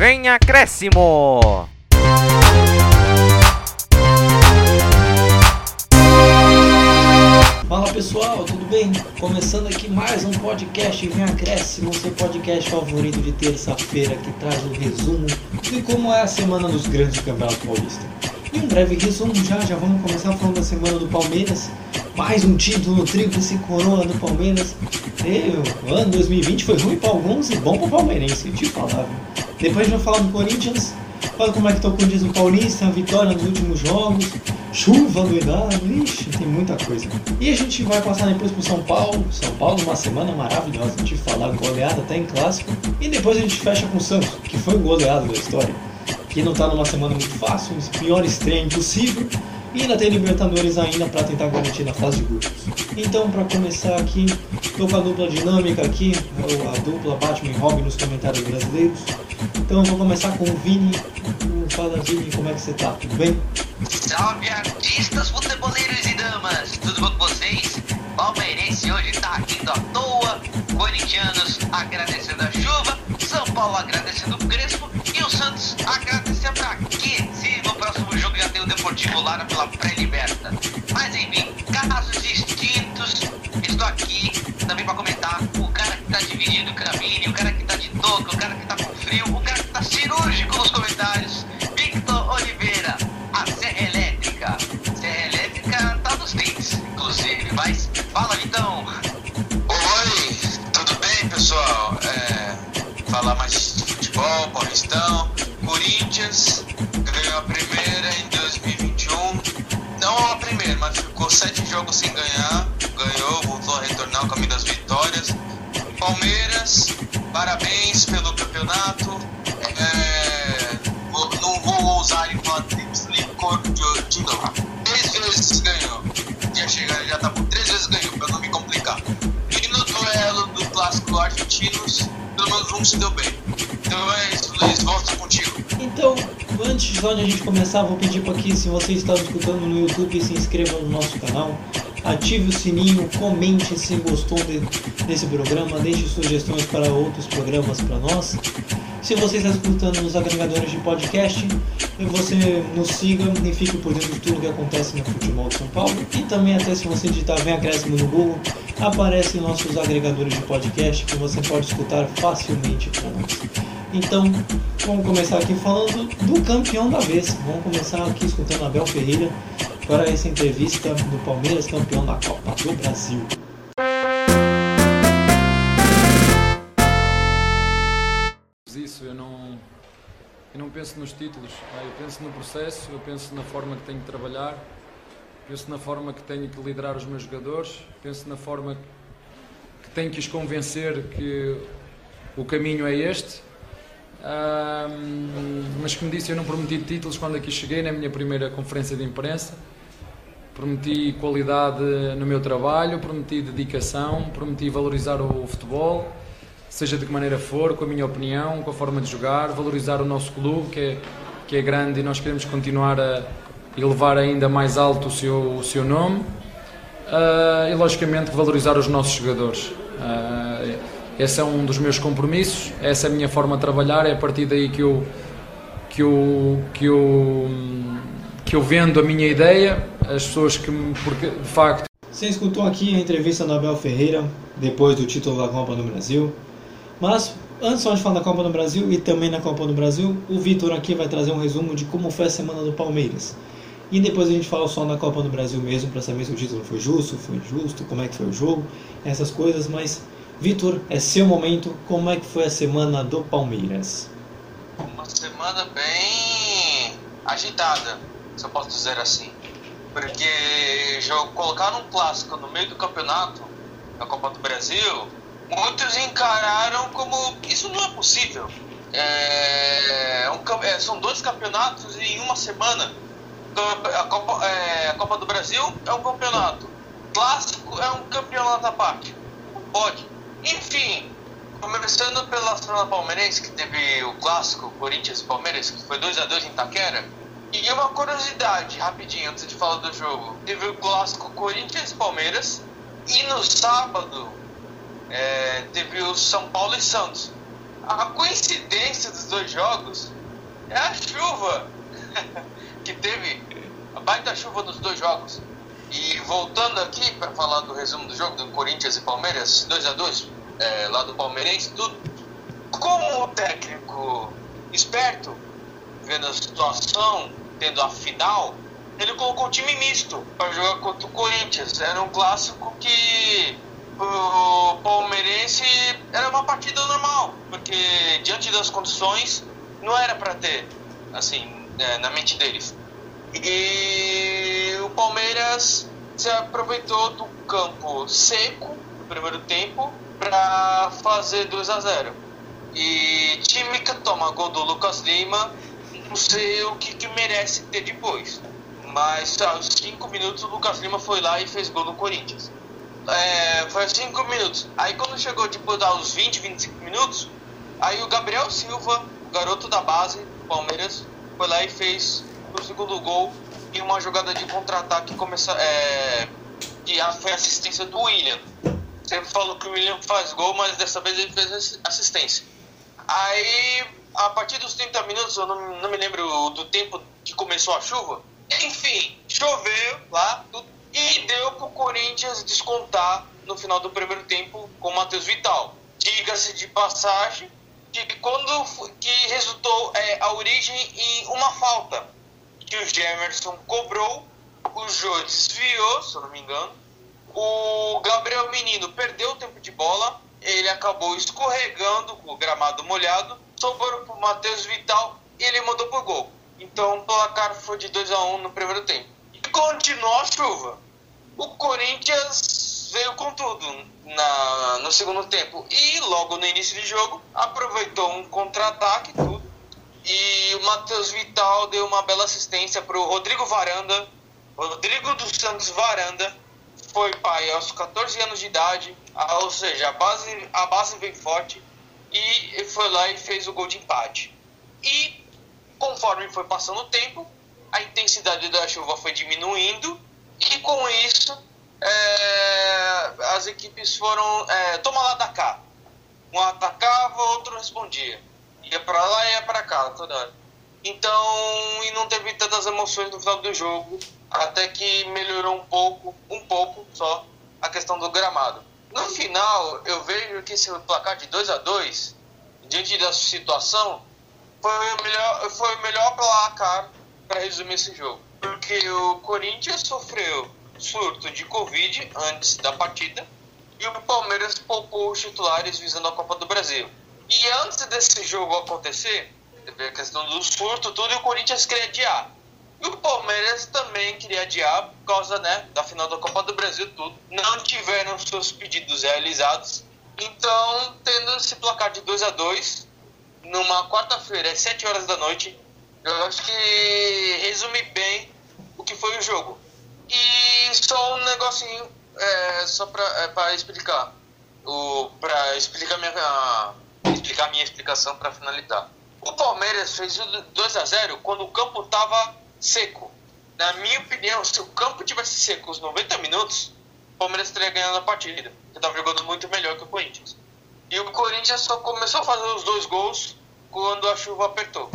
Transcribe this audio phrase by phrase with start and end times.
[0.00, 1.68] Vem acréscimo!
[7.70, 8.90] Fala pessoal, tudo bem?
[9.20, 14.72] Começando aqui mais um podcast Vem Acréscimo, seu podcast favorito de terça-feira que traz um
[14.72, 15.24] resumo
[15.62, 18.04] de como é a semana dos grandes campeonatos paulistas.
[18.52, 21.70] E um breve resumo já, já vamos começar falando da semana do Palmeiras.
[22.16, 24.74] Mais um título tríplice coroa do Palmeiras.
[25.24, 29.06] E o ano 2020 foi ruim para alguns e bom para o palmeirense, te falar.
[29.60, 30.92] Depois a gente vai falar do Corinthians,
[31.38, 34.26] fala como é que tá o Corinthians no Paulista, vitória nos últimos jogos,
[34.72, 37.06] chuva doidada, ixi, tem muita coisa.
[37.40, 41.16] E a gente vai passar depois pro São Paulo, São Paulo uma semana maravilhosa, gente
[41.16, 42.70] falar goleada até em clássico,
[43.00, 45.74] e depois a gente fecha com o Santos, que foi o goleado da história,
[46.28, 49.26] que não tá numa semana muito fácil, o pior estreia impossível,
[49.72, 52.50] e ainda tem Libertadores ainda para tentar garantir na fase de grupos.
[52.96, 54.26] Então, para começar aqui,
[54.76, 58.98] tô com a dupla dinâmica aqui, a dupla Batman e Robin nos comentários brasileiros.
[59.56, 60.90] Então, vou começar com o Vini.
[61.80, 62.92] Fala, Vini, como é que você tá?
[62.92, 63.42] Tudo bem?
[63.88, 66.76] Salve artistas, futeboleiros e damas!
[66.76, 67.80] Tudo bom com vocês?
[68.14, 70.42] Palmeirense hoje tá rindo à toa,
[70.76, 77.26] corintianos agradecendo a chuva, São Paulo agradecendo o Crespo e o Santos agradecendo pra quê?
[77.32, 80.52] Se no próximo jogo já tem o Deportivo Lara pela pré-liberta.
[80.92, 83.22] Mas enfim, casos distintos,
[83.66, 84.30] estou aqui
[84.66, 87.88] também pra comentar o cara que tá dividindo o caminho, o cara que tá de
[87.88, 91.46] touca, o cara que tá com frio, o cara que tá cirúrgico nos comentários,
[102.02, 105.30] É, falar mais de futebol, Paulistão.
[105.64, 106.64] Corinthians
[107.12, 109.40] ganhou a primeira em 2021.
[110.00, 112.68] Não a primeira, mas ficou sete jogos sem ganhar.
[112.96, 115.34] Ganhou, voltou a retornar o caminho das vitórias.
[115.98, 116.88] Palmeiras,
[117.32, 119.29] parabéns pelo campeonato.
[131.68, 133.26] Pelo menos um se deu bem.
[133.86, 135.60] Então é isso, Luiz, contigo.
[135.80, 136.14] Então,
[136.64, 140.20] antes de a gente começar, vou pedir para que, se você está escutando no YouTube,
[140.22, 141.56] se inscreva no nosso canal,
[142.04, 144.60] ative o sininho, comente se gostou de-
[145.04, 148.36] desse programa, deixe sugestões para outros programas para nós.
[149.02, 151.46] Se você está escutando nos agregadores de podcast,
[151.98, 155.66] você nos siga e fique por dentro de tudo que acontece no futebol de São
[155.68, 155.94] Paulo.
[156.14, 158.38] E também até se você digitar Vem Acréscimo no Google,
[158.82, 162.90] aparecem nossos agregadores de podcast que você pode escutar facilmente.
[163.92, 164.24] Então,
[164.86, 167.34] vamos começar aqui falando do campeão da vez.
[167.46, 169.30] Vamos começar aqui escutando Abel Ferreira
[169.86, 173.20] para essa entrevista do Palmeiras, campeão da Copa do Brasil.
[179.00, 179.58] isso, eu não,
[180.52, 183.82] eu não penso nos títulos, ah, eu penso no processo, eu penso na forma que
[183.82, 184.56] tenho de trabalhar,
[185.50, 188.76] penso na forma que tenho que liderar os meus jogadores, penso na forma
[189.82, 191.56] que tenho que os convencer que
[192.36, 193.42] o caminho é este.
[194.22, 198.96] Ahm, mas como disse, eu não prometi títulos quando aqui cheguei na minha primeira conferência
[198.96, 199.54] de imprensa.
[200.54, 201.82] Prometi qualidade
[202.16, 206.12] no meu trabalho, prometi dedicação, prometi valorizar o futebol,
[206.68, 210.00] seja de que maneira for, com a minha opinião, com a forma de jogar, valorizar
[210.00, 210.98] o nosso clube, que é,
[211.48, 213.39] que é grande e nós queremos continuar a
[213.76, 216.22] elevar ainda mais alto o seu, o seu nome.
[217.10, 219.72] Ah, e logicamente valorizar os nossos jogadores.
[220.00, 220.62] Ah,
[221.18, 224.16] esse é um dos meus compromissos, essa é a minha forma de trabalhar, é a
[224.16, 225.04] partir daí que eu,
[225.90, 227.50] que eu, que eu,
[228.44, 232.62] que eu vendo a minha ideia, as pessoas que me, porque de facto Você escutou
[232.62, 234.24] aqui a entrevista do Abel Ferreira
[234.56, 236.32] depois do título da Copa do Brasil.
[237.00, 240.38] Mas antes de falar da Copa do Brasil e também na Copa do Brasil, o
[240.38, 243.36] Vitor aqui vai trazer um resumo de como foi a semana do Palmeiras.
[243.90, 246.36] E depois a gente fala só na Copa do Brasil mesmo para saber se o
[246.36, 248.64] título foi justo, foi injusto, como é que foi o jogo,
[249.04, 250.02] essas coisas, mas
[250.40, 254.08] Vitor, é seu momento, como é que foi a semana do Palmeiras?
[254.78, 256.96] Uma semana bem
[257.26, 257.98] agitada,
[258.38, 259.30] se eu posso dizer assim.
[259.92, 260.24] Porque
[261.34, 263.42] colocar um clássico no meio do campeonato,
[263.98, 265.08] da Copa do Brasil,
[265.50, 267.16] muitos encararam como
[267.46, 268.48] isso não é possível.
[268.92, 272.90] É, um é, são dois campeonatos em uma semana.
[273.56, 276.68] A Copa, é, a Copa do Brasil é um campeonato.
[277.12, 279.14] Clássico é um campeonato à parte.
[279.52, 280.06] Não pode.
[280.42, 281.10] Enfim,
[281.60, 286.26] começando pela semana palmeirense, que teve o clássico Corinthians e Palmeiras, que foi 2 a
[286.26, 287.04] 2 em Itaquera.
[287.52, 290.36] E uma curiosidade, rapidinho, antes de falar do jogo.
[290.46, 292.62] Teve o clássico Corinthians e Palmeiras.
[293.08, 294.30] E no sábado,
[296.10, 297.30] o São Paulo e Santos.
[297.86, 300.10] A coincidência dos dois jogos
[300.68, 301.66] é a chuva
[302.84, 303.42] que teve,
[303.94, 305.40] a baita chuva nos dois jogos.
[305.90, 309.92] E voltando aqui para falar do resumo do jogo do Corinthians e Palmeiras, 2 a
[309.94, 310.28] 2
[310.60, 311.96] é, lá do Palmeirense, tudo.
[312.70, 314.32] Como o técnico
[314.72, 315.36] esperto,
[316.04, 318.54] vendo a situação, tendo a final,
[318.98, 321.80] ele colocou o time misto para jogar contra o Corinthians.
[321.80, 323.58] Era um clássico que
[323.98, 325.64] o palmeirense
[326.12, 327.74] era uma partida normal, porque
[328.24, 329.44] diante das condições
[329.82, 330.66] não era para ter,
[331.12, 332.74] assim, é, na mente deles.
[333.34, 341.80] E o Palmeiras se aproveitou do campo seco no primeiro tempo para fazer 2 a
[341.80, 342.12] 0.
[342.74, 345.52] E time que toma gol do Lucas Lima,
[346.08, 348.40] não sei o que, que merece ter depois.
[348.86, 352.50] Mas aos 5 minutos o Lucas Lima foi lá e fez gol no Corinthians.
[353.08, 354.68] É, foi 5 minutos.
[354.76, 357.28] Aí quando chegou depois aos 20, 25 minutos,
[357.80, 361.04] aí o Gabriel Silva, o garoto da base, Palmeiras,
[361.40, 362.22] foi lá e fez
[362.52, 363.32] o segundo gol
[363.72, 366.28] em uma jogada de contra-ataque começa, é,
[366.84, 368.38] que foi assistência do William.
[369.04, 372.44] Sempre falou que o William faz gol, mas dessa vez ele fez assistência.
[373.08, 377.74] Aí, a partir dos 30 minutos, eu não, não me lembro do tempo que começou
[377.74, 378.20] a chuva,
[378.62, 380.44] enfim, choveu lá
[380.92, 385.74] e deu pro Corinthians descontar no final do primeiro tempo com o Matheus Vital.
[385.96, 387.50] Diga-se de passagem
[387.92, 388.64] que quando
[389.00, 392.06] que resultou é, a origem em uma falta
[392.60, 394.26] que o Gemerson cobrou,
[394.74, 396.72] o Jô desviou, se eu não me engano,
[397.34, 403.38] o Gabriel Menino perdeu o tempo de bola, ele acabou escorregando com o gramado molhado,
[403.56, 406.32] sobrou pro Matheus Vital e ele mandou pro gol.
[406.58, 409.08] Então o placar foi de 2 a 1 um no primeiro tempo.
[409.32, 410.78] E continuou a chuva.
[411.36, 415.66] O Corinthians veio com tudo na, no segundo tempo.
[415.70, 419.42] E logo no início de jogo aproveitou um contra-ataque, tudo.
[420.04, 424.08] E o Matheus Vital deu uma bela assistência para o Rodrigo Varanda.
[424.56, 426.36] Rodrigo dos Santos Varanda
[426.92, 428.96] foi pai aos 14 anos de idade,
[429.40, 431.62] ou seja, a base, a base vem forte.
[432.12, 434.34] E foi lá e fez o gol de empate.
[434.82, 435.20] E
[435.80, 437.26] Conforme foi passando o tempo,
[437.72, 439.98] a intensidade da chuva foi diminuindo
[440.38, 441.42] e com isso
[443.50, 445.60] equipes foram é, toma lá da cá.
[446.32, 448.20] Um atacava, outro respondia.
[448.62, 450.32] Ia para lá e ia para cá toda hora.
[450.82, 453.98] Então, e não teve tantas emoções no final do jogo,
[454.30, 457.26] até que melhorou um pouco, um pouco só,
[457.60, 458.62] a questão do gramado.
[458.92, 462.16] No final, eu vejo que esse placar de 2 a 2
[462.70, 464.00] diante da situação,
[464.62, 466.90] foi o melhor, foi o melhor placar
[467.26, 468.20] para resumir esse jogo.
[468.40, 473.26] Porque o Corinthians sofreu surto de Covid antes da partida
[473.80, 476.88] e o Palmeiras poupou os titulares visando a Copa do Brasil.
[477.28, 479.32] E antes desse jogo acontecer,
[479.64, 482.30] teve a questão do surto, tudo, e o Corinthians queria adiar.
[482.82, 486.90] E o Palmeiras também queria adiar por causa né, da final da Copa do Brasil,
[486.94, 487.14] tudo.
[487.30, 489.84] Não tiveram seus pedidos realizados.
[490.18, 492.88] Então, tendo esse placar de 2 a 2
[493.44, 495.58] numa quarta-feira, às 7 horas da noite.
[496.02, 498.30] Eu acho que resume bem
[498.76, 499.58] o que foi o jogo.
[500.08, 504.12] E só um negocinho, é, só para é, explicar.
[505.20, 506.74] Para explicar minha,
[507.14, 508.90] explicar minha explicação para finalizar.
[509.20, 513.10] O Palmeiras fez o 2 a 0 quando o campo estava seco.
[513.56, 516.72] Na minha opinião, se o campo tivesse seco os 90 minutos,
[517.14, 518.50] o Palmeiras teria ganhado a partida.
[518.64, 520.36] Porque estava jogando muito melhor que o Corinthians.
[520.90, 523.36] E o Corinthians só começou a fazer os dois gols
[523.70, 524.90] quando a chuva apertou.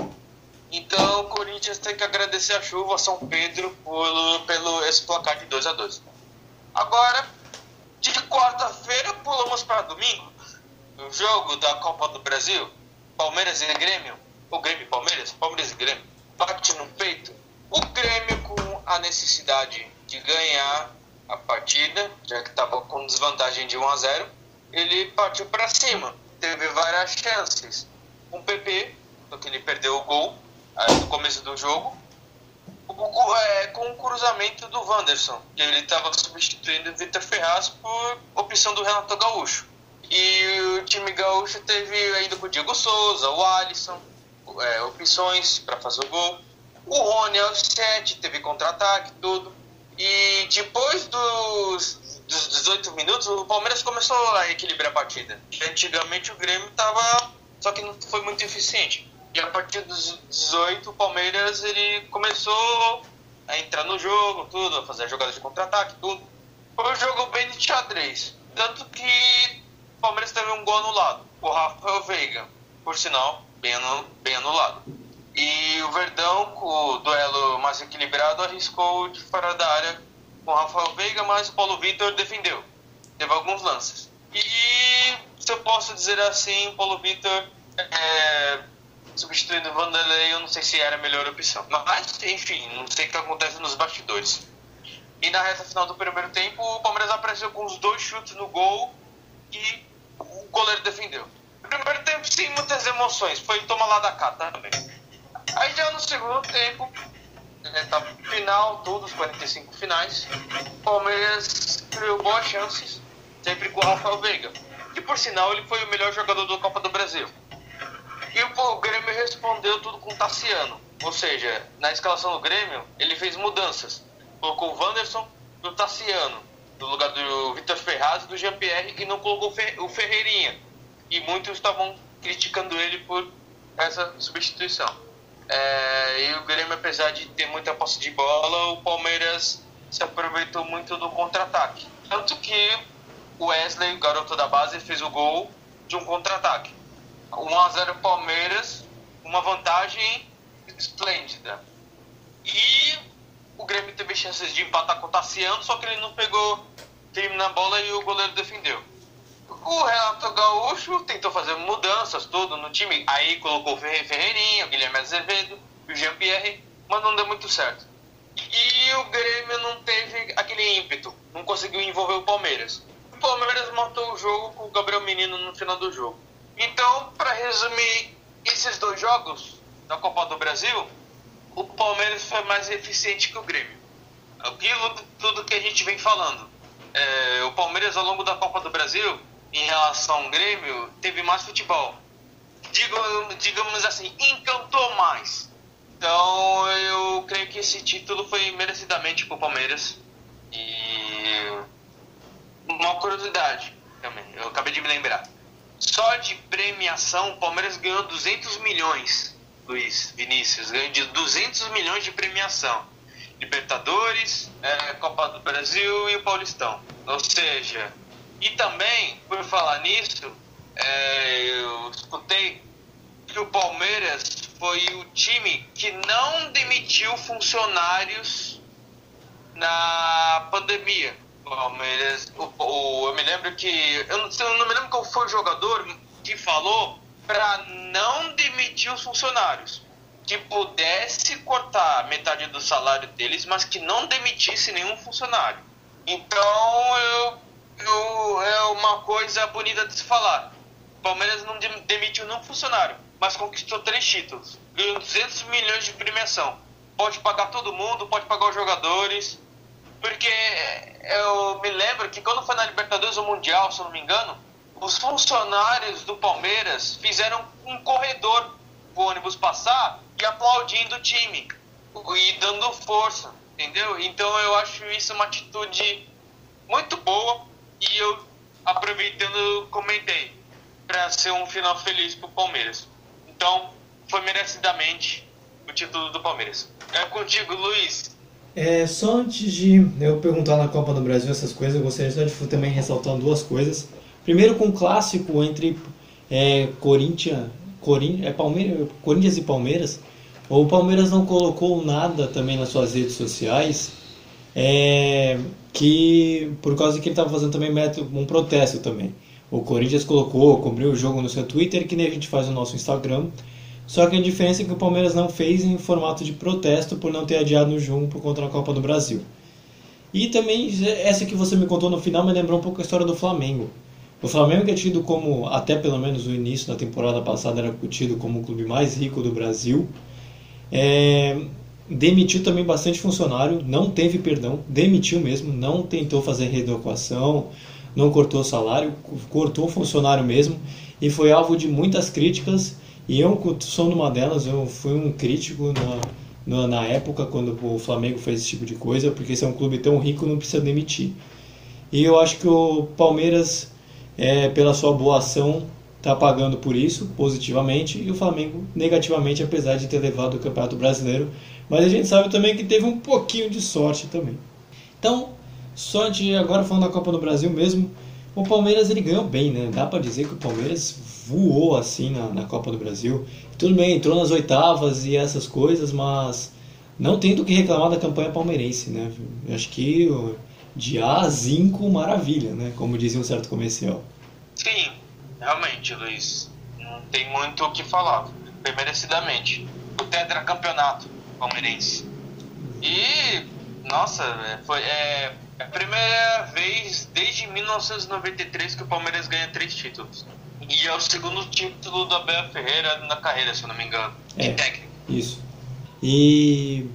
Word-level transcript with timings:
Então 0.72 1.22
o 1.22 1.30
Corinthians 1.30 1.78
tem 1.78 1.96
que 1.96 2.04
agradecer 2.04 2.54
a 2.54 2.62
chuva, 2.62 2.98
São 2.98 3.18
Pedro, 3.28 3.70
pelo, 3.84 4.40
pelo 4.42 4.86
esse 4.86 5.04
placar 5.04 5.38
de 5.40 5.46
2 5.46 5.68
a 5.68 5.74
2 5.74 6.15
Agora, 6.76 7.26
de 8.02 8.12
quarta-feira 8.28 9.14
pulamos 9.24 9.64
para 9.64 9.84
domingo, 9.84 10.30
o 10.98 11.10
jogo 11.10 11.56
da 11.56 11.76
Copa 11.76 12.10
do 12.10 12.20
Brasil, 12.20 12.70
Palmeiras 13.16 13.62
e 13.62 13.74
Grêmio, 13.76 14.14
o 14.52 14.60
Grêmio 14.60 14.84
e 14.84 14.90
Palmeiras, 14.90 15.32
Palmeiras 15.32 15.72
e 15.72 15.76
Grêmio, 15.76 16.04
bate 16.38 16.74
no 16.74 16.86
peito. 16.88 17.34
O 17.72 17.80
Grêmio 17.80 18.42
com 18.44 18.84
a 18.86 19.00
necessidade 19.00 19.90
de 20.06 20.20
ganhar 20.20 20.92
a 21.30 21.38
partida, 21.38 22.12
já 22.26 22.44
que 22.44 22.50
estava 22.50 22.82
com 22.82 23.08
desvantagem 23.08 23.68
de 23.68 23.78
1 23.78 23.90
a 23.90 23.96
0 23.96 24.30
ele 24.74 25.12
partiu 25.12 25.46
para 25.46 25.70
cima, 25.70 26.14
teve 26.42 26.68
várias 26.68 27.12
chances. 27.12 27.88
Um 28.34 28.42
PP, 28.44 28.94
porque 29.30 29.48
ele 29.48 29.60
perdeu 29.60 29.96
o 29.96 30.04
gol 30.04 30.38
no 31.00 31.08
começo 31.08 31.42
do 31.42 31.56
jogo, 31.56 31.98
o, 32.98 33.36
é, 33.36 33.68
com 33.68 33.92
o 33.92 33.96
cruzamento 33.96 34.68
do 34.68 34.82
Wanderson, 34.82 35.42
que 35.56 35.62
ele 35.62 35.80
estava 35.80 36.12
substituindo 36.14 36.92
o 36.92 36.96
Vitor 36.96 37.22
Ferraz 37.22 37.70
por 37.70 38.20
opção 38.36 38.74
do 38.74 38.84
Renato 38.84 39.16
Gaúcho. 39.18 39.68
E 40.10 40.60
o 40.80 40.86
time 40.86 41.12
gaúcho 41.12 41.60
teve 41.62 41.96
ainda 42.16 42.36
com 42.36 42.46
o 42.46 42.50
Diego 42.50 42.76
Souza, 42.76 43.30
o 43.30 43.44
Alisson, 43.44 44.00
é, 44.60 44.82
opções 44.84 45.60
para 45.60 45.78
fazer 45.78 46.06
o 46.06 46.10
gol. 46.10 46.40
O 46.86 46.96
Rony 46.96 47.40
aos 47.40 47.60
7 47.60 48.18
teve 48.18 48.40
contra-ataque, 48.40 49.12
tudo. 49.20 49.54
E 49.98 50.48
depois 50.52 51.08
dos 51.08 52.06
dos 52.28 52.50
18 52.50 52.92
minutos, 52.94 53.28
o 53.28 53.46
Palmeiras 53.46 53.84
começou 53.84 54.18
a 54.36 54.50
equilibrar 54.50 54.90
a 54.92 54.94
partida. 54.94 55.40
Antigamente 55.70 56.32
o 56.32 56.36
Grêmio 56.36 56.68
estava. 56.68 57.32
Só 57.60 57.72
que 57.72 57.82
não 57.82 57.94
foi 58.02 58.22
muito 58.22 58.44
eficiente. 58.44 59.10
E 59.36 59.40
a 59.42 59.48
partir 59.48 59.82
dos 59.82 60.18
18, 60.30 60.90
o 60.90 60.94
Palmeiras 60.94 61.62
ele 61.62 62.08
começou 62.08 63.04
a 63.46 63.60
entrar 63.60 63.84
no 63.84 64.00
jogo, 64.00 64.46
tudo, 64.46 64.78
a 64.78 64.86
fazer 64.86 65.10
jogadas 65.10 65.36
de 65.36 65.42
contra-ataque, 65.42 65.96
tudo. 66.00 66.24
Foi 66.74 66.90
um 66.90 66.96
jogo 66.96 67.26
bem 67.26 67.50
de 67.50 67.62
xadrez. 67.62 68.34
Tanto 68.56 68.86
que 68.86 69.04
o 69.98 70.00
Palmeiras 70.00 70.32
teve 70.32 70.50
um 70.52 70.64
gol 70.64 70.78
anulado. 70.78 71.26
O 71.42 71.50
Rafael 71.50 72.04
Veiga, 72.04 72.48
por 72.82 72.98
sinal, 72.98 73.44
bem, 73.58 73.74
bem 74.22 74.36
anulado. 74.36 74.82
E 75.36 75.82
o 75.82 75.92
Verdão, 75.92 76.52
com 76.52 76.94
o 76.94 76.98
duelo 77.00 77.60
mais 77.60 77.82
equilibrado, 77.82 78.42
arriscou 78.42 79.10
de 79.10 79.22
fora 79.22 79.54
da 79.56 79.68
área 79.68 80.02
com 80.46 80.52
o 80.52 80.56
Rafael 80.56 80.96
Veiga, 80.96 81.24
mas 81.24 81.50
o 81.50 81.54
Paulo 81.54 81.78
Vitor 81.80 82.14
defendeu. 82.16 82.64
Teve 83.18 83.34
alguns 83.34 83.62
lances. 83.62 84.10
E 84.34 84.40
se 85.38 85.52
eu 85.52 85.58
posso 85.58 85.94
dizer 85.94 86.18
assim, 86.22 86.70
o 86.70 86.76
Paulo 86.76 87.00
Vitor 87.00 87.44
é, 87.78 88.64
substituindo 89.16 89.70
o 89.70 89.74
Vanderlei, 89.74 90.34
eu 90.34 90.40
não 90.40 90.48
sei 90.48 90.62
se 90.62 90.80
era 90.80 90.96
a 90.96 91.00
melhor 91.00 91.28
opção. 91.28 91.66
Mas, 91.70 92.22
enfim, 92.24 92.70
não 92.76 92.86
sei 92.88 93.08
o 93.08 93.10
que 93.12 93.18
acontece 93.18 93.60
nos 93.60 93.76
bastidores. 93.76 94.48
E 95.22 95.30
na 95.30 95.42
reta 95.42 95.64
final 95.64 95.88
do 95.88 95.96
primeiro 95.96 96.30
tempo, 96.30 96.62
o 96.62 96.80
Palmeiras 96.82 97.10
apareceu 97.10 97.52
com 97.52 97.66
os 97.66 97.78
dois 97.78 98.02
chutes 98.02 98.36
no 98.36 98.48
gol 98.48 98.94
e 99.52 99.84
o 100.20 100.48
goleiro 100.52 100.82
defendeu. 100.84 101.28
No 101.64 101.70
primeiro 101.70 102.04
tempo, 102.04 102.32
sim, 102.32 102.48
muitas 102.50 102.86
emoções. 102.86 103.40
Foi 103.40 103.60
tomar 103.64 103.86
lá 103.86 104.00
da 104.00 104.12
cá 104.12 104.32
também. 104.32 104.72
Aí 105.56 105.74
já 105.76 105.92
no 105.92 106.00
segundo 106.00 106.42
tempo, 106.42 106.92
etapa 107.64 108.08
final, 108.30 108.84
todos 108.84 109.12
os 109.12 109.18
45 109.18 109.74
finais, 109.74 110.28
o 110.68 110.84
Palmeiras 110.84 111.84
criou 111.92 112.22
boas 112.22 112.46
chances, 112.46 113.02
sempre 113.42 113.70
com 113.70 113.80
o 113.80 113.84
Rafael 113.84 114.20
Veiga. 114.20 114.52
E 114.96 115.02
por 115.02 115.18
sinal, 115.18 115.54
ele 115.54 115.66
foi 115.68 115.84
o 115.84 115.90
melhor 115.90 116.14
jogador 116.14 116.46
da 116.46 116.58
Copa 116.58 116.80
do 116.80 116.90
Brasil. 116.90 117.28
E 118.36 118.44
o 118.44 118.76
Grêmio 118.82 119.16
respondeu 119.16 119.82
tudo 119.82 119.98
com 120.00 120.12
o 120.12 120.18
Tassiano. 120.18 120.78
Ou 121.02 121.12
seja, 121.14 121.66
na 121.80 121.94
escalação 121.94 122.34
do 122.34 122.42
Grêmio, 122.42 122.84
ele 123.00 123.16
fez 123.16 123.38
mudanças. 123.38 124.04
Colocou 124.42 124.76
o 124.76 124.78
Wanderson 124.78 125.26
e 125.64 125.68
o 125.68 125.72
Tassiano, 125.72 126.44
no 126.78 126.88
lugar 126.88 127.14
do 127.14 127.54
Vitor 127.54 127.78
Ferraz 127.78 128.26
e 128.26 128.28
do 128.28 128.36
Jean-Pierre, 128.36 128.94
e 128.98 129.06
não 129.06 129.20
colocou 129.20 129.56
o 129.80 129.88
Ferreirinha. 129.88 130.60
E 131.10 131.22
muitos 131.22 131.54
estavam 131.54 131.96
criticando 132.22 132.76
ele 132.76 132.98
por 133.06 133.26
essa 133.78 134.14
substituição. 134.20 134.94
É, 135.48 136.30
e 136.30 136.34
o 136.34 136.44
Grêmio, 136.44 136.74
apesar 136.74 137.12
de 137.12 137.28
ter 137.28 137.46
muita 137.46 137.74
posse 137.74 138.00
de 138.00 138.12
bola, 138.12 138.74
o 138.74 138.82
Palmeiras 138.82 139.64
se 139.90 140.04
aproveitou 140.04 140.66
muito 140.66 140.98
do 140.98 141.10
contra-ataque. 141.10 141.88
Tanto 142.10 142.36
que 142.38 142.80
o 143.40 143.46
Wesley, 143.46 143.96
o 143.96 144.00
garoto 144.00 144.36
da 144.36 144.48
base, 144.48 144.78
fez 144.82 145.02
o 145.02 145.10
gol 145.10 145.50
de 145.88 145.96
um 145.96 146.04
contra-ataque. 146.04 146.75
1 147.38 147.60
a 147.60 147.70
0 147.70 147.96
Palmeiras, 147.96 148.84
uma 149.24 149.42
vantagem 149.42 150.28
esplêndida. 150.78 151.64
E 152.44 152.98
o 153.58 153.66
Grêmio 153.66 153.96
teve 153.96 154.16
chances 154.16 154.54
de 154.54 154.62
empatar 154.62 155.00
com 155.00 155.08
o 155.08 155.10
Tassiano, 155.10 155.64
só 155.64 155.78
que 155.78 155.86
ele 155.86 156.02
não 156.02 156.14
pegou 156.14 156.66
firme 157.14 157.36
na 157.38 157.50
bola 157.50 157.80
e 157.82 157.92
o 157.94 158.02
goleiro 158.02 158.34
defendeu. 158.34 158.82
O 159.50 159.84
Renato 159.84 160.32
Gaúcho 160.32 161.00
tentou 161.02 161.32
fazer 161.32 161.56
mudanças 161.56 162.26
tudo 162.26 162.58
no 162.58 162.70
time, 162.72 163.04
aí 163.08 163.40
colocou 163.40 163.76
o 163.76 163.78
Ferreirinha, 163.78 164.66
o 164.66 164.70
Guilherme 164.70 165.00
Azevedo 165.00 165.58
e 165.88 165.94
o 165.94 165.96
Jean-Pierre, 165.96 166.64
mas 166.88 167.04
não 167.04 167.16
deu 167.16 167.26
muito 167.28 167.48
certo. 167.50 167.86
E 168.38 168.96
o 168.96 169.06
Grêmio 169.06 169.58
não 169.60 169.82
teve 169.84 170.34
aquele 170.36 170.80
ímpeto, 170.80 171.14
não 171.34 171.44
conseguiu 171.44 171.82
envolver 171.82 172.16
o 172.16 172.24
Palmeiras. 172.24 172.84
O 173.14 173.18
Palmeiras 173.18 173.72
matou 173.74 174.14
o 174.14 174.18
jogo 174.18 174.54
com 174.54 174.66
o 174.66 174.72
Gabriel 174.72 175.02
Menino 175.02 175.38
no 175.38 175.56
final 175.56 175.78
do 175.78 175.92
jogo. 175.92 176.20
Então, 176.58 177.14
para 177.18 177.32
resumir 177.34 178.18
esses 178.46 178.78
dois 178.78 179.00
jogos 179.00 179.60
da 179.88 179.98
Copa 179.98 180.26
do 180.28 180.38
Brasil, 180.38 180.88
o 181.56 181.64
Palmeiras 181.64 182.24
foi 182.26 182.44
mais 182.44 182.70
eficiente 182.70 183.30
que 183.30 183.38
o 183.38 183.44
Grêmio. 183.44 183.76
Aquilo 184.40 184.96
tudo 185.20 185.44
que 185.46 185.54
a 185.54 185.60
gente 185.60 185.84
vem 185.84 185.98
falando. 185.98 186.50
É, 186.94 187.44
o 187.44 187.54
Palmeiras, 187.54 187.98
ao 187.98 188.06
longo 188.06 188.24
da 188.24 188.36
Copa 188.36 188.62
do 188.62 188.70
Brasil, 188.70 189.20
em 189.52 189.66
relação 189.66 190.16
ao 190.24 190.30
Grêmio, 190.30 190.90
teve 191.02 191.22
mais 191.24 191.44
futebol. 191.44 191.96
Digo, 192.72 192.98
digamos 193.40 193.86
assim, 193.86 194.14
encantou 194.20 194.96
mais. 194.96 195.50
Então, 195.98 196.68
eu 196.70 197.24
creio 197.24 197.48
que 197.48 197.60
esse 197.60 197.82
título 197.82 198.28
foi 198.28 198.52
merecidamente 198.52 199.26
para 199.26 199.36
o 199.36 199.40
Palmeiras. 199.40 199.98
E 200.52 201.66
uma 202.68 202.96
curiosidade 202.96 203.74
também, 204.02 204.26
eu 204.36 204.48
acabei 204.48 204.74
de 204.74 204.82
me 204.82 204.88
lembrar. 204.88 205.35
Só 205.92 206.18
de 206.18 206.36
premiação, 206.50 207.32
o 207.32 207.38
Palmeiras 207.38 207.78
ganhou 207.78 208.04
200 208.04 208.58
milhões, 208.58 209.36
Luiz 209.68 210.12
Vinícius, 210.16 210.72
ganhou 210.72 210.92
de 210.92 211.04
200 211.06 211.70
milhões 211.70 212.04
de 212.04 212.12
premiação. 212.12 212.86
Libertadores, 213.40 214.52
é, 214.62 214.94
Copa 214.96 215.30
do 215.30 215.40
Brasil 215.42 216.10
e 216.10 216.16
o 216.16 216.24
Paulistão. 216.24 216.82
Ou 217.06 217.20
seja, 217.20 217.94
e 218.42 218.50
também, 218.52 219.20
por 219.28 219.44
falar 219.44 219.80
nisso, 219.80 220.36
é, 220.76 221.42
eu 221.44 221.92
escutei 221.92 222.62
que 223.28 223.40
o 223.40 223.46
Palmeiras 223.48 224.24
foi 224.60 224.86
o 224.96 225.06
time 225.12 225.70
que 225.74 225.92
não 225.92 226.52
demitiu 226.52 227.16
funcionários 227.18 228.62
na 229.54 230.48
pandemia. 230.52 231.25
Palmeiras, 231.46 232.34
o, 232.38 232.64
o, 232.64 233.08
eu 233.08 233.16
me 233.16 233.22
lembro 233.22 233.56
que. 233.56 234.06
Eu 234.10 234.18
não, 234.18 234.30
eu 234.30 234.58
não 234.58 234.68
me 234.68 234.74
lembro 234.74 234.90
qual 234.90 235.06
foi 235.06 235.26
o 235.26 235.30
jogador 235.30 235.88
que 236.24 236.36
falou 236.36 237.00
para 237.28 237.58
não 237.92 238.36
demitir 238.36 238.92
os 238.92 239.04
funcionários. 239.04 239.82
Que 240.26 240.40
pudesse 240.40 241.38
cortar 241.42 242.08
metade 242.08 242.48
do 242.48 242.60
salário 242.60 243.08
deles, 243.10 243.46
mas 243.46 243.64
que 243.64 243.80
não 243.80 244.08
demitisse 244.08 244.72
nenhum 244.72 244.98
funcionário. 244.98 245.60
Então, 246.08 246.98
eu, 246.98 247.38
eu, 247.78 248.42
é 248.42 248.62
uma 248.72 249.02
coisa 249.02 249.46
bonita 249.48 249.88
de 249.88 249.94
se 249.94 250.04
falar. 250.04 250.52
O 250.98 251.02
Palmeiras 251.04 251.44
não 251.46 251.60
demitiu 251.86 252.26
nenhum 252.26 252.44
funcionário, 252.44 252.96
mas 253.20 253.38
conquistou 253.38 253.80
três 253.80 254.04
títulos. 254.04 254.58
Ganhou 254.74 254.98
200 254.98 255.44
milhões 255.44 255.86
de 255.86 255.94
premiação. 255.94 256.58
Pode 256.98 257.20
pagar 257.20 257.48
todo 257.48 257.74
mundo, 257.74 258.08
pode 258.08 258.26
pagar 258.26 258.50
os 258.50 258.56
jogadores 258.56 259.40
porque 260.06 260.32
eu 261.02 261.60
me 261.62 261.70
lembro 261.72 262.08
que 262.12 262.22
quando 262.22 262.46
foi 262.46 262.54
na 262.54 262.66
Libertadores 262.66 263.18
ou 263.18 263.26
Mundial, 263.26 263.72
se 263.72 263.80
eu 263.80 263.86
não 263.86 263.92
me 263.92 264.00
engano, 264.00 264.38
os 264.80 265.00
funcionários 265.00 266.04
do 266.04 266.16
Palmeiras 266.18 266.98
fizeram 266.98 267.44
um 267.66 267.80
corredor 267.80 268.56
o 268.96 269.02
ônibus 269.02 269.36
passar 269.36 270.00
e 270.22 270.26
aplaudindo 270.26 270.96
o 270.96 271.02
time 271.02 271.48
e 272.16 272.32
dando 272.34 272.72
força, 272.74 273.34
entendeu? 273.54 274.00
Então 274.00 274.40
eu 274.42 274.56
acho 274.58 274.86
isso 274.92 275.12
uma 275.12 275.26
atitude 275.26 276.08
muito 276.68 276.98
boa 276.98 277.42
e 277.82 277.98
eu 277.98 278.24
aproveitando 278.64 279.68
comentei 279.72 280.40
para 280.86 281.10
ser 281.10 281.32
um 281.32 281.48
final 281.48 281.80
feliz 281.80 282.14
para 282.14 282.28
o 282.28 282.32
Palmeiras. 282.32 282.88
Então 283.28 283.74
foi 284.08 284.22
merecidamente 284.22 285.28
o 285.68 285.74
título 285.74 286.12
do 286.12 286.22
Palmeiras. 286.22 286.70
É 286.94 287.06
contigo, 287.06 287.56
Luiz. 287.56 288.15
É, 288.56 288.88
só 288.88 289.18
antes 289.18 289.52
de 289.52 289.86
eu 290.00 290.18
perguntar 290.18 290.56
na 290.56 290.70
Copa 290.70 290.94
do 290.94 291.02
Brasil 291.02 291.30
essas 291.30 291.52
coisas, 291.52 291.76
eu 291.76 291.84
gostaria 291.84 292.12
só 292.12 292.24
de 292.24 292.32
também 292.48 292.72
ressaltar 292.72 293.18
duas 293.18 293.44
coisas. 293.44 293.88
Primeiro, 294.24 294.56
com 294.56 294.70
o 294.70 294.72
clássico 294.72 295.44
entre 295.44 295.78
é, 296.32 296.70
Corinthians, 296.80 297.48
Corin, 297.82 298.22
é 298.24 298.32
Palmeiras, 298.32 298.88
Corinthians 299.02 299.38
e 299.38 299.42
Palmeiras, 299.42 300.00
o 300.50 300.66
Palmeiras 300.66 301.12
não 301.12 301.26
colocou 301.26 301.84
nada 301.84 302.28
também 302.28 302.58
nas 302.58 302.70
suas 302.70 302.94
redes 302.94 303.14
sociais, 303.14 303.92
é, 304.56 305.38
que 305.74 306.52
por 306.62 306.76
causa 306.76 307.00
que 307.00 307.10
ele 307.10 307.14
estava 307.14 307.30
fazendo 307.30 307.52
também 307.52 307.72
um 308.14 308.26
protesto 308.26 308.80
também. 308.80 309.14
O 309.52 309.60
Corinthians 309.60 310.04
colocou, 310.04 310.58
cobriu 310.60 310.92
o 310.92 310.96
jogo 310.96 311.22
no 311.22 311.30
seu 311.30 311.44
Twitter, 311.44 311.88
que 311.88 311.96
nem 311.96 312.08
a 312.08 312.10
gente 312.10 312.28
faz 312.28 312.48
no 312.48 312.54
nosso 312.54 312.76
Instagram. 312.76 313.28
Só 313.88 314.08
que 314.08 314.16
a 314.16 314.22
diferença 314.22 314.62
é 314.62 314.66
que 314.66 314.72
o 314.72 314.76
Palmeiras 314.76 315.14
não 315.14 315.30
fez 315.30 315.64
em 315.64 315.78
formato 315.78 316.24
de 316.24 316.34
protesto 316.34 316.96
por 316.96 317.14
não 317.14 317.26
ter 317.26 317.38
adiado 317.38 317.72
o 317.72 317.80
jogo 317.80 318.08
contra 318.20 318.46
a 318.46 318.50
Copa 318.50 318.74
do 318.74 318.82
Brasil. 318.82 319.22
E 320.14 320.28
também, 320.30 320.72
essa 321.04 321.26
que 321.26 321.36
você 321.36 321.56
me 321.56 321.66
contou 321.66 321.90
no 321.90 322.00
final 322.00 322.26
me 322.26 322.32
lembrou 322.32 322.60
um 322.60 322.62
pouco 322.62 322.80
a 322.80 322.84
história 322.84 323.06
do 323.06 323.16
Flamengo. 323.16 323.70
O 324.22 324.28
Flamengo 324.28 324.70
é 324.72 324.74
tido 324.74 325.02
como, 325.02 325.46
até 325.48 325.76
pelo 325.76 326.00
menos 326.00 326.26
o 326.26 326.32
início 326.32 326.68
da 326.68 326.76
temporada 326.76 327.22
passada, 327.22 327.60
era 327.62 327.76
tido 327.90 328.16
como 328.16 328.40
o 328.40 328.44
clube 328.44 328.66
mais 328.66 328.98
rico 328.98 329.22
do 329.22 329.32
Brasil. 329.32 329.88
É, 330.72 331.38
demitiu 331.90 332.42
também 332.42 332.64
bastante 332.64 333.00
funcionário, 333.00 333.62
não 333.68 333.90
teve 333.90 334.18
perdão, 334.18 334.62
demitiu 334.68 335.20
mesmo, 335.20 335.54
não 335.54 335.84
tentou 335.84 336.22
fazer 336.22 336.46
reeducação, 336.46 337.48
não 337.96 338.10
cortou 338.10 338.44
salário, 338.44 338.94
cortou 339.30 339.68
funcionário 339.68 340.24
mesmo 340.24 340.58
e 341.02 341.10
foi 341.10 341.32
alvo 341.32 341.56
de 341.56 341.68
muitas 341.68 342.10
críticas 342.10 342.78
e 343.08 343.20
eu 343.20 343.58
sou 343.60 343.90
numa 343.90 344.10
delas, 344.10 344.48
eu 344.48 344.66
fui 344.66 344.94
um 344.94 345.12
crítico 345.12 345.72
na, 345.74 346.02
na, 346.46 346.68
na, 346.68 346.86
época 346.86 347.26
quando 347.26 347.58
o 347.62 347.78
Flamengo 347.78 348.18
fez 348.18 348.42
esse 348.42 348.50
tipo 348.50 348.66
de 348.66 348.76
coisa, 348.76 349.12
porque 349.12 349.34
esse 349.34 349.46
é 349.46 349.48
um 349.48 349.54
clube 349.54 349.78
tão 349.78 350.00
rico, 350.00 350.26
não 350.26 350.38
precisa 350.38 350.62
demitir. 350.62 351.12
E 351.92 352.04
eu 352.04 352.20
acho 352.20 352.38
que 352.38 352.48
o 352.48 352.88
Palmeiras, 352.98 353.72
é, 354.18 354.50
pela 354.50 354.74
sua 354.74 354.92
boa 354.94 355.20
ação, 355.20 355.64
está 355.98 356.16
pagando 356.16 356.58
por 356.58 356.76
isso, 356.76 357.10
positivamente, 357.18 358.00
e 358.00 358.12
o 358.12 358.16
Flamengo 358.16 358.64
negativamente, 358.76 359.42
apesar 359.42 359.78
de 359.78 359.88
ter 359.88 360.00
levado 360.00 360.36
o 360.36 360.40
Campeonato 360.40 360.76
Brasileiro. 360.76 361.30
Mas 361.70 361.84
a 361.84 361.90
gente 361.90 362.08
sabe 362.08 362.30
também 362.30 362.56
que 362.56 362.64
teve 362.64 362.86
um 362.86 363.00
pouquinho 363.00 363.50
de 363.50 363.60
sorte 363.60 364.08
também. 364.08 364.38
Então, 365.00 365.30
de 366.12 366.36
agora 366.36 366.64
falando 366.64 366.84
da 366.84 366.90
Copa 366.90 367.12
do 367.12 367.20
Brasil 367.20 367.50
mesmo, 367.50 367.90
O 368.36 368.44
Palmeiras 368.44 368.90
ele 368.90 369.00
ganhou 369.00 369.24
bem, 369.24 369.50
né? 369.52 369.72
Dá 369.74 369.86
para 369.86 370.00
dizer 370.00 370.28
que 370.28 370.34
o 370.34 370.38
Palmeiras 370.38 370.96
voou 371.26 371.78
assim 371.78 372.10
na, 372.10 372.28
na 372.28 372.44
Copa 372.44 372.70
do 372.70 372.78
Brasil. 372.78 373.26
Tudo 373.58 373.74
bem, 373.74 373.96
entrou 373.96 374.16
nas 374.16 374.30
oitavas 374.30 375.06
e 375.06 375.16
essas 375.16 375.48
coisas, 375.48 375.94
mas 375.94 376.52
não 377.00 377.18
tem 377.18 377.34
do 377.34 377.46
que 377.46 377.54
reclamar 377.54 377.90
da 377.90 377.98
campanha 377.98 378.30
palmeirense, 378.32 378.90
né? 378.90 379.12
Eu 379.48 379.56
acho 379.56 379.70
que 379.70 380.10
de 380.76 381.02
A 381.02 381.22
a 381.22 381.30
Zinco, 381.30 381.90
maravilha, 381.90 382.54
né? 382.54 382.74
Como 382.76 382.98
dizia 382.98 383.20
um 383.20 383.24
certo 383.24 383.48
comercial. 383.48 384.04
Sim, 384.56 384.92
realmente, 385.40 385.96
Luiz. 385.96 386.52
Não 386.78 387.02
tem 387.12 387.32
muito 387.32 387.64
o 387.64 387.72
que 387.72 387.84
falar. 387.84 388.28
Foi 388.62 388.76
merecidamente. 388.76 389.66
O 390.00 390.04
tetracampeonato 390.04 391.08
palmeirense. 391.40 392.06
E, 392.82 393.46
nossa, 393.88 394.24
é, 394.24 394.60
foi 394.66 394.80
é, 394.80 395.34
a 395.60 395.66
primeira 395.66 396.52
vez 396.54 397.08
desde 397.14 397.48
1993 397.48 398.76
que 398.76 398.84
o 398.84 398.88
Palmeiras 398.88 399.28
ganha 399.28 399.48
três 399.48 399.74
títulos. 399.74 400.26
E 400.68 400.88
é 400.88 400.96
o 400.96 401.00
segundo 401.00 401.46
título 401.46 402.06
do 402.06 402.16
Abel 402.16 402.50
Ferreira 402.50 403.00
na 403.08 403.16
carreira, 403.18 403.54
se 403.54 403.64
eu 403.64 403.68
não 403.68 403.76
me 403.76 403.86
engano. 403.86 404.14
É, 404.38 404.50
técnico. 404.52 404.88
Isso. 405.08 405.40
E 406.02 406.88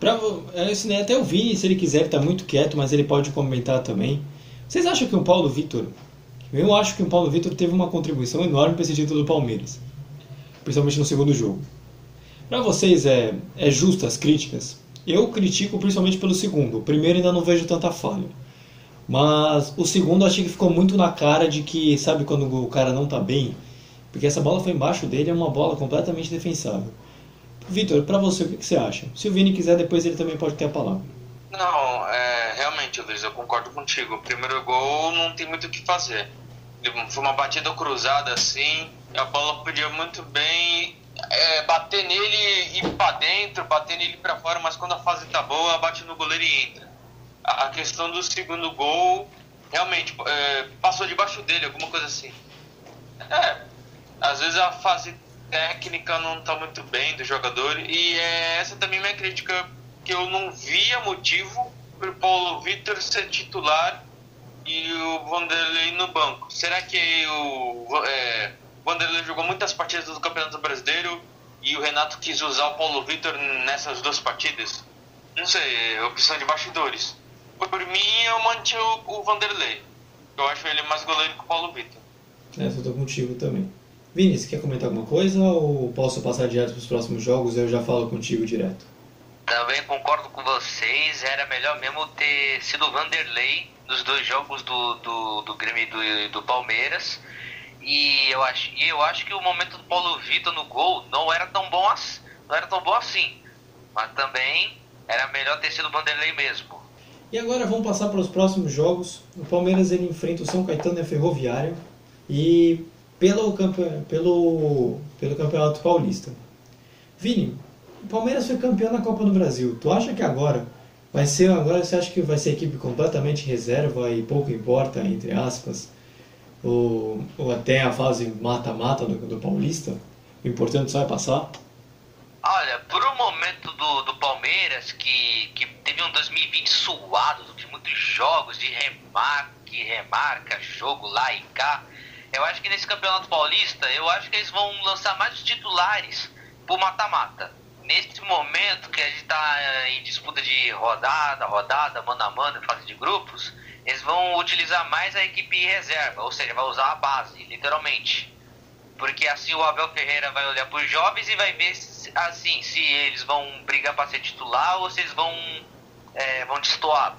pra, 0.00 0.18
assim, 0.70 0.88
né, 0.88 1.02
até 1.02 1.16
o 1.16 1.24
Vini, 1.24 1.56
se 1.56 1.66
ele 1.66 1.76
quiser, 1.76 2.00
ele 2.00 2.08
tá 2.08 2.20
muito 2.20 2.44
quieto, 2.44 2.76
mas 2.76 2.92
ele 2.92 3.04
pode 3.04 3.30
comentar 3.30 3.82
também. 3.82 4.22
Vocês 4.68 4.84
acham 4.86 5.06
que 5.06 5.16
o 5.16 5.22
Paulo 5.22 5.48
Vitor. 5.48 5.86
Eu 6.52 6.74
acho 6.74 6.96
que 6.96 7.02
o 7.02 7.06
Paulo 7.06 7.30
Vitor 7.30 7.54
teve 7.54 7.72
uma 7.72 7.88
contribuição 7.88 8.42
enorme 8.44 8.74
para 8.74 8.82
esse 8.82 8.94
título 8.94 9.20
do 9.20 9.26
Palmeiras. 9.26 9.80
Principalmente 10.64 10.98
no 10.98 11.04
segundo 11.04 11.32
jogo. 11.32 11.60
Para 12.48 12.60
vocês 12.60 13.06
é, 13.06 13.34
é 13.56 13.70
justo 13.70 14.06
as 14.06 14.16
críticas? 14.16 14.78
Eu 15.06 15.28
critico 15.28 15.78
principalmente 15.78 16.18
pelo 16.18 16.34
segundo. 16.34 16.78
O 16.78 16.82
primeiro 16.82 17.18
ainda 17.18 17.32
não 17.32 17.42
vejo 17.42 17.64
tanta 17.66 17.92
falha. 17.92 18.28
Mas 19.08 19.72
o 19.76 19.84
segundo 19.84 20.26
achei 20.26 20.42
que 20.42 20.50
ficou 20.50 20.68
muito 20.68 20.96
na 20.96 21.12
cara 21.12 21.48
de 21.48 21.62
que, 21.62 21.96
sabe 21.96 22.24
quando 22.24 22.64
o 22.64 22.68
cara 22.68 22.92
não 22.92 23.06
tá 23.06 23.20
bem? 23.20 23.56
Porque 24.10 24.26
essa 24.26 24.40
bola 24.40 24.60
foi 24.60 24.72
embaixo 24.72 25.06
dele, 25.06 25.30
é 25.30 25.32
uma 25.32 25.50
bola 25.50 25.76
completamente 25.76 26.28
defensável. 26.28 26.92
Vitor, 27.68 28.02
para 28.02 28.18
você, 28.18 28.44
o 28.44 28.48
que, 28.48 28.56
que, 28.56 28.66
você 28.66 28.76
acha? 28.76 29.06
Se 29.14 29.28
o 29.28 29.32
Vini 29.32 29.52
quiser, 29.52 29.76
depois 29.76 30.04
ele 30.04 30.16
também 30.16 30.36
pode 30.36 30.54
ter 30.54 30.64
a 30.64 30.68
palavra. 30.68 31.02
Não, 31.50 32.08
é, 32.08 32.54
realmente, 32.56 33.00
Luiz, 33.02 33.22
eu 33.22 33.30
concordo 33.30 33.70
contigo. 33.70 34.14
O 34.14 34.18
primeiro 34.18 34.62
gol 34.64 35.12
não 35.12 35.34
tem 35.34 35.46
muito 35.46 35.66
o 35.66 35.70
que 35.70 35.84
fazer. 35.84 36.28
Foi 37.08 37.22
uma 37.22 37.32
batida 37.32 37.72
cruzada 37.72 38.32
assim, 38.32 38.88
a 39.16 39.24
bola 39.24 39.64
podia 39.64 39.88
muito 39.90 40.22
bem 40.22 40.96
é, 41.30 41.62
bater 41.62 42.04
nele 42.04 42.78
e 42.78 42.90
pra 42.96 43.12
dentro, 43.12 43.64
bater 43.64 43.96
nele 43.96 44.16
para 44.18 44.36
fora, 44.36 44.58
mas 44.60 44.76
quando 44.76 44.92
a 44.92 44.98
fase 44.98 45.26
tá 45.26 45.42
boa, 45.42 45.78
bate 45.78 46.04
no 46.04 46.16
goleiro 46.16 46.44
e 46.44 46.62
entra. 46.64 46.88
A, 47.44 47.68
questão 47.68 48.10
do 48.10 48.22
segundo 48.22 48.72
gol, 48.72 49.30
realmente, 49.72 50.14
é, 50.26 50.68
passou 50.80 51.06
debaixo 51.06 51.42
dele, 51.42 51.66
alguma 51.66 51.88
coisa 51.88 52.06
assim. 52.06 52.32
É, 53.30 53.62
às 54.20 54.40
vezes 54.40 54.58
a 54.58 54.72
fase 54.72 55.14
técnica 55.50 56.18
não 56.18 56.42
tá 56.42 56.56
muito 56.56 56.82
bem 56.84 57.16
do 57.16 57.24
jogador, 57.24 57.78
e 57.78 58.18
é 58.18 58.58
essa 58.58 58.76
também 58.76 59.00
minha 59.00 59.14
crítica, 59.14 59.68
que 60.04 60.12
eu 60.12 60.28
não 60.28 60.50
via 60.52 61.00
motivo 61.00 61.72
pro 61.98 62.14
Paulo 62.14 62.60
Vitor 62.62 63.00
ser 63.00 63.28
titular 63.28 64.04
e 64.64 64.92
o 64.92 65.24
Vanderlei 65.26 65.92
no 65.92 66.08
banco. 66.08 66.52
Será 66.52 66.82
que 66.82 67.26
o. 67.26 68.04
É, 68.04 68.52
Vanderlei 68.86 69.24
jogou 69.24 69.42
muitas 69.42 69.72
partidas 69.72 70.04
do 70.04 70.20
Campeonato 70.20 70.58
Brasileiro 70.58 71.20
e 71.60 71.76
o 71.76 71.80
Renato 71.80 72.18
quis 72.18 72.40
usar 72.40 72.68
o 72.68 72.74
Paulo 72.74 73.04
Vitor 73.04 73.36
nessas 73.64 74.00
duas 74.00 74.20
partidas. 74.20 74.84
Não 75.36 75.44
sei, 75.44 76.00
opção 76.02 76.38
de 76.38 76.44
bastidores. 76.44 77.16
Por 77.58 77.80
mim, 77.88 78.22
eu 78.26 78.38
mantive 78.44 78.80
o, 79.06 79.24
Vanderlei. 79.24 79.82
Eu 80.38 80.46
acho 80.46 80.68
ele 80.68 80.82
mais 80.82 81.02
goleiro 81.02 81.34
que 81.34 81.40
o 81.40 81.46
Paulo 81.46 81.72
Vitor. 81.72 82.00
É, 82.56 82.66
eu 82.66 82.82
tô 82.84 82.92
contigo 82.92 83.34
também. 83.34 83.68
Vini, 84.14 84.38
você 84.38 84.46
quer 84.46 84.60
comentar 84.60 84.88
alguma 84.88 85.04
coisa 85.04 85.42
ou 85.42 85.92
posso 85.92 86.22
passar 86.22 86.46
direto 86.46 86.70
para 86.70 86.78
os 86.78 86.86
próximos 86.86 87.24
jogos? 87.24 87.56
Eu 87.56 87.68
já 87.68 87.82
falo 87.82 88.08
contigo 88.08 88.46
direto. 88.46 88.86
Também 89.46 89.82
concordo 89.82 90.28
com 90.28 90.44
vocês. 90.44 91.24
Era 91.24 91.44
melhor 91.46 91.80
mesmo 91.80 92.06
ter 92.08 92.62
sido 92.62 92.86
o 92.86 92.92
Vanderlei 92.92 93.68
nos 93.88 94.04
dois 94.04 94.24
jogos 94.24 94.62
do, 94.62 94.94
do, 94.96 95.42
do 95.42 95.54
Grêmio 95.54 95.82
e 95.82 96.28
do, 96.28 96.32
do 96.34 96.42
Palmeiras. 96.42 97.18
E 97.86 98.32
eu 98.32 98.42
acho, 98.42 98.72
e 98.76 98.88
eu 98.88 99.00
acho 99.00 99.24
que 99.24 99.32
o 99.32 99.40
momento 99.40 99.78
do 99.78 99.84
Paulo 99.84 100.18
Vitor 100.18 100.52
no 100.52 100.64
gol 100.64 101.04
não 101.12 101.32
era 101.32 101.46
tão 101.46 101.70
bom 101.70 101.88
assim, 101.88 102.20
não 102.48 102.56
era 102.56 102.66
tão 102.66 102.82
bom 102.82 102.92
assim. 102.92 103.36
Mas 103.94 104.10
também 104.12 104.76
era 105.06 105.28
melhor 105.28 105.60
ter 105.60 105.70
sido 105.70 105.86
o 105.86 105.92
Vanderlei 105.92 106.32
mesmo. 106.32 106.66
E 107.30 107.38
agora 107.38 107.64
vamos 107.64 107.86
passar 107.86 108.08
para 108.08 108.18
os 108.18 108.26
próximos 108.26 108.72
jogos. 108.72 109.22
O 109.36 109.44
Palmeiras 109.44 109.92
ele 109.92 110.08
enfrenta 110.08 110.42
o 110.42 110.46
São 110.46 110.66
Caetano 110.66 110.98
e 110.98 111.02
a 111.02 111.04
Ferroviária 111.04 111.76
e 112.28 112.84
pelo, 113.20 113.56
pelo, 114.08 115.00
pelo 115.20 115.36
Campeonato 115.36 115.78
Paulista. 115.80 116.32
Vini, 117.16 117.56
o 118.02 118.08
Palmeiras 118.08 118.48
foi 118.48 118.56
campeão 118.56 118.92
na 118.92 119.00
Copa 119.00 119.24
do 119.24 119.32
Brasil. 119.32 119.78
Tu 119.80 119.92
acha 119.92 120.12
que 120.12 120.24
agora 120.24 120.66
vai 121.12 121.24
ser 121.24 121.52
agora 121.52 121.84
você 121.84 121.94
acha 121.94 122.10
que 122.10 122.20
vai 122.20 122.36
ser 122.36 122.54
equipe 122.54 122.76
completamente 122.78 123.46
reserva 123.46 124.10
e 124.10 124.22
pouco 124.22 124.50
importa 124.50 125.00
entre 125.00 125.30
aspas? 125.30 125.88
Ou, 126.66 127.24
ou 127.38 127.52
até 127.52 127.82
a 127.82 127.92
fase 127.92 128.26
mata-mata 128.40 129.06
do, 129.06 129.14
do 129.26 129.38
Paulista? 129.38 129.92
O 130.44 130.48
importante 130.48 130.90
só 130.90 131.02
é 131.02 131.04
passar? 131.06 131.50
Olha, 132.42 132.78
por 132.88 133.04
um 133.04 133.16
momento 133.16 133.72
do, 133.72 134.02
do 134.02 134.14
Palmeiras, 134.16 134.92
que, 134.92 135.48
que 135.54 135.66
teve 135.66 136.02
um 136.02 136.10
2020 136.12 136.68
suado, 136.68 137.44
de 137.54 137.66
muitos 137.68 137.92
jogos, 137.98 138.58
de 138.58 138.66
remarque, 138.66 139.82
remarca, 139.82 140.60
jogo 140.60 141.08
lá 141.08 141.32
e 141.34 141.40
cá, 141.54 141.82
eu 142.32 142.44
acho 142.44 142.60
que 142.62 142.68
nesse 142.68 142.86
Campeonato 142.86 143.28
Paulista, 143.28 143.90
eu 143.92 144.08
acho 144.10 144.30
que 144.30 144.36
eles 144.36 144.50
vão 144.50 144.70
lançar 144.84 145.16
mais 145.18 145.42
titulares 145.42 146.30
pro 146.66 146.78
mata-mata. 146.78 147.52
Nesse 147.82 148.20
momento 148.20 148.90
que 148.90 149.00
a 149.00 149.08
gente 149.08 149.22
está 149.22 149.60
eh, 149.60 149.90
em 149.92 150.02
disputa 150.02 150.42
de 150.42 150.70
rodada, 150.70 151.46
rodada, 151.46 152.02
mano 152.02 152.22
a 152.22 152.30
mano, 152.30 152.62
fase 152.62 152.84
de 152.84 152.94
grupos, 152.94 153.52
eles 153.86 154.02
vão 154.02 154.36
utilizar 154.36 154.90
mais 154.90 155.14
a 155.14 155.24
equipe 155.24 155.64
reserva, 155.64 156.22
ou 156.22 156.32
seja, 156.32 156.52
vai 156.52 156.64
usar 156.64 156.90
a 156.90 156.96
base, 156.96 157.44
literalmente. 157.44 158.34
Porque 158.98 159.28
assim 159.28 159.54
o 159.54 159.62
Abel 159.62 159.88
Ferreira 159.90 160.32
vai 160.32 160.44
olhar 160.48 160.66
para 160.66 160.84
os 160.84 160.90
jovens 160.90 161.28
e 161.28 161.36
vai 161.36 161.52
ver 161.52 161.72
assim 162.14 162.62
se 162.62 162.82
eles 162.82 163.22
vão 163.22 163.62
brigar 163.64 163.94
para 163.94 164.08
ser 164.08 164.20
titular 164.20 164.78
ou 164.78 164.90
se 164.90 165.00
eles 165.00 165.12
vão 165.12 165.32
é, 166.14 166.44
vão 166.46 166.58
destoar. 166.60 167.14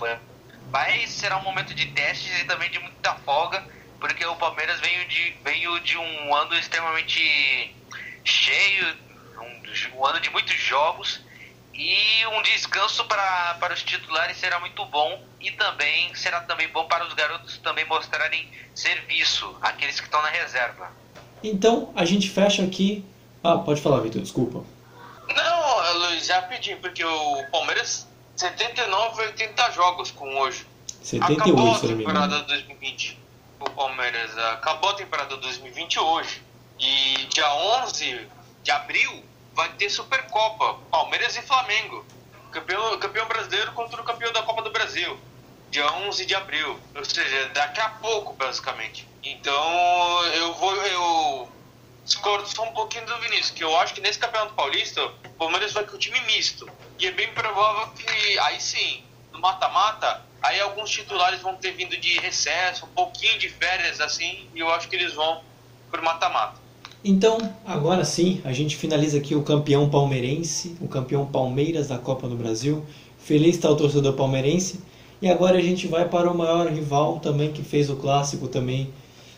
Mas 0.69 1.10
será 1.12 1.38
um 1.38 1.43
momento 1.43 1.73
de 1.73 1.86
testes 1.93 2.41
e 2.41 2.45
também 2.45 2.69
de 2.69 2.80
muita 2.80 3.15
folga, 3.15 3.65
porque 3.99 4.25
o 4.25 4.36
Palmeiras 4.36 4.80
veio 4.82 5.08
de, 5.08 5.38
veio 5.43 5.80
de 5.80 5.97
um 5.97 6.36
ano 6.36 6.53
extremamente 6.58 7.73
cheio, 8.25 8.97
um, 9.39 9.97
um 9.99 10.06
ano 10.06 10.19
de 10.19 10.30
muitos 10.32 10.56
jogos 10.56 11.21
e 11.73 12.25
um 12.27 12.41
descanso 12.41 13.06
para, 13.06 13.53
para 13.56 13.73
os 13.73 13.84
titulares 13.84 14.36
será 14.38 14.60
muito 14.60 14.84
bom 14.88 15.26
e 15.39 15.52
também 15.52 16.13
será 16.15 16.41
também 16.41 16.67
bom 16.69 16.86
para 16.88 17.06
os 17.06 17.13
garotos 17.13 17.58
também 17.60 17.86
mostrarem 17.86 18.50
serviço, 18.73 19.56
aqueles 19.62 20.00
que 20.00 20.06
estão 20.06 20.21
na 20.21 20.30
reserva. 20.30 20.91
Então 21.43 21.91
a 21.95 22.06
gente 22.06 22.30
fecha 22.30 22.63
aqui. 22.63 23.06
Ah, 23.43 23.58
pode 23.58 23.82
falar, 23.82 24.00
Vitor, 24.00 24.21
desculpa. 24.21 24.63
Não, 25.36 26.00
Luiz, 26.00 26.26
já 26.26 26.41
pedi, 26.43 26.76
porque 26.78 27.04
o 27.04 27.43
Palmeiras 27.52 28.08
79, 28.36 29.21
80 29.21 29.71
jogos 29.71 30.12
com 30.12 30.38
hoje. 30.38 30.65
78, 31.02 31.41
acabou 31.41 31.73
a 31.73 31.80
temporada 31.80 32.39
2020. 32.43 33.19
O 33.60 33.69
Palmeiras 33.71 34.38
acabou 34.38 34.89
a 34.91 34.93
temporada 34.93 35.38
2020 35.38 36.00
hoje. 36.00 36.41
E 36.80 37.26
dia 37.34 37.52
11 37.84 38.28
de 38.63 38.71
abril 38.71 39.23
vai 39.54 39.69
ter 39.73 39.89
Supercopa, 39.89 40.80
Palmeiras 40.91 41.36
e 41.36 41.41
Flamengo. 41.41 42.06
Campeão, 42.51 42.97
campeão 42.99 43.27
brasileiro 43.27 43.71
contra 43.73 44.01
o 44.01 44.03
campeão 44.03 44.31
da 44.31 44.41
Copa 44.43 44.62
do 44.62 44.71
Brasil, 44.71 45.19
dia 45.69 45.86
11 45.91 46.25
de 46.25 46.36
abril. 46.36 46.79
Ou 46.95 47.05
seja, 47.05 47.49
daqui 47.49 47.79
a 47.79 47.89
pouco, 47.89 48.33
basicamente. 48.33 49.07
Então, 49.23 50.25
eu 50.36 50.53
vou. 50.53 50.75
Eu 50.75 51.51
discordo 52.05 52.47
só 52.47 52.63
um 52.63 52.71
pouquinho 52.71 53.05
do 53.05 53.17
Vinícius, 53.19 53.51
que 53.51 53.63
eu 53.63 53.77
acho 53.77 53.93
que 53.93 53.99
nesse 53.99 54.17
Campeonato 54.17 54.53
Paulista, 54.53 55.03
o 55.05 55.29
Palmeiras 55.38 55.73
vai 55.73 55.83
com 55.83 55.95
o 55.95 55.99
time 55.99 56.19
misto. 56.21 56.69
E 56.97 57.05
é 57.05 57.12
bem 57.12 57.31
provável 57.33 57.89
que, 57.93 58.39
aí 58.39 58.62
sim, 58.62 59.03
no 59.33 59.39
mata-mata, 59.39 60.25
aí 60.41 60.60
alguns 60.62 60.89
titulares 60.89 61.41
vão 61.41 61.55
ter 61.55 61.71
vindo 61.71 61.97
de 61.97 62.17
recesso, 62.19 62.86
um 62.86 62.89
pouquinho 62.89 63.38
de 63.38 63.49
férias, 63.49 63.99
assim, 63.99 64.49
e 64.55 64.60
eu 64.60 64.73
acho 64.73 64.88
que 64.88 64.95
eles 64.95 65.13
vão 65.13 65.43
por 65.91 66.01
mata-mata. 66.01 66.66
Então, 67.09 67.37
agora 67.65 68.03
sim, 68.03 68.41
a 68.43 68.51
gente 68.51 68.75
finaliza 68.75 69.17
aqui 69.17 69.33
o 69.33 69.41
campeão 69.41 69.89
palmeirense, 69.89 70.75
o 70.81 70.89
campeão 70.89 71.25
Palmeiras 71.25 71.87
da 71.87 71.97
Copa 71.97 72.27
do 72.27 72.35
Brasil. 72.35 72.83
Feliz 73.17 73.55
está 73.55 73.71
o 73.71 73.77
torcedor 73.77 74.11
palmeirense. 74.11 74.81
E 75.21 75.29
agora 75.29 75.57
a 75.57 75.61
gente 75.61 75.87
vai 75.87 76.09
para 76.09 76.29
o 76.29 76.37
maior 76.37 76.67
rival 76.67 77.21
também 77.21 77.53
que 77.53 77.63
fez 77.63 77.89
o 77.89 77.95
clássico 77.95 78.49
também 78.49 78.89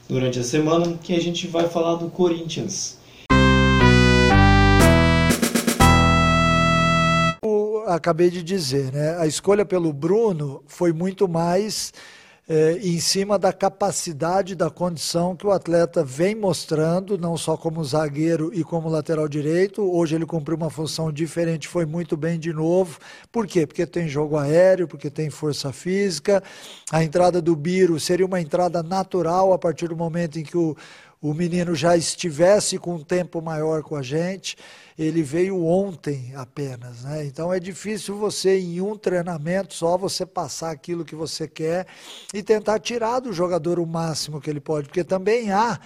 durante 0.08 0.40
a 0.40 0.44
semana, 0.44 0.98
que 1.04 1.14
a 1.14 1.22
gente 1.22 1.46
vai 1.46 1.70
falar 1.70 1.98
do 1.98 2.10
Corinthians. 2.10 2.98
acabei 7.86 8.30
de 8.30 8.44
dizer, 8.44 8.92
né? 8.92 9.18
A 9.18 9.26
escolha 9.26 9.66
pelo 9.66 9.92
Bruno 9.92 10.64
foi 10.68 10.94
muito 10.94 11.28
mais 11.28 11.92
é, 12.50 12.80
em 12.82 13.00
cima 13.00 13.38
da 13.38 13.54
capacidade, 13.54 14.56
da 14.56 14.72
condição 14.72 15.36
que 15.36 15.46
o 15.46 15.52
atleta 15.52 16.04
vem 16.04 16.34
mostrando, 16.34 17.16
não 17.16 17.38
só 17.38 17.56
como 17.56 17.86
zagueiro 17.86 18.52
e 18.52 18.64
como 18.64 18.90
lateral 18.90 19.28
direito. 19.28 19.84
Hoje 19.84 20.16
ele 20.16 20.26
cumpriu 20.26 20.58
uma 20.58 20.72
função 20.72 21.12
diferente, 21.12 21.68
foi 21.68 21.86
muito 21.86 22.18
bem 22.18 22.40
de 22.40 22.52
novo. 22.52 22.98
Por 23.32 23.46
quê? 23.46 23.68
Porque 23.68 23.86
tem 23.86 24.08
jogo 24.08 24.36
aéreo, 24.36 24.88
porque 24.88 25.12
tem 25.12 25.30
força 25.30 25.72
física. 25.72 26.42
A 26.92 27.04
entrada 27.04 27.40
do 27.40 27.56
Biro 27.56 28.00
seria 28.00 28.26
uma 28.26 28.42
entrada 28.42 28.82
natural 28.82 29.54
a 29.54 29.60
partir 29.60 29.88
do 29.88 29.96
momento 29.96 30.40
em 30.40 30.44
que 30.44 30.58
o, 30.58 30.76
o 31.22 31.36
menino 31.36 31.76
já 31.76 31.96
estivesse 31.96 32.80
com 32.80 32.96
um 32.96 33.04
tempo 33.04 33.44
maior 33.44 33.84
com 33.84 33.96
a 33.96 34.02
gente 34.02 34.58
ele 35.00 35.24
veio 35.24 35.66
ontem 35.66 36.34
apenas, 36.36 37.04
né? 37.06 37.26
Então 37.26 37.54
é 37.54 37.60
difícil 37.60 38.18
você 38.18 38.60
em 38.60 38.82
um 38.82 38.98
treinamento 38.98 39.74
só 39.74 39.98
você 39.98 40.26
passar 40.26 40.72
aquilo 40.72 41.06
que 41.06 41.16
você 41.16 41.48
quer 41.48 41.88
e 42.34 42.44
tentar 42.44 42.80
tirar 42.80 43.22
do 43.22 43.32
jogador 43.32 43.80
o 43.80 43.88
máximo 43.88 44.42
que 44.42 44.50
ele 44.50 44.60
pode, 44.60 44.90
porque 44.90 45.06
também 45.06 45.54
há 45.54 45.80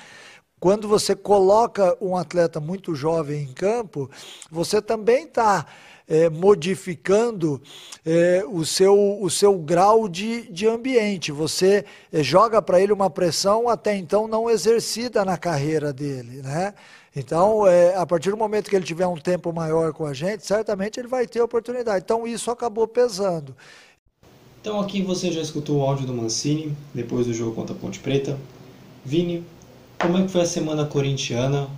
quando 0.60 0.88
você 0.88 1.16
coloca 1.16 1.96
um 2.02 2.16
atleta 2.16 2.60
muito 2.60 2.96
jovem 2.96 3.44
em 3.44 3.54
campo, 3.54 4.10
você 4.50 4.82
também 4.82 5.26
está 5.26 5.68
é, 6.08 6.30
modificando 6.30 7.62
é, 8.06 8.44
o, 8.48 8.66
seu, 8.66 9.22
o 9.22 9.30
seu 9.30 9.60
grau 9.60 10.08
de, 10.08 10.50
de 10.52 10.66
ambiente. 10.66 11.32
Você 11.32 11.86
é, 12.12 12.24
joga 12.24 12.62
para 12.62 12.80
ele 12.80 12.94
uma 12.94 13.10
pressão 13.10 13.68
até 13.68 13.96
então 13.96 14.28
não 14.28 14.50
exercida 14.50 15.26
na 15.26 15.38
carreira 15.38 15.92
dele, 15.92 16.42
né? 16.42 16.74
Então, 17.16 17.68
é, 17.68 17.96
a 17.96 18.06
partir 18.06 18.32
do 18.32 18.38
momento 18.38 18.70
que 18.70 18.76
ele 18.76 18.86
tiver 18.86 19.06
um 19.06 19.18
tempo 19.18 19.54
maior 19.54 19.94
com 19.94 20.06
a 20.06 20.14
gente, 20.14 20.46
certamente 20.46 21.00
ele 21.00 21.08
vai 21.08 21.28
ter 21.28 21.42
oportunidade. 21.42 22.04
Então, 22.04 22.26
isso 22.26 22.50
acabou 22.50 22.88
pesando. 22.88 23.56
Então, 24.60 24.80
aqui 24.80 25.02
você 25.02 25.32
já 25.32 25.42
escutou 25.42 25.80
o 25.80 25.84
áudio 25.84 26.08
do 26.08 26.14
Mancini, 26.14 26.76
depois 26.94 27.28
do 27.28 27.34
jogo 27.34 27.54
contra 27.54 27.76
a 27.76 27.78
Ponte 27.78 28.00
Preta. 28.00 28.40
Vini, 29.06 29.46
como 30.00 30.18
é 30.18 30.24
que 30.24 30.30
foi 30.30 30.42
a 30.42 30.46
semana 30.46 30.86
corintiana? 30.86 31.70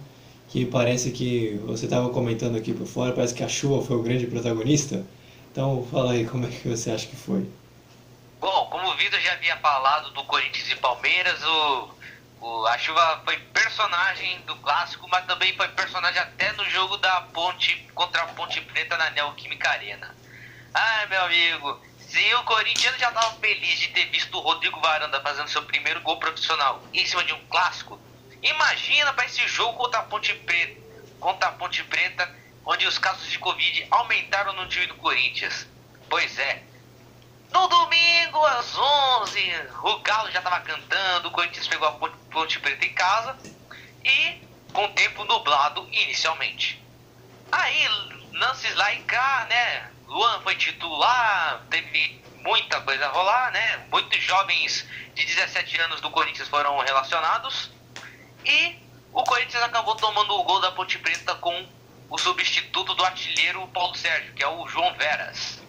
Que 0.47 0.65
parece 0.65 1.11
que 1.11 1.59
você 1.65 1.85
estava 1.85 2.09
comentando 2.09 2.55
aqui 2.55 2.73
por 2.73 2.87
fora, 2.87 3.11
parece 3.11 3.33
que 3.33 3.43
a 3.43 3.47
chuva 3.49 3.83
foi 3.83 3.97
o 3.97 4.03
grande 4.03 4.27
protagonista. 4.27 5.03
Então, 5.51 5.85
fala 5.91 6.13
aí 6.13 6.25
como 6.25 6.45
é 6.45 6.49
que 6.49 6.69
você 6.69 6.91
acha 6.91 7.07
que 7.07 7.15
foi. 7.15 7.45
Bom, 8.39 8.67
como 8.69 8.87
o 8.87 8.95
Vitor 8.95 9.19
já 9.19 9.33
havia 9.33 9.57
falado 9.57 10.13
do 10.13 10.23
Corinthians 10.25 10.69
e 10.69 10.75
Palmeiras, 10.75 11.43
o 11.43 11.87
a 12.67 12.77
Chuva 12.77 13.21
foi 13.25 13.37
personagem 13.37 14.41
do 14.41 14.55
clássico, 14.57 15.07
mas 15.09 15.25
também 15.25 15.55
foi 15.55 15.67
personagem 15.69 16.21
até 16.21 16.51
no 16.53 16.69
jogo 16.69 16.97
da 16.97 17.21
Ponte 17.21 17.75
contra 17.95 18.21
a 18.21 18.27
Ponte 18.27 18.61
Preta 18.61 18.95
na 18.97 19.09
Neoquímica 19.09 19.69
Arena. 19.69 20.15
Ai, 20.73 21.07
meu 21.07 21.23
amigo, 21.23 21.81
se 21.97 22.35
o 22.35 22.43
Corinthians 22.43 22.97
já 22.97 23.09
estava 23.09 23.35
feliz 23.37 23.79
de 23.79 23.87
ter 23.89 24.05
visto 24.11 24.37
o 24.37 24.41
Rodrigo 24.41 24.79
Varanda 24.79 25.21
fazendo 25.21 25.47
seu 25.47 25.63
primeiro 25.63 26.01
gol 26.01 26.19
profissional 26.19 26.83
em 26.93 27.05
cima 27.05 27.23
de 27.23 27.33
um 27.33 27.45
clássico, 27.47 27.99
imagina 28.43 29.11
para 29.13 29.25
esse 29.25 29.47
jogo 29.47 29.77
contra 29.77 30.01
a 30.01 30.03
Ponte 30.03 30.33
Preta, 30.33 30.81
contra 31.19 31.49
a 31.49 31.51
Ponte 31.53 31.83
Preta, 31.85 32.31
onde 32.63 32.85
os 32.85 32.99
casos 32.99 33.27
de 33.27 33.39
Covid 33.39 33.87
aumentaram 33.89 34.53
no 34.53 34.67
time 34.67 34.85
do 34.85 34.95
Corinthians. 34.95 35.67
Pois 36.07 36.37
é, 36.37 36.61
no 37.51 37.67
domingo, 37.67 38.45
às 38.45 38.77
11, 38.77 39.53
o 39.83 39.99
Galo 39.99 40.31
já 40.31 40.39
estava 40.39 40.59
cantando, 40.61 41.27
o 41.27 41.31
Corinthians 41.31 41.67
pegou 41.67 41.87
a 41.87 41.91
Ponte 42.31 42.59
Preta 42.59 42.85
em 42.85 42.93
casa 42.93 43.37
e 44.03 44.41
com 44.73 44.87
tempo 44.89 45.23
nublado 45.23 45.87
inicialmente. 45.91 46.83
Aí, 47.51 47.87
lances 48.33 48.75
lá 48.75 48.93
e 48.93 49.01
cá, 49.03 49.47
né? 49.49 49.91
Luan 50.07 50.41
foi 50.41 50.55
titular, 50.55 51.63
teve 51.69 52.21
muita 52.35 52.81
coisa 52.81 53.05
a 53.05 53.09
rolar, 53.09 53.51
né? 53.51 53.85
Muitos 53.89 54.21
jovens 54.21 54.87
de 55.13 55.25
17 55.25 55.79
anos 55.81 56.01
do 56.01 56.11
Corinthians 56.11 56.47
foram 56.49 56.77
relacionados 56.79 57.71
e 58.43 58.75
o 59.13 59.23
Corinthians 59.23 59.63
acabou 59.63 59.95
tomando 59.95 60.33
o 60.35 60.43
gol 60.43 60.59
da 60.59 60.71
Ponte 60.71 60.99
Preta 60.99 61.35
com 61.35 61.67
o 62.09 62.17
substituto 62.17 62.93
do 62.93 63.05
artilheiro 63.05 63.67
Paulo 63.69 63.95
Sérgio, 63.95 64.33
que 64.33 64.43
é 64.43 64.47
o 64.47 64.67
João 64.67 64.93
Veras 64.95 65.64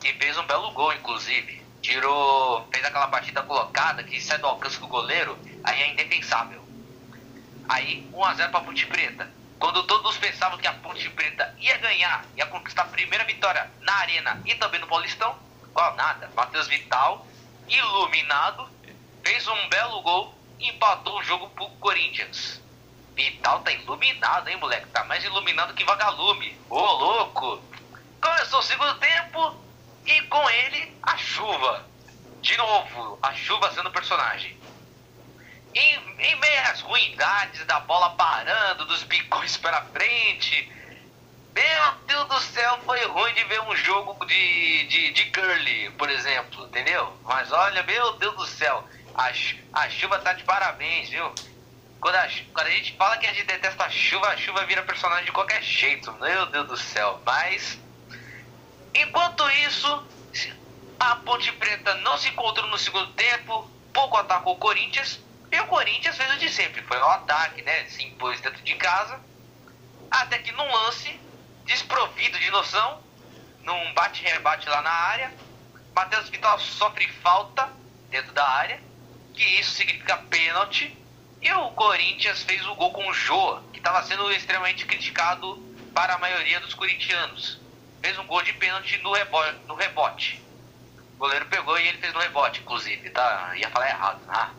que 0.00 0.12
fez 0.14 0.36
um 0.38 0.46
belo 0.46 0.70
gol, 0.72 0.92
inclusive. 0.92 1.62
Tirou, 1.80 2.66
fez 2.72 2.84
aquela 2.84 3.06
batida 3.06 3.42
colocada 3.42 4.02
que 4.02 4.20
sai 4.20 4.38
do 4.38 4.46
alcance 4.46 4.78
do 4.80 4.88
goleiro, 4.88 5.38
aí 5.62 5.82
é 5.82 5.92
indefensável. 5.92 6.62
Aí 7.68 8.08
1x0 8.12 8.50
para 8.50 8.60
Ponte 8.60 8.86
Preta. 8.86 9.30
Quando 9.58 9.82
todos 9.84 10.16
pensavam 10.18 10.58
que 10.58 10.66
a 10.66 10.72
Ponte 10.72 11.08
Preta 11.10 11.54
ia 11.58 11.76
ganhar, 11.78 12.24
ia 12.36 12.46
conquistar 12.46 12.82
a 12.82 12.86
primeira 12.86 13.24
vitória 13.24 13.70
na 13.80 13.92
Arena 13.94 14.40
e 14.44 14.54
também 14.54 14.80
no 14.80 14.86
Paulistão, 14.86 15.36
qual 15.72 15.94
nada. 15.96 16.30
Matheus 16.34 16.68
Vital, 16.68 17.26
iluminado, 17.68 18.68
fez 19.24 19.46
um 19.46 19.68
belo 19.68 20.00
gol 20.02 20.34
e 20.58 20.68
empatou 20.68 21.18
o 21.18 21.24
jogo 21.24 21.50
pro 21.50 21.68
Corinthians. 21.80 22.60
Vital 23.14 23.60
tá 23.60 23.72
iluminado, 23.72 24.48
hein, 24.48 24.56
moleque? 24.56 24.86
Tá 24.88 25.04
mais 25.04 25.24
iluminado 25.24 25.74
que 25.74 25.84
vagalume. 25.84 26.56
Ô, 26.70 26.80
louco! 26.80 27.60
Começou 28.20 28.60
o 28.60 28.62
segundo 28.62 28.94
tempo, 28.98 29.56
e 30.08 30.22
com 30.22 30.50
ele, 30.50 30.96
a 31.02 31.16
chuva. 31.18 31.86
De 32.40 32.56
novo, 32.56 33.18
a 33.22 33.34
chuva 33.34 33.70
sendo 33.72 33.90
personagem. 33.90 34.58
Em, 35.74 35.94
em 36.18 36.36
meio 36.36 36.62
às 36.62 36.80
ruindades 36.80 37.64
da 37.66 37.78
bola 37.80 38.10
parando, 38.10 38.86
dos 38.86 39.02
bicões 39.04 39.56
para 39.58 39.82
frente. 39.82 40.72
Meu 41.54 41.92
Deus 42.06 42.28
do 42.28 42.40
céu, 42.40 42.78
foi 42.86 43.04
ruim 43.06 43.34
de 43.34 43.44
ver 43.44 43.60
um 43.62 43.76
jogo 43.76 44.24
de, 44.24 44.86
de, 44.86 45.12
de 45.12 45.24
curly, 45.26 45.90
por 45.90 46.08
exemplo, 46.08 46.64
entendeu? 46.66 47.12
Mas 47.24 47.52
olha, 47.52 47.82
meu 47.82 48.12
Deus 48.14 48.34
do 48.36 48.46
céu, 48.46 48.88
a, 49.14 49.30
a 49.72 49.90
chuva 49.90 50.20
tá 50.20 50.32
de 50.32 50.44
parabéns, 50.44 51.10
viu? 51.10 51.34
Quando 52.00 52.14
a, 52.14 52.28
quando 52.54 52.66
a 52.68 52.70
gente 52.70 52.96
fala 52.96 53.18
que 53.18 53.26
a 53.26 53.32
gente 53.32 53.44
detesta 53.44 53.84
a 53.84 53.90
chuva, 53.90 54.28
a 54.28 54.36
chuva 54.36 54.64
vira 54.64 54.82
personagem 54.82 55.26
de 55.26 55.32
qualquer 55.32 55.60
jeito, 55.62 56.12
meu 56.14 56.46
Deus 56.46 56.68
do 56.68 56.76
céu. 56.76 57.20
Mas 57.26 57.78
Enquanto 59.00 59.48
isso, 59.48 60.08
a 60.98 61.14
Ponte 61.16 61.52
Preta 61.52 61.94
não 61.98 62.18
se 62.18 62.30
encontrou 62.30 62.66
no 62.66 62.76
segundo 62.76 63.12
tempo, 63.12 63.70
pouco 63.92 64.16
atacou 64.16 64.54
o 64.54 64.58
Corinthians, 64.58 65.20
e 65.52 65.60
o 65.60 65.66
Corinthians 65.68 66.16
fez 66.16 66.34
o 66.34 66.38
de 66.38 66.48
sempre, 66.48 66.82
foi 66.82 66.98
ao 66.98 67.10
ataque, 67.10 67.62
né? 67.62 67.84
Se 67.86 68.02
impôs 68.02 68.40
dentro 68.40 68.60
de 68.64 68.74
casa, 68.74 69.20
até 70.10 70.40
que 70.40 70.50
num 70.50 70.72
lance, 70.72 71.08
desprovido 71.64 72.40
de 72.40 72.50
noção, 72.50 73.00
num 73.60 73.94
bate-rebate 73.94 74.68
lá 74.68 74.82
na 74.82 74.90
área, 74.90 75.32
Matheus 75.94 76.28
Vital 76.28 76.58
sofre 76.58 77.06
falta 77.22 77.72
dentro 78.10 78.32
da 78.32 78.48
área, 78.48 78.82
que 79.32 79.44
isso 79.60 79.76
significa 79.76 80.16
pênalti, 80.28 80.92
e 81.40 81.52
o 81.52 81.70
Corinthians 81.70 82.42
fez 82.42 82.66
o 82.66 82.74
gol 82.74 82.92
com 82.92 83.08
o 83.08 83.14
Joa, 83.14 83.64
que 83.72 83.78
estava 83.78 84.02
sendo 84.02 84.28
extremamente 84.32 84.84
criticado 84.86 85.56
para 85.94 86.16
a 86.16 86.18
maioria 86.18 86.58
dos 86.58 86.74
corintianos 86.74 87.67
fez 88.02 88.18
um 88.18 88.26
gol 88.26 88.42
de 88.42 88.52
pênalti 88.54 88.98
no 88.98 89.12
rebote. 89.12 89.58
No 89.66 89.74
rebote. 89.74 90.42
O 91.14 91.18
goleiro 91.18 91.46
pegou 91.46 91.78
e 91.78 91.88
ele 91.88 91.98
fez 91.98 92.12
no 92.14 92.20
rebote, 92.20 92.60
inclusive, 92.60 93.10
tá? 93.10 93.52
Ia 93.56 93.70
falar 93.70 93.88
errado, 93.88 94.24
tá? 94.26 94.52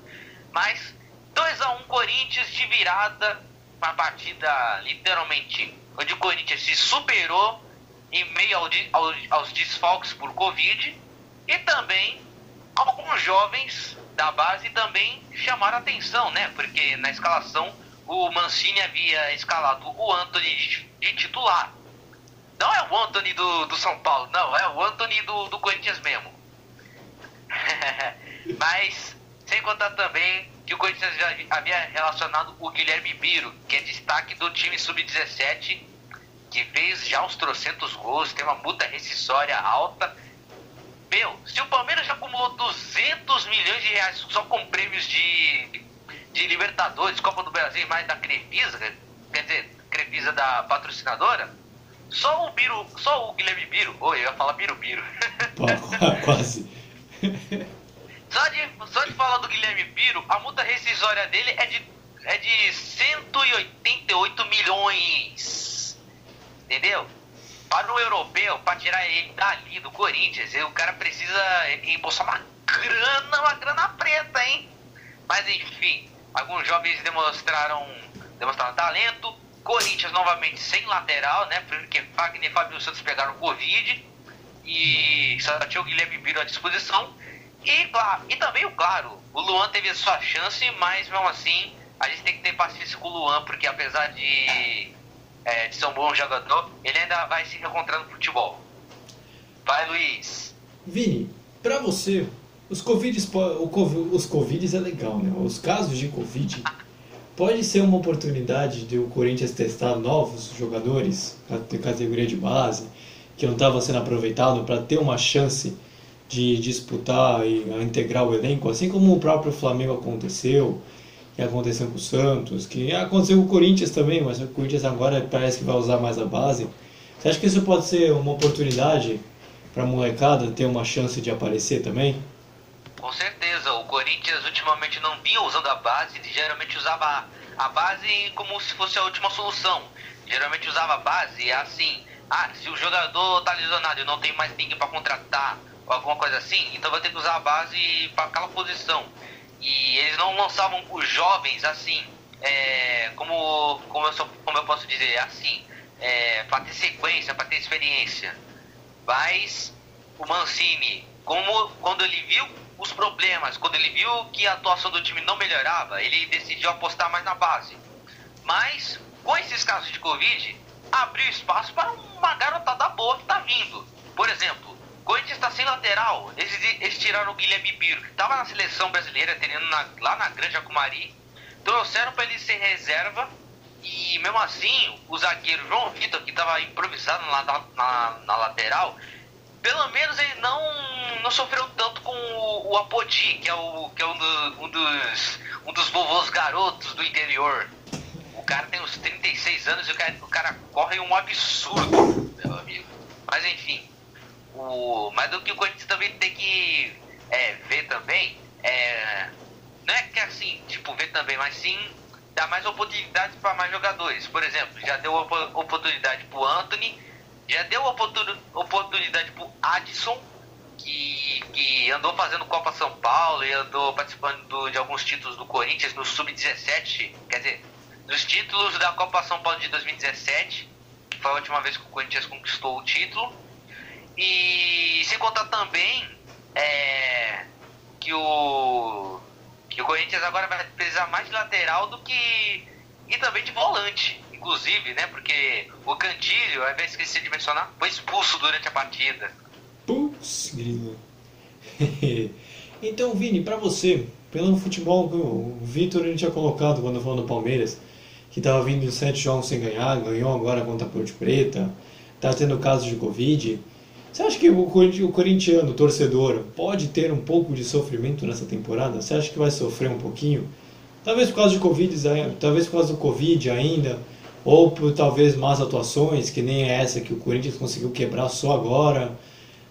Mas 0.52 0.94
2 1.34 1.62
a 1.62 1.72
1 1.72 1.76
um, 1.76 1.84
Corinthians 1.84 2.50
de 2.52 2.66
virada, 2.66 3.42
uma 3.78 3.94
partida 3.94 4.82
literalmente 4.84 5.74
onde 5.98 6.14
o 6.14 6.18
Corinthians 6.18 6.62
se 6.62 6.76
superou 6.76 7.64
em 8.12 8.26
meio 8.34 8.58
ao, 8.58 8.70
ao, 8.94 9.14
aos 9.32 9.52
desfalques 9.54 10.14
por 10.14 10.34
Covid 10.34 11.00
e 11.48 11.58
também 11.60 12.22
alguns 12.76 13.22
jovens 13.22 13.98
da 14.16 14.32
base 14.32 14.70
também 14.72 15.24
chamaram 15.36 15.78
atenção, 15.78 16.32
né? 16.32 16.52
Porque 16.56 16.96
na 16.98 17.10
escalação 17.10 17.74
o 18.06 18.32
Mancini 18.32 18.82
havia 18.82 19.34
escalado 19.34 19.88
o 19.88 20.14
Anthony 20.14 20.56
de 21.00 21.14
titular. 21.14 21.72
Não 22.60 22.76
é 22.76 22.90
o 22.90 22.98
Anthony 23.04 23.34
do, 23.34 23.66
do 23.68 23.78
São 23.78 23.98
Paulo, 24.00 24.30
não, 24.34 24.58
é 24.58 24.68
o 24.68 24.84
Anthony 24.84 25.22
do, 25.22 25.48
do 25.48 25.60
Corinthians 25.60 26.00
mesmo. 26.02 26.30
Mas, 28.60 29.16
sem 29.46 29.62
contar 29.62 29.92
também 29.92 30.52
que 30.66 30.74
o 30.74 30.78
Corinthians 30.78 31.16
já 31.16 31.34
havia 31.50 31.80
relacionado 31.86 32.56
o 32.60 32.70
Guilherme 32.70 33.14
Biro, 33.14 33.54
que 33.68 33.78
é 33.78 33.82
destaque 33.82 34.36
do 34.36 34.52
time 34.52 34.78
sub-17, 34.78 35.82
que 36.52 36.66
fez 36.66 37.08
já 37.08 37.24
uns 37.24 37.36
trocentos 37.38 37.94
gols, 37.94 38.34
tem 38.34 38.44
uma 38.44 38.56
multa 38.56 38.86
rescisória 38.86 39.58
alta. 39.58 40.16
Meu, 41.10 41.40
se 41.46 41.62
o 41.62 41.66
Palmeiras 41.68 42.06
já 42.06 42.14
acumulou 42.14 42.56
200 42.58 43.46
milhões 43.48 43.82
de 43.82 43.90
reais 43.90 44.18
só 44.30 44.44
com 44.44 44.66
prêmios 44.68 45.08
de, 45.08 45.86
de 46.34 46.48
Libertadores, 46.48 47.20
Copa 47.22 47.42
do 47.42 47.52
Brasil 47.52 47.84
e 47.84 47.86
mais 47.86 48.06
da 48.06 48.16
Crefisa, 48.18 48.78
quer 49.32 49.44
dizer, 49.44 49.76
Crefisa 49.90 50.32
da 50.34 50.64
patrocinadora, 50.64 51.59
só 52.10 52.48
o 52.48 52.52
Biro, 52.52 52.86
só 52.98 53.30
o 53.30 53.34
Guilherme 53.34 53.66
Biro, 53.68 53.96
oi, 54.00 54.20
eu 54.20 54.24
ia 54.24 54.34
falar 54.34 54.54
Biro 54.54 54.76
Biro. 54.76 55.04
Quase. 56.26 56.68
Só 58.30 58.48
de, 58.50 58.70
só 58.92 59.06
de 59.06 59.14
falar 59.14 59.38
do 59.38 59.48
Guilherme 59.48 59.84
Biro, 59.86 60.24
a 60.30 60.40
multa 60.40 60.64
rescisória 60.64 61.28
dele 61.28 61.54
é 61.58 61.66
de, 61.66 61.82
é 62.24 62.38
de 62.38 62.74
188 62.74 64.46
milhões. 64.46 66.00
Entendeu? 66.66 67.08
Para 67.70 67.94
o 67.94 68.00
europeu, 68.00 68.58
para 68.60 68.80
tirar 68.80 69.08
ele 69.08 69.32
dali 69.34 69.80
do 69.80 69.92
Corinthians, 69.92 70.54
o 70.66 70.72
cara 70.72 70.94
precisa 70.94 71.42
embolsar 71.84 72.28
uma 72.28 72.42
grana, 72.66 73.42
uma 73.42 73.54
grana 73.56 73.90
preta, 73.90 74.44
hein? 74.46 74.70
Mas 75.28 75.48
enfim, 75.48 76.10
alguns 76.34 76.68
jovens 76.68 77.02
demonstraram, 77.04 77.86
demonstraram 78.40 78.76
talento. 78.76 79.36
Corinthians 79.64 80.12
novamente 80.12 80.60
sem 80.60 80.86
lateral, 80.86 81.48
né? 81.48 81.62
Porque 81.68 82.02
Fagner 82.16 82.50
e 82.50 82.54
Fábio 82.54 82.80
Santos 82.82 83.02
pegaram 83.02 83.34
Covid. 83.36 84.06
E 84.66 85.38
só 85.42 85.58
tinha 85.62 85.82
o 85.82 85.84
Guilherme 85.84 86.18
Biro 86.20 86.40
à 86.40 86.44
disposição. 86.44 87.14
E, 87.66 87.86
claro, 87.86 88.24
e 88.30 88.36
também, 88.36 88.70
claro, 88.72 89.20
o 89.34 89.42
Luan 89.42 89.68
teve 89.70 89.90
a 89.90 89.96
sua 89.96 90.20
chance, 90.22 90.64
mas 90.80 91.10
mesmo 91.10 91.28
assim, 91.28 91.74
a 92.00 92.08
gente 92.08 92.24
tem 92.24 92.38
que 92.38 92.44
ter 92.44 92.54
paciência 92.54 92.98
com 92.98 93.10
o 93.10 93.12
Luan, 93.12 93.44
porque 93.44 93.68
apesar 93.68 94.08
de, 94.14 94.92
é, 95.44 95.68
de 95.68 95.76
ser 95.76 95.86
um 95.88 95.94
bom 95.94 96.14
jogador, 96.16 96.72
ele 96.84 96.98
ainda 96.98 97.26
vai 97.26 97.46
se 97.46 97.58
encontrando 97.58 98.06
no 98.06 98.12
futebol. 98.12 98.62
Vai, 99.66 99.88
Luiz. 99.90 100.56
Vini, 100.86 101.30
pra 101.62 101.80
você, 101.80 102.28
os 102.70 102.82
Covid, 102.82 103.18
os 104.12 104.26
Covid 104.26 104.76
é 104.76 104.80
legal, 104.80 105.18
né? 105.18 105.34
Os 105.38 105.60
casos 105.60 105.98
de 105.98 106.08
Covid 106.08 106.64
pode 107.40 107.64
ser 107.64 107.80
uma 107.80 107.96
oportunidade 107.96 108.82
de 108.82 109.00
o 109.00 109.06
Corinthians 109.06 109.52
testar 109.52 109.96
novos 109.96 110.52
jogadores 110.60 111.38
de 111.70 111.78
categoria 111.78 112.28
de 112.28 112.36
base 112.36 112.84
que 113.38 113.46
não 113.46 113.54
estavam 113.54 113.80
sendo 113.80 113.98
aproveitados 113.98 114.66
para 114.66 114.82
ter 114.82 115.00
uma 115.00 115.18
chance 115.18 115.74
de 116.28 116.58
disputar 116.58 117.48
e 117.48 117.64
integrar 117.82 118.28
o 118.28 118.36
elenco, 118.36 118.68
assim 118.68 118.90
como 118.90 119.16
o 119.16 119.20
próprio 119.22 119.54
Flamengo 119.54 119.94
aconteceu, 119.94 120.82
que 121.34 121.42
aconteceu 121.42 121.88
com 121.88 121.96
o 121.96 122.00
Santos, 122.00 122.68
que 122.68 122.92
aconteceu 122.92 123.38
com 123.38 123.44
o 123.44 123.48
Corinthians 123.48 123.92
também, 123.92 124.22
mas 124.22 124.42
o 124.42 124.48
Corinthians 124.48 124.84
agora 124.84 125.26
parece 125.32 125.60
que 125.60 125.64
vai 125.64 125.78
usar 125.78 125.96
mais 125.96 126.20
a 126.20 126.26
base. 126.26 126.68
Você 127.18 127.30
acha 127.30 127.40
que 127.40 127.46
isso 127.46 127.62
pode 127.62 127.86
ser 127.86 128.12
uma 128.12 128.34
oportunidade 128.34 129.18
para 129.74 129.84
a 129.84 129.86
molecada 129.86 130.52
ter 130.52 130.66
uma 130.66 130.84
chance 130.84 131.22
de 131.22 131.32
aparecer 131.32 131.82
também? 131.82 132.18
Com 133.00 133.14
certeza, 133.14 133.72
o 133.74 133.86
Corinthians 133.86 134.44
ultimamente 134.44 135.00
não 135.00 135.20
vinha 135.22 135.42
usando 135.42 135.68
a 135.68 135.76
base, 135.76 136.22
geralmente 136.24 136.78
usava 136.78 137.26
a 137.58 137.70
base 137.70 138.32
como 138.36 138.60
se 138.60 138.74
fosse 138.74 139.00
a 139.00 139.04
última 139.04 139.30
solução. 139.30 139.90
Geralmente 140.28 140.68
usava 140.68 140.96
a 140.96 140.98
base 140.98 141.52
assim, 141.52 142.06
ah, 142.30 142.50
se 142.54 142.70
o 142.70 142.76
jogador 142.76 143.42
tá 143.42 143.54
lesionado 143.54 144.02
e 144.02 144.04
não 144.04 144.20
tem 144.20 144.34
mais 144.34 144.56
ninguém 144.58 144.78
para 144.78 144.88
contratar, 144.88 145.58
ou 145.88 145.94
alguma 145.94 146.18
coisa 146.18 146.38
assim, 146.38 146.70
então 146.76 146.92
vai 146.92 147.00
ter 147.00 147.10
que 147.10 147.18
usar 147.18 147.38
a 147.38 147.40
base 147.40 148.12
para 148.16 148.26
aquela 148.26 148.50
posição. 148.50 149.06
E 149.62 149.98
eles 149.98 150.18
não 150.18 150.36
lançavam 150.36 150.86
os 150.92 151.08
jovens 151.08 151.64
assim, 151.64 152.06
é, 152.42 153.12
como, 153.16 153.80
como, 153.88 154.08
eu, 154.08 154.14
como 154.44 154.58
eu 154.58 154.66
posso 154.66 154.86
dizer, 154.88 155.18
assim, 155.20 155.66
é, 156.00 156.44
para 156.44 156.66
ter 156.66 156.74
sequência, 156.74 157.34
para 157.34 157.46
ter 157.46 157.58
experiência. 157.58 158.36
Mas 159.08 159.74
o 160.18 160.28
Mancini, 160.28 161.08
como 161.24 161.70
quando 161.82 162.04
ele 162.04 162.22
viu 162.24 162.60
os 162.80 162.92
problemas, 162.94 163.58
quando 163.58 163.76
ele 163.76 163.90
viu 163.90 164.26
que 164.26 164.48
a 164.48 164.54
atuação 164.54 164.90
do 164.90 165.04
time 165.04 165.22
não 165.22 165.38
melhorava, 165.38 166.02
ele 166.02 166.26
decidiu 166.28 166.70
apostar 166.70 167.12
mais 167.12 167.24
na 167.26 167.36
base. 167.36 167.78
Mas 168.44 169.00
com 169.24 169.38
esses 169.38 169.64
casos 169.64 169.92
de 169.92 170.00
Covid, 170.00 170.56
abriu 170.92 171.30
espaço 171.30 171.74
para 171.74 171.92
uma 171.92 172.34
garotada 172.36 172.90
boa 172.90 173.18
que 173.18 173.22
está 173.22 173.40
vindo. 173.40 173.86
Por 174.16 174.30
exemplo, 174.30 174.78
Corinthians 175.04 175.38
está 175.38 175.52
sem 175.52 175.66
lateral. 175.66 176.32
Eles, 176.38 176.54
eles, 176.82 176.98
tiraram 176.98 177.32
o 177.32 177.36
Guilherme 177.36 177.72
Biro, 177.74 178.02
que 178.02 178.10
estava 178.10 178.38
na 178.38 178.46
seleção 178.46 178.92
brasileira, 178.92 179.36
treinando 179.36 179.68
na, 179.68 179.86
lá 180.02 180.16
na 180.16 180.30
Grande 180.30 180.58
Acumari. 180.58 181.16
Trouxeram 181.64 182.12
para 182.14 182.24
ele 182.26 182.40
ser 182.40 182.58
reserva. 182.58 183.30
E 183.84 184.20
mesmo 184.20 184.38
assim, 184.40 185.00
o 185.08 185.18
zagueiro 185.18 185.68
João 185.68 185.92
Vitor, 185.92 186.22
que 186.22 186.32
estava 186.32 186.60
improvisado 186.62 187.26
na, 187.28 187.44
na, 187.44 188.20
na, 188.26 188.36
lateral, 188.36 188.98
pelo 189.62 189.88
menos 189.90 190.18
ele 190.18 190.36
não, 190.36 191.22
não 191.22 191.32
sofreu 191.32 191.68
tanto 191.70 192.02
com 192.02 192.12
o, 192.16 192.72
o 192.72 192.78
Apodi, 192.78 193.36
que 193.36 193.50
é, 193.50 193.54
o, 193.54 193.90
que 193.92 194.02
é 194.02 194.06
um, 194.06 194.18
do, 194.18 194.64
um, 194.64 194.70
dos, 194.70 195.40
um 195.66 195.74
dos 195.74 195.90
vovôs 195.90 196.30
garotos 196.30 196.94
do 196.96 197.04
interior. 197.04 197.70
O 198.34 198.44
cara 198.44 198.68
tem 198.68 198.82
uns 198.82 198.98
36 198.98 199.68
anos 199.68 199.88
e 199.88 199.92
o 199.92 199.96
cara, 199.96 200.18
o 200.22 200.28
cara 200.28 200.54
corre 200.72 201.00
um 201.00 201.16
absurdo, 201.16 202.16
meu 202.38 202.54
amigo. 202.60 202.88
Mas 203.30 203.46
enfim, 203.46 203.90
o, 204.54 205.12
mas 205.12 205.34
o 205.34 205.42
que 205.42 205.52
o 205.52 205.56
Corinthians 205.56 205.86
também 205.86 206.18
tem 206.18 206.34
que 206.34 207.02
é, 207.30 207.54
ver 207.68 207.88
também 207.88 208.42
é. 208.64 209.30
Não 209.86 209.94
é 209.94 210.04
que 210.04 210.20
assim, 210.20 210.64
tipo, 210.68 210.94
ver 210.96 211.12
também, 211.12 211.38
mas 211.38 211.56
sim 211.56 211.78
dar 212.36 212.48
mais 212.48 212.66
oportunidades 212.66 213.36
para 213.38 213.54
mais 213.56 213.72
jogadores. 213.72 214.28
Por 214.28 214.44
exemplo, 214.44 214.80
já 214.82 214.98
deu 214.98 215.14
oportunidade 215.14 216.26
pro 216.26 216.46
Anthony, 216.46 216.98
já 217.50 217.64
deu 217.64 217.84
oportunidade 217.84 219.32
pro 219.32 219.52
Adson, 219.62 220.22
que, 220.78 221.42
que 221.52 221.92
andou 221.92 222.16
fazendo 222.16 222.46
Copa 222.46 222.72
São 222.74 222.96
Paulo 222.98 223.44
e 223.44 223.52
andou 223.52 223.92
participando 223.94 224.48
do, 224.48 224.70
de 224.70 224.78
alguns 224.78 225.04
títulos 225.04 225.36
do 225.36 225.46
Corinthians 225.46 225.94
no 225.96 226.06
Sub-17, 226.06 227.12
quer 227.28 227.38
dizer, 227.38 227.66
nos 228.08 228.24
títulos 228.24 228.78
da 228.78 228.92
Copa 228.94 229.24
São 229.24 229.42
Paulo 229.42 229.60
de 229.60 229.68
2017, 229.68 230.70
que 231.10 231.18
foi 231.18 231.32
a 231.32 231.36
última 231.36 231.60
vez 231.62 231.76
que 231.76 231.84
o 231.84 231.90
Corinthians 231.90 232.28
conquistou 232.28 232.78
o 232.78 232.84
título. 232.84 233.34
E 234.16 235.04
sem 235.06 235.18
contar 235.18 235.46
também 235.46 236.08
é, 236.54 237.46
que 238.00 238.14
o 238.14 239.20
que 239.70 239.82
o 239.82 239.86
Corinthians 239.86 240.24
agora 240.24 240.48
vai 240.48 240.64
precisar 240.76 241.08
mais 241.08 241.28
de 241.28 241.32
lateral 241.32 241.88
do 241.88 242.00
que 242.00 242.68
e 243.08 243.18
também 243.18 243.44
de 243.44 243.52
volante, 243.52 244.22
inclusive, 244.40 244.94
né? 244.94 245.06
Porque 245.08 245.68
o 245.86 245.96
Cantilho, 245.96 246.64
ao 246.64 246.72
invés 246.72 246.92
de 246.92 246.98
esquecer 246.98 247.22
de 247.22 247.30
mencionar, 247.30 247.72
foi 247.78 247.90
expulso 247.90 248.40
durante 248.40 248.68
a 248.68 248.72
partida. 248.72 249.30
Putz, 249.86 250.52
grilo. 250.56 250.96
então, 252.82 253.14
Vini, 253.14 253.42
para 253.42 253.58
você, 253.58 254.08
pelo 254.32 254.58
futebol, 254.58 255.06
o 255.06 255.60
Vitor 255.62 256.06
ele 256.06 256.18
tinha 256.18 256.32
colocado 256.32 256.82
quando 256.82 257.02
falou 257.02 257.18
no 257.18 257.28
Palmeiras, 257.28 257.80
que 258.32 258.40
estava 258.40 258.64
vindo 258.64 258.90
sete 258.92 259.20
jogos 259.20 259.48
sem 259.48 259.60
ganhar, 259.60 260.00
ganhou 260.00 260.34
agora 260.34 260.62
contra 260.62 260.88
a 260.88 260.90
Ponte 260.90 261.12
Preta, 261.14 261.72
tá 262.22 262.34
tendo 262.34 262.58
casos 262.60 262.88
de 262.88 262.96
Covid. 262.96 263.60
Você 264.12 264.24
acha 264.24 264.40
que 264.40 264.50
o 264.50 265.12
corintiano, 265.12 265.72
o 265.72 265.74
torcedor, 265.74 266.44
pode 266.56 266.88
ter 266.88 267.12
um 267.12 267.18
pouco 267.18 267.54
de 267.54 267.64
sofrimento 267.64 268.26
nessa 268.26 268.46
temporada? 268.46 269.02
Você 269.02 269.14
acha 269.14 269.30
que 269.30 269.38
vai 269.38 269.52
sofrer 269.52 269.90
um 269.90 270.00
pouquinho? 270.00 270.48
Talvez 271.04 271.30
por 271.30 271.36
causa 271.38 271.54
de 271.54 271.60
Covid, 271.60 272.36
talvez 272.40 272.66
por 272.66 272.74
causa 272.74 272.94
do 272.94 273.00
Covid 273.00 273.50
ainda, 273.50 274.00
ou 274.44 274.72
por 274.72 274.94
talvez 274.94 275.36
más 275.36 275.62
atuações, 275.62 276.30
que 276.30 276.42
nem 276.42 276.70
essa 276.70 277.02
que 277.02 277.14
o 277.14 277.20
Corinthians 277.20 277.58
conseguiu 277.58 277.92
quebrar 277.92 278.30
só 278.30 278.54
agora. 278.54 279.18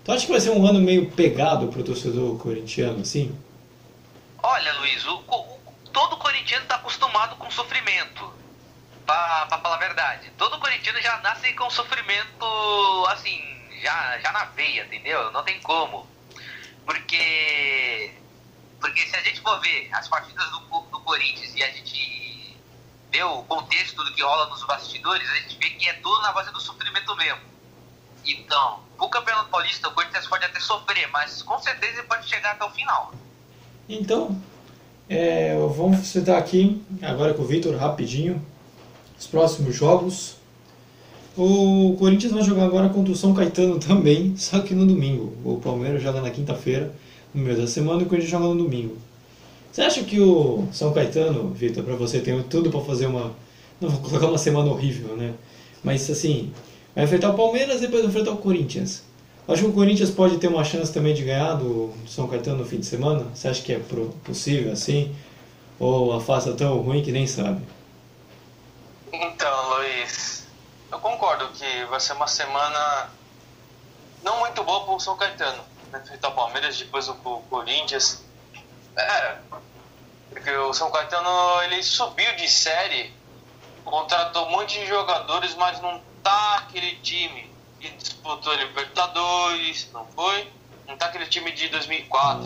Então 0.03 0.15
acho 0.15 0.27
que 0.27 0.33
vai 0.33 0.41
ser 0.41 0.51
um 0.51 0.67
ano 0.67 0.81
meio 0.81 1.11
pegado 1.11 1.69
para 1.69 1.81
o 1.81 1.85
torcedor 1.85 2.39
corintiano, 2.39 3.01
assim? 3.01 3.37
Olha, 4.43 4.73
Luiz, 4.79 5.05
o, 5.07 5.17
o, 5.17 5.59
todo 5.93 6.17
corintiano 6.17 6.63
está 6.63 6.77
acostumado 6.77 7.37
com 7.37 7.51
sofrimento. 7.51 8.33
Para 9.07 9.49
falar 9.49 9.77
a 9.77 9.79
verdade, 9.79 10.31
todo 10.37 10.59
corintiano 10.59 11.01
já 11.01 11.19
nasce 11.21 11.53
com 11.55 11.71
sofrimento, 11.71 12.45
assim, 13.09 13.43
já, 13.83 14.19
já 14.19 14.33
na 14.33 14.45
veia, 14.47 14.85
entendeu? 14.85 15.33
Não 15.33 15.43
tem 15.43 15.59
como. 15.61 16.07
Porque, 16.85 18.15
porque 18.79 19.01
se 19.07 19.17
a 19.17 19.23
gente 19.23 19.41
for 19.41 19.59
ver 19.61 19.89
as 19.93 20.09
partidas 20.09 20.45
do, 20.51 20.59
do 20.61 21.01
Corinthians 21.01 21.55
e 21.55 21.63
a 21.63 21.71
gente 21.71 22.28
vê 23.11 23.23
o 23.23 23.43
contexto 23.43 24.03
do 24.05 24.13
que 24.15 24.23
rola 24.23 24.49
nos 24.49 24.65
bastidores, 24.65 25.29
a 25.31 25.35
gente 25.37 25.59
vê 25.59 25.71
que 25.71 25.89
é 25.89 25.95
tudo 25.95 26.21
na 26.23 26.33
base 26.33 26.53
do 26.53 26.61
sofrimento 26.61 27.15
mesmo. 27.17 27.41
Então, 28.27 28.81
o 28.99 29.09
Campeonato 29.09 29.49
Paulista, 29.49 29.89
o 29.89 29.93
Corinthians 29.93 30.27
pode 30.27 30.45
até 30.45 30.61
sofrer, 30.61 31.09
mas 31.11 31.43
com 31.43 31.59
certeza 31.59 31.99
ele 31.99 32.03
pode 32.03 32.29
chegar 32.29 32.53
até 32.53 32.65
o 32.65 32.71
final. 32.71 33.13
Então, 33.89 34.41
é, 35.09 35.57
vamos 35.75 36.07
citar 36.07 36.37
aqui, 36.37 36.83
agora 37.01 37.33
com 37.33 37.43
o 37.43 37.47
Vitor, 37.47 37.75
rapidinho, 37.77 38.45
os 39.19 39.27
próximos 39.27 39.75
jogos. 39.75 40.37
O 41.37 41.97
Corinthians 41.99 42.33
vai 42.33 42.43
jogar 42.43 42.65
agora 42.65 42.89
contra 42.89 43.13
o 43.13 43.17
São 43.17 43.33
Caetano 43.33 43.79
também, 43.79 44.37
só 44.37 44.61
que 44.61 44.75
no 44.75 44.87
domingo. 44.87 45.35
O 45.45 45.61
Palmeiras 45.61 46.03
joga 46.03 46.21
na 46.21 46.31
quinta-feira, 46.31 46.93
no 47.33 47.43
meio 47.43 47.57
da 47.57 47.67
semana, 47.67 48.03
e 48.03 48.05
o 48.05 48.09
Corinthians 48.09 48.31
joga 48.31 48.47
no 48.47 48.57
domingo. 48.57 48.99
Você 49.79 49.85
acha 49.85 50.03
que 50.03 50.19
o 50.19 50.67
São 50.73 50.93
Caetano, 50.93 51.51
Vitor, 51.51 51.85
para 51.85 51.95
você 51.95 52.19
tem 52.19 52.43
tudo 52.43 52.69
para 52.69 52.81
fazer 52.81 53.07
uma. 53.07 53.33
Não 53.81 53.89
vou 53.89 54.01
colocar 54.01 54.27
uma 54.27 54.37
semana 54.37 54.69
horrível, 54.69 55.17
né? 55.17 55.35
Mas 55.85 56.11
assim, 56.11 56.53
vai 56.97 57.05
enfrentar 57.05 57.31
o 57.31 57.35
Palmeiras 57.35 57.77
e 57.77 57.83
depois 57.83 58.03
vai 58.03 58.11
enfrentar 58.11 58.33
o 58.33 58.39
Corinthians. 58.39 59.05
Acho 59.47 59.63
que 59.63 59.69
o 59.69 59.73
Corinthians 59.73 60.11
pode 60.11 60.39
ter 60.39 60.49
uma 60.49 60.65
chance 60.65 60.93
também 60.93 61.15
de 61.15 61.23
ganhar 61.23 61.55
do 61.55 61.95
São 62.09 62.27
Caetano 62.27 62.59
no 62.59 62.65
fim 62.65 62.81
de 62.81 62.87
semana. 62.87 63.25
Você 63.33 63.47
acha 63.47 63.63
que 63.63 63.73
é 63.73 63.79
possível 64.25 64.73
assim? 64.73 65.15
Ou 65.79 66.13
a 66.13 66.17
é 66.17 66.53
tão 66.55 66.79
ruim 66.79 67.01
que 67.01 67.13
nem 67.13 67.29
sabe? 67.29 67.63
Então, 69.13 69.77
Luiz, 69.77 70.45
eu 70.91 70.99
concordo 70.99 71.51
que 71.51 71.85
vai 71.85 72.01
ser 72.01 72.15
uma 72.15 72.27
semana 72.27 73.11
não 74.25 74.41
muito 74.41 74.61
boa 74.65 74.85
para 74.85 74.95
o 74.97 74.99
São 74.99 75.17
Caetano. 75.17 75.63
Enfrentar 75.95 76.31
o 76.31 76.33
Palmeiras, 76.33 76.77
depois 76.77 77.09
o 77.09 77.15
Corinthians. 77.15 78.27
É, 78.99 79.39
porque 80.31 80.51
o 80.51 80.73
São 80.75 80.91
Caetano 80.91 81.63
ele 81.63 81.83
subiu 81.83 82.35
de 82.37 82.49
série, 82.49 83.15
contratou 83.85 84.47
um 84.47 84.51
monte 84.51 84.81
de 84.81 84.87
jogadores, 84.87 85.55
mas 85.55 85.81
não 85.81 86.03
tá 86.23 86.57
aquele 86.57 86.97
time 86.97 87.51
que 87.81 87.91
disputou 87.91 88.53
Libertadores, 88.55 89.89
não 89.93 90.05
foi? 90.07 90.51
Não 90.87 90.97
tá 90.97 91.07
aquele 91.07 91.27
time 91.27 91.53
de 91.53 91.69
2004. 91.69 92.45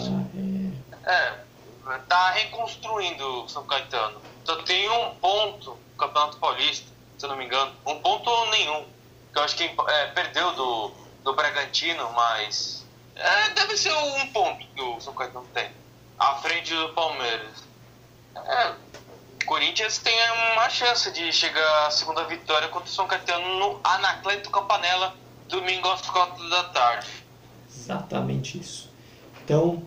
Ah, 1.07 1.11
É, 1.11 1.99
tá 2.09 2.31
reconstruindo 2.31 3.45
o 3.45 3.49
São 3.49 3.65
Caetano. 3.67 4.21
Só 4.45 4.57
tem 4.63 4.89
um 4.91 5.15
ponto 5.17 5.71
no 5.71 5.97
Campeonato 5.97 6.37
Paulista, 6.37 6.87
se 7.19 7.25
eu 7.25 7.31
não 7.31 7.37
me 7.37 7.47
engano. 7.47 7.73
Um 7.87 8.01
ponto 8.01 8.29
ou 8.29 8.51
nenhum. 8.51 8.87
Que 9.33 9.39
eu 9.39 9.43
acho 9.43 9.57
que 9.57 9.65
é, 9.65 10.07
perdeu 10.09 10.53
do, 10.53 10.93
do 11.25 11.33
Bragantino, 11.35 12.13
mas. 12.13 12.87
É, 13.17 13.51
deve 13.51 13.77
ser 13.77 13.93
um 13.93 14.33
ponto 14.33 14.67
que 14.67 14.83
o 14.83 15.01
São 15.01 15.15
Caetano 15.15 15.47
tem. 15.55 15.71
À 16.23 16.37
frente 16.37 16.73
do 16.73 16.91
Palmeiras. 16.91 17.65
É, 18.37 18.69
o 19.43 19.45
Corinthians 19.45 19.99
tem 19.99 20.15
uma 20.55 20.71
chance 20.71 21.11
de 21.11 21.33
chegar 21.33 21.89
à 21.89 21.91
segunda 21.91 22.23
vitória 22.27 22.69
contra 22.69 22.89
o 22.89 22.93
São 22.93 23.09
Caetano 23.09 23.59
no 23.59 23.81
Anacleto 23.83 24.49
Campanella, 24.49 25.17
domingo 25.49 25.89
às 25.89 26.03
quatro 26.03 26.49
da 26.49 26.63
tarde. 26.69 27.09
Exatamente 27.69 28.57
isso. 28.57 28.89
Então, 29.45 29.83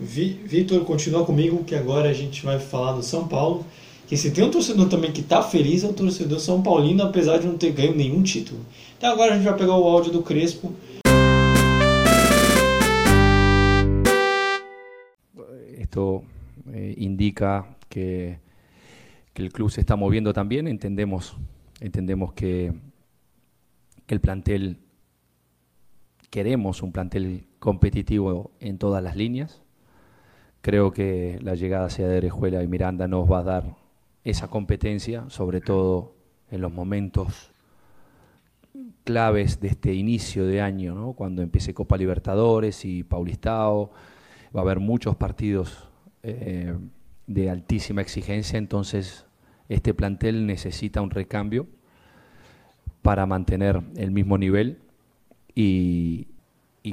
Vitor, 0.00 0.82
continua 0.86 1.26
comigo 1.26 1.62
que 1.64 1.74
agora 1.74 2.08
a 2.08 2.14
gente 2.14 2.42
vai 2.42 2.58
falar 2.58 2.92
do 2.92 3.02
São 3.02 3.28
Paulo. 3.28 3.66
Que 4.06 4.16
se 4.16 4.30
tem 4.30 4.42
um 4.42 4.50
torcedor 4.50 4.88
também 4.88 5.12
que 5.12 5.20
está 5.20 5.42
feliz 5.42 5.84
é 5.84 5.86
o 5.86 5.92
torcedor 5.92 6.40
São 6.40 6.62
Paulino, 6.62 7.02
apesar 7.02 7.38
de 7.38 7.46
não 7.46 7.58
ter 7.58 7.72
ganho 7.72 7.94
nenhum 7.94 8.22
título. 8.22 8.64
Então 8.96 9.12
agora 9.12 9.32
a 9.32 9.36
gente 9.36 9.44
vai 9.44 9.56
pegar 9.58 9.76
o 9.76 9.86
áudio 9.86 10.10
do 10.10 10.22
Crespo. 10.22 10.74
Esto 15.94 16.24
eh, 16.72 16.92
indica 16.98 17.76
que, 17.88 18.40
el 19.36 19.52
club 19.52 19.70
se 19.70 19.80
está 19.80 19.94
moviendo 19.94 20.32
también. 20.32 20.66
Entendemos, 20.66 21.36
que, 22.34 22.72
el 24.08 24.20
plantel, 24.20 24.78
queremos 26.30 26.82
un 26.82 26.90
plantel 26.90 27.46
competitivo 27.60 28.50
en 28.58 28.76
todas 28.78 29.04
las 29.04 29.14
líneas. 29.14 29.62
Creo 30.62 30.90
que 30.90 31.38
la 31.40 31.54
llegada 31.54 31.88
sea 31.90 32.08
de 32.08 32.16
Orejuela 32.16 32.60
y 32.64 32.66
Miranda 32.66 33.06
nos 33.06 33.30
va 33.30 33.38
a 33.38 33.44
dar 33.44 33.76
esa 34.24 34.48
competencia, 34.48 35.30
sobre 35.30 35.60
todo 35.60 36.16
en 36.50 36.60
los 36.60 36.72
momentos 36.72 37.52
claves 39.04 39.60
de 39.60 39.68
este 39.68 39.94
inicio 39.94 40.44
de 40.44 40.60
año, 40.60 41.12
cuando 41.12 41.40
empiece 41.40 41.72
Copa 41.72 41.96
Libertadores 41.96 42.84
y 42.84 43.04
Paulistao, 43.04 43.92
va 44.54 44.60
a 44.60 44.62
haber 44.62 44.80
muchos 44.80 45.16
partidos 45.16 45.88
eh, 46.22 46.74
de 47.26 47.50
altísima 47.50 48.02
exigencia, 48.02 48.58
entonces 48.58 49.26
este 49.68 49.94
plantel 49.94 50.46
necesita 50.46 51.00
un 51.00 51.10
recambio 51.10 51.66
para 53.02 53.26
mantener 53.26 53.82
el 53.96 54.10
mismo 54.10 54.38
nivel 54.38 54.78
y, 55.54 56.26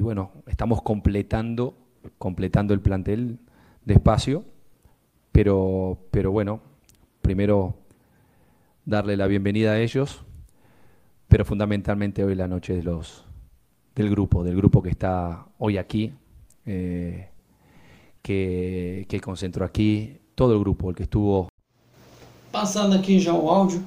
bueno, 0.02 0.32
estamos 0.46 0.82
completando, 0.82 1.76
completando 2.18 2.74
el 2.74 2.82
plantel 2.82 3.40
despacio, 3.86 4.46
pero, 5.32 5.98
pero 6.12 6.32
bueno, 6.32 6.62
primero 7.22 7.76
darle 8.86 9.18
la 9.18 9.28
bienvenida 9.28 9.72
a 9.72 9.80
ellos, 9.80 10.24
pero 11.28 11.46
fundamentalmente 11.46 12.24
hoy 12.24 12.36
la 12.36 12.48
noche 12.48 12.76
de 12.76 12.84
los, 12.84 13.26
del 13.96 14.10
grupo, 14.10 14.44
del 14.44 14.56
grupo 14.56 14.84
que 14.84 14.90
está 14.90 15.46
hoy 15.58 15.78
aqui, 15.78 16.14
eh, 16.66 17.31
que, 18.24 19.06
que 19.08 19.20
concentrou 19.20 19.66
aqui, 19.66 20.20
todo 20.36 20.56
o 20.56 20.60
grupo, 20.60 20.90
o 20.90 20.94
que 20.94 21.04
estuvo. 21.04 21.48
Passando 22.52 22.96
aqui 22.96 23.20
já 23.20 23.34
o 23.34 23.50
áudio, 23.50 23.84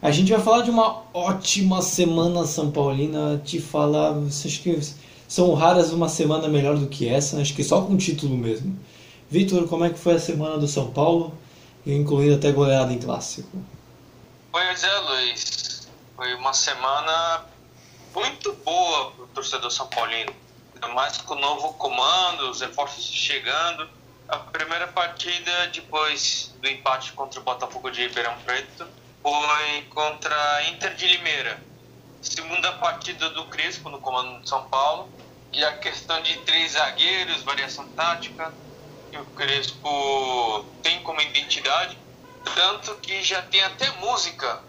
a 0.00 0.10
gente 0.10 0.32
vai 0.32 0.40
falar 0.40 0.62
de 0.62 0.70
uma 0.70 1.02
ótima 1.14 1.80
semana 1.80 2.44
São 2.44 2.70
Paulina. 2.70 3.40
Te 3.44 3.60
falar, 3.60 4.14
acho 4.26 4.60
que 4.62 4.80
são 5.28 5.54
raras 5.54 5.92
uma 5.92 6.08
semana 6.08 6.48
melhor 6.48 6.76
do 6.76 6.88
que 6.88 7.08
essa, 7.08 7.40
acho 7.40 7.54
que 7.54 7.62
só 7.62 7.82
com 7.82 7.96
título 7.96 8.36
mesmo. 8.36 8.78
Vitor, 9.30 9.66
como 9.68 9.84
é 9.84 9.90
que 9.90 9.98
foi 9.98 10.14
a 10.14 10.18
semana 10.18 10.58
do 10.58 10.66
São 10.66 10.90
Paulo, 10.90 11.32
incluindo 11.86 12.34
até 12.34 12.52
goleada 12.52 12.92
em 12.92 12.98
clássico? 12.98 13.56
Pois 14.50 14.84
é, 14.84 14.98
Luiz. 14.98 15.88
Foi 16.16 16.34
uma 16.34 16.52
semana 16.52 17.46
muito 18.14 18.52
boa 18.64 19.12
para 19.12 19.24
o 19.24 19.28
torcedor 19.28 19.70
São 19.70 19.86
Paulino. 19.86 20.32
Ainda 20.82 20.94
mais 20.94 21.16
com 21.18 21.34
o 21.34 21.38
novo 21.38 21.74
comando, 21.74 22.50
os 22.50 22.60
reforços 22.60 23.04
chegando. 23.04 23.88
A 24.28 24.38
primeira 24.38 24.88
partida, 24.88 25.68
depois 25.68 26.56
do 26.60 26.68
empate 26.68 27.12
contra 27.12 27.38
o 27.38 27.44
Botafogo 27.44 27.90
de 27.90 28.02
Ribeirão 28.02 28.36
Preto, 28.38 28.88
foi 29.22 29.82
contra 29.90 30.34
a 30.56 30.64
Inter 30.70 30.94
de 30.96 31.06
Limeira. 31.06 31.62
Segunda 32.20 32.72
partida 32.72 33.30
do 33.30 33.46
Crespo 33.46 33.88
no 33.90 34.00
comando 34.00 34.42
de 34.42 34.48
São 34.48 34.64
Paulo. 34.68 35.08
E 35.52 35.64
a 35.64 35.78
questão 35.78 36.20
de 36.22 36.36
três 36.38 36.72
zagueiros, 36.72 37.42
variação 37.42 37.86
tática, 37.90 38.52
que 39.10 39.18
o 39.18 39.26
Crespo 39.26 40.74
tem 40.82 41.00
como 41.02 41.20
identidade, 41.20 41.96
tanto 42.56 42.94
que 42.96 43.22
já 43.22 43.42
tem 43.42 43.62
até 43.62 43.88
música 43.98 44.64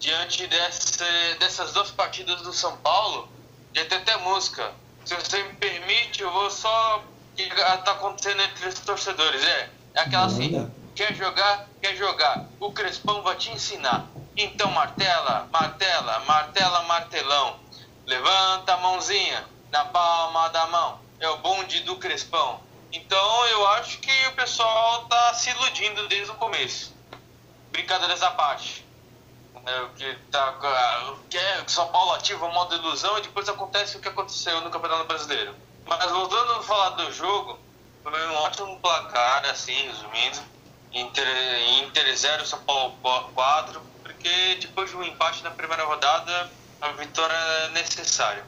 diante 0.00 0.46
dessa, 0.46 1.04
dessas 1.38 1.72
duas 1.72 1.90
partidas 1.90 2.40
do 2.42 2.52
São 2.52 2.76
Paulo, 2.78 3.28
já 3.74 3.84
tem 3.84 3.98
até 3.98 4.16
música. 4.16 4.83
Se 5.04 5.14
você 5.14 5.42
me 5.42 5.52
permite, 5.54 6.22
eu 6.22 6.32
vou 6.32 6.50
só 6.50 6.98
o 6.98 7.36
que 7.36 7.42
está 7.42 7.92
acontecendo 7.92 8.40
entre 8.42 8.68
os 8.68 8.78
torcedores. 8.80 9.44
É, 9.44 9.70
é 9.94 10.00
aquela 10.00 10.26
assim, 10.26 10.70
quer 10.94 11.14
jogar, 11.14 11.68
quer 11.80 11.94
jogar. 11.96 12.46
O 12.58 12.72
Crespão 12.72 13.22
vai 13.22 13.36
te 13.36 13.50
ensinar. 13.50 14.06
Então 14.36 14.70
martela, 14.70 15.48
martela, 15.52 16.20
martela, 16.20 16.82
martelão. 16.84 17.60
Levanta 18.06 18.74
a 18.74 18.76
mãozinha 18.78 19.44
na 19.70 19.84
palma 19.84 20.48
da 20.48 20.66
mão. 20.68 20.98
É 21.20 21.28
o 21.28 21.36
bonde 21.38 21.80
do 21.80 21.96
Crespão. 21.96 22.60
Então 22.90 23.46
eu 23.46 23.66
acho 23.68 23.98
que 23.98 24.26
o 24.28 24.32
pessoal 24.32 25.04
tá 25.06 25.34
se 25.34 25.50
iludindo 25.50 26.08
desde 26.08 26.30
o 26.30 26.34
começo. 26.34 26.94
Brincadeiras 27.70 28.22
à 28.22 28.30
parte. 28.30 28.83
É, 29.66 29.88
que 29.96 30.14
tá, 30.30 30.58
que 31.30 31.38
é 31.38 31.64
São 31.66 31.88
Paulo 31.88 32.12
ativa 32.12 32.44
o 32.44 32.52
modo 32.52 32.74
ilusão 32.74 33.16
e 33.18 33.22
depois 33.22 33.48
acontece 33.48 33.96
o 33.96 34.00
que 34.00 34.08
aconteceu 34.08 34.60
no 34.60 34.70
Campeonato 34.70 35.04
Brasileiro. 35.04 35.54
Mas 35.86 36.10
voltando 36.10 36.52
a 36.52 36.62
falar 36.62 36.90
do 36.90 37.10
jogo, 37.12 37.58
foi 38.02 38.28
um 38.28 38.34
ótimo 38.36 38.78
placar, 38.80 39.44
assim, 39.46 39.74
resumindo. 39.86 40.40
Inter, 40.92 41.26
Inter 41.82 42.16
0, 42.16 42.46
São 42.46 42.60
Paulo 42.60 42.94
4, 43.34 43.80
porque 44.02 44.58
depois 44.60 44.90
de 44.90 44.96
um 44.96 45.02
empate 45.02 45.42
na 45.42 45.50
primeira 45.50 45.84
rodada, 45.84 46.50
a 46.80 46.88
vitória 46.92 47.34
é 47.34 47.68
necessária. 47.70 48.44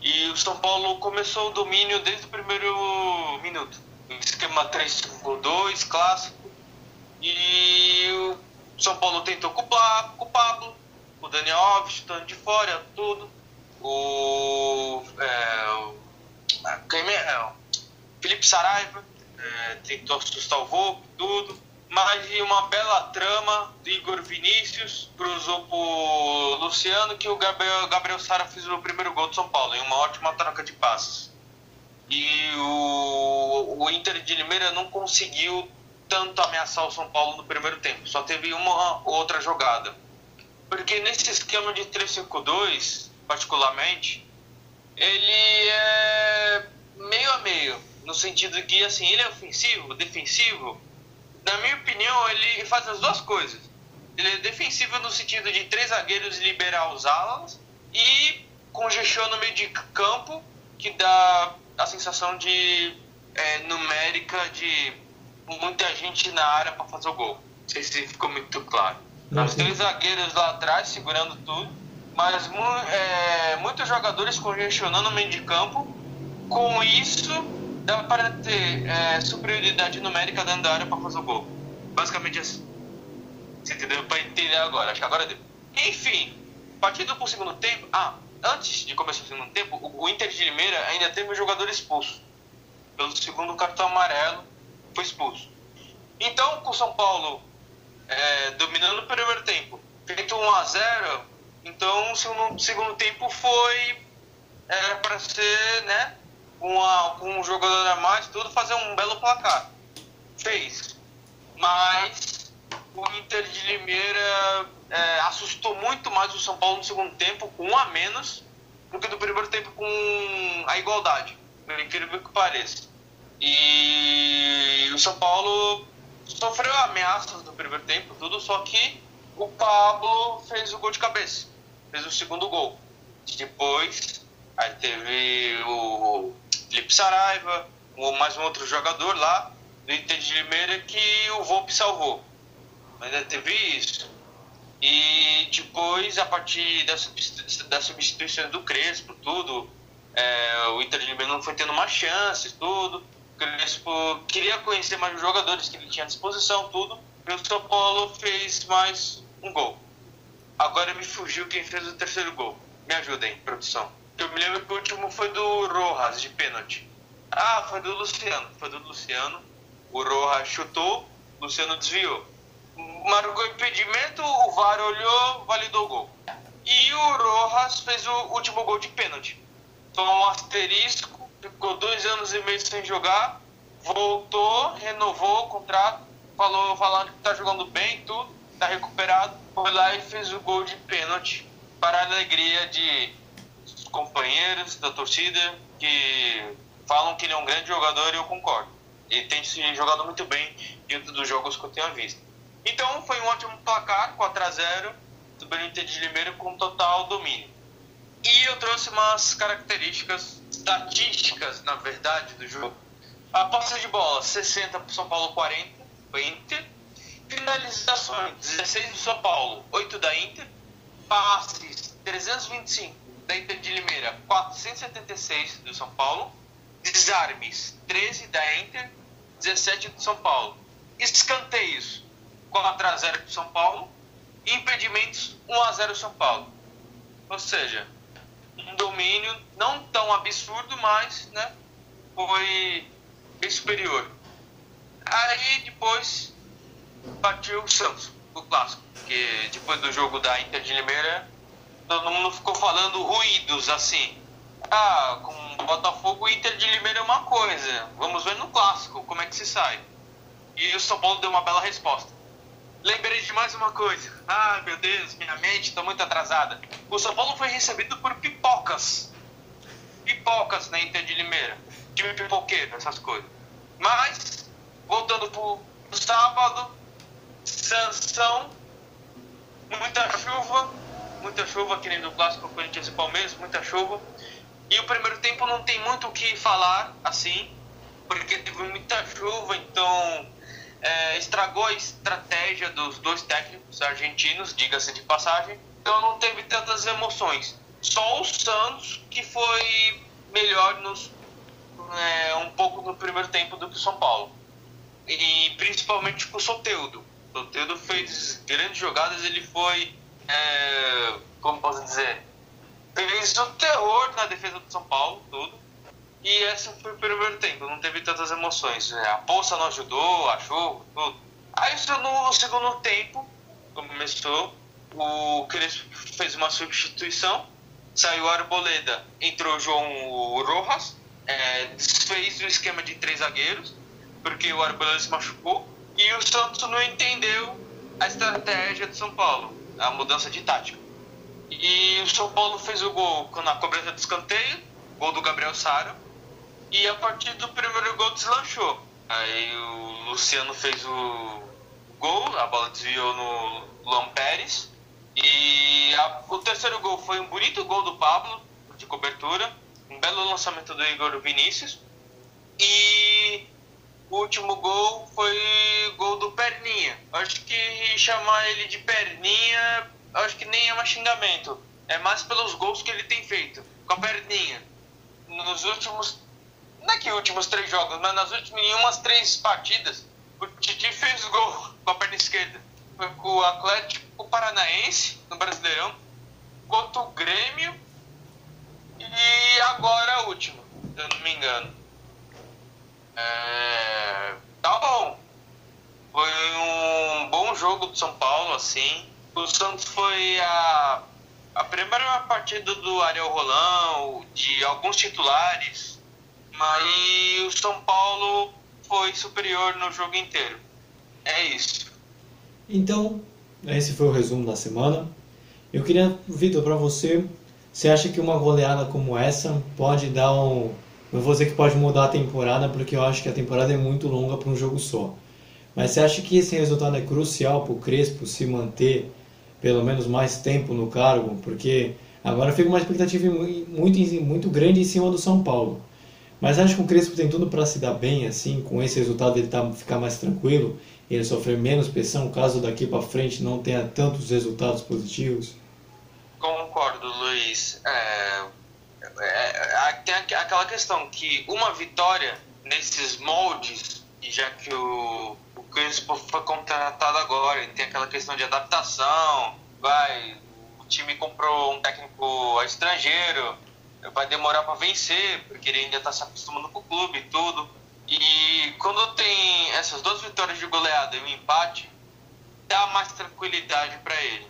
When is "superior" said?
243.50-244.10, 409.14-409.76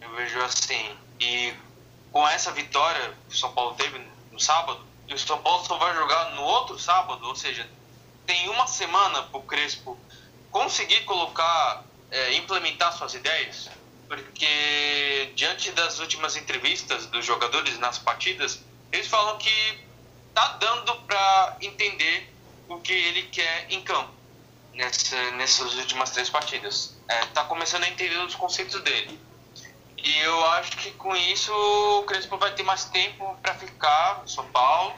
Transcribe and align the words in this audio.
Eu 0.00 0.10
vejo 0.14 0.40
assim. 0.42 0.96
E 1.20 1.54
com 2.10 2.26
essa 2.28 2.50
vitória 2.52 3.14
que 3.28 3.34
o 3.34 3.38
São 3.38 3.52
Paulo 3.52 3.74
teve 3.74 3.98
no 4.32 4.40
sábado, 4.40 4.84
e 5.08 5.14
o 5.14 5.18
São 5.18 5.38
Paulo 5.40 5.64
só 5.64 5.76
vai 5.78 5.94
jogar 5.94 6.30
no 6.32 6.42
outro 6.42 6.78
sábado, 6.78 7.26
ou 7.26 7.36
seja, 7.36 7.68
tem 8.26 8.48
uma 8.48 8.66
semana 8.66 9.22
para 9.22 9.38
o 9.38 9.42
Crespo 9.42 9.98
conseguir 10.50 11.04
colocar, 11.04 11.84
é, 12.10 12.34
implementar 12.34 12.92
suas 12.92 13.14
ideias, 13.14 13.70
porque 14.08 15.32
diante 15.34 15.70
das 15.72 15.98
últimas 16.00 16.36
entrevistas 16.36 17.06
dos 17.06 17.24
jogadores 17.24 17.78
nas 17.78 17.98
partidas, 17.98 18.60
eles 18.96 19.08
falam 19.08 19.36
que 19.38 19.78
tá 20.34 20.48
dando 20.58 20.94
para 21.02 21.56
entender 21.60 22.32
o 22.68 22.80
que 22.80 22.92
ele 22.92 23.22
quer 23.24 23.66
em 23.70 23.80
campo 23.82 24.12
nessa, 24.74 25.30
nessas 25.32 25.74
últimas 25.74 26.10
três 26.10 26.30
partidas. 26.30 26.96
É, 27.08 27.26
tá 27.26 27.44
começando 27.44 27.84
a 27.84 27.88
entender 27.88 28.16
os 28.18 28.34
conceitos 28.34 28.80
dele. 28.82 29.20
E 30.02 30.18
eu 30.18 30.46
acho 30.52 30.76
que 30.76 30.90
com 30.92 31.14
isso 31.16 31.52
o 31.52 32.04
Crespo 32.04 32.36
vai 32.38 32.54
ter 32.54 32.62
mais 32.62 32.84
tempo 32.86 33.36
para 33.42 33.54
ficar 33.54 34.20
no 34.20 34.28
São 34.28 34.44
Paulo. 34.50 34.94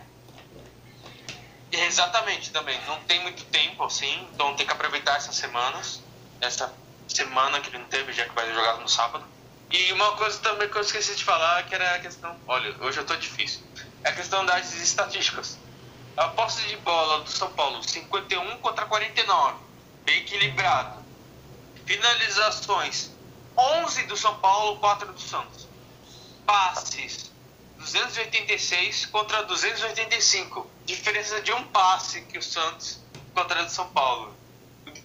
E 1.71 1.77
exatamente 1.77 2.51
também, 2.51 2.81
não 2.87 2.99
tem 3.05 3.21
muito 3.21 3.45
tempo 3.47 3.85
assim, 3.85 4.29
então 4.33 4.57
tem 4.57 4.67
que 4.67 4.73
aproveitar 4.73 5.17
essas 5.17 5.37
semanas, 5.37 6.03
essa 6.41 6.75
semana 7.07 7.61
que 7.61 7.69
ele 7.69 7.79
não 7.79 7.89
teve, 7.89 8.13
já 8.13 8.25
que 8.25 8.35
vai 8.35 8.53
jogar 8.53 8.79
no 8.79 8.89
sábado. 8.89 9.27
E 9.71 9.93
uma 9.93 10.17
coisa 10.17 10.39
também 10.39 10.69
que 10.71 10.77
eu 10.77 10.81
esqueci 10.81 11.15
de 11.15 11.25
falar, 11.25 11.63
que 11.65 11.75
era 11.75 11.97
a 11.97 11.99
questão, 11.99 12.41
olha, 12.47 12.75
hoje 12.83 12.99
eu 12.99 13.05
tô 13.05 13.15
difícil 13.17 13.68
é 14.05 14.09
a 14.09 14.13
questão 14.13 14.45
das 14.45 14.75
estatísticas. 14.75 15.59
A 16.17 16.29
posse 16.29 16.67
de 16.67 16.77
bola 16.79 17.21
do 17.21 17.31
São 17.31 17.51
Paulo, 17.53 17.83
51 17.83 18.59
contra 18.59 18.87
49, 18.87 19.59
bem 20.05 20.19
equilibrado. 20.19 21.05
Finalizações, 21.87 23.11
11 23.57 24.03
do 24.05 24.17
São 24.17 24.37
Paulo, 24.39 24.79
4 24.79 25.13
do 25.13 25.21
Santos. 25.21 25.69
Passes, 26.45 27.31
286 27.79 29.07
contra 29.07 29.45
285. 29.45 30.69
Diferença 30.85 31.41
de 31.41 31.53
um 31.53 31.65
passe 31.69 32.23
que 32.23 32.39
o 32.39 32.43
Santos 32.43 33.01
contra 33.35 33.65
do 33.65 33.71
São 33.71 33.89
Paulo. 33.91 34.37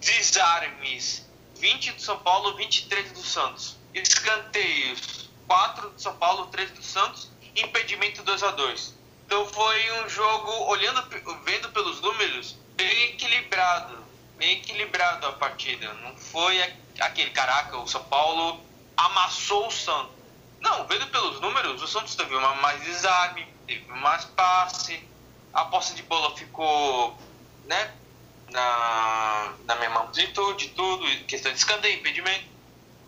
Desarmes, 0.00 1.24
20 1.56 1.92
do 1.92 2.02
São 2.02 2.18
Paulo, 2.18 2.56
23 2.56 3.12
do 3.12 3.22
Santos. 3.22 3.76
Escanteios, 3.94 5.30
4 5.46 5.90
do 5.90 6.00
São 6.00 6.16
Paulo, 6.16 6.46
3 6.46 6.72
do 6.72 6.82
Santos 6.82 7.33
impedimento 7.56 8.22
2 8.22 8.42
a 8.42 8.50
2 8.50 8.94
Então 9.26 9.46
foi 9.46 10.02
um 10.02 10.08
jogo, 10.08 10.50
olhando, 10.64 11.02
vendo 11.44 11.68
pelos 11.70 12.00
números, 12.00 12.56
bem 12.76 13.04
equilibrado. 13.04 14.04
Bem 14.36 14.58
equilibrado 14.58 15.26
a 15.26 15.32
partida. 15.32 15.92
Não 15.94 16.16
foi 16.16 16.60
aquele, 16.98 17.30
caraca, 17.30 17.78
o 17.78 17.86
São 17.86 18.02
Paulo 18.04 18.60
amassou 18.96 19.68
o 19.68 19.70
Santos. 19.70 20.12
Não, 20.60 20.86
vendo 20.86 21.06
pelos 21.08 21.40
números, 21.40 21.82
o 21.82 21.86
Santos 21.86 22.14
teve 22.14 22.34
uma 22.34 22.54
mais 22.56 22.82
desarme, 22.82 23.46
teve 23.66 23.86
mais 23.92 24.24
passe, 24.24 25.06
a 25.52 25.64
posse 25.66 25.94
de 25.94 26.02
bola 26.02 26.34
ficou, 26.36 27.16
né, 27.66 27.92
na, 28.50 29.52
na 29.66 29.74
mesma 29.76 30.04
amplitude, 30.04 30.70
tudo, 30.70 31.06
questão 31.26 31.52
de 31.52 31.58
escanteio, 31.58 31.98
impedimento. 31.98 32.46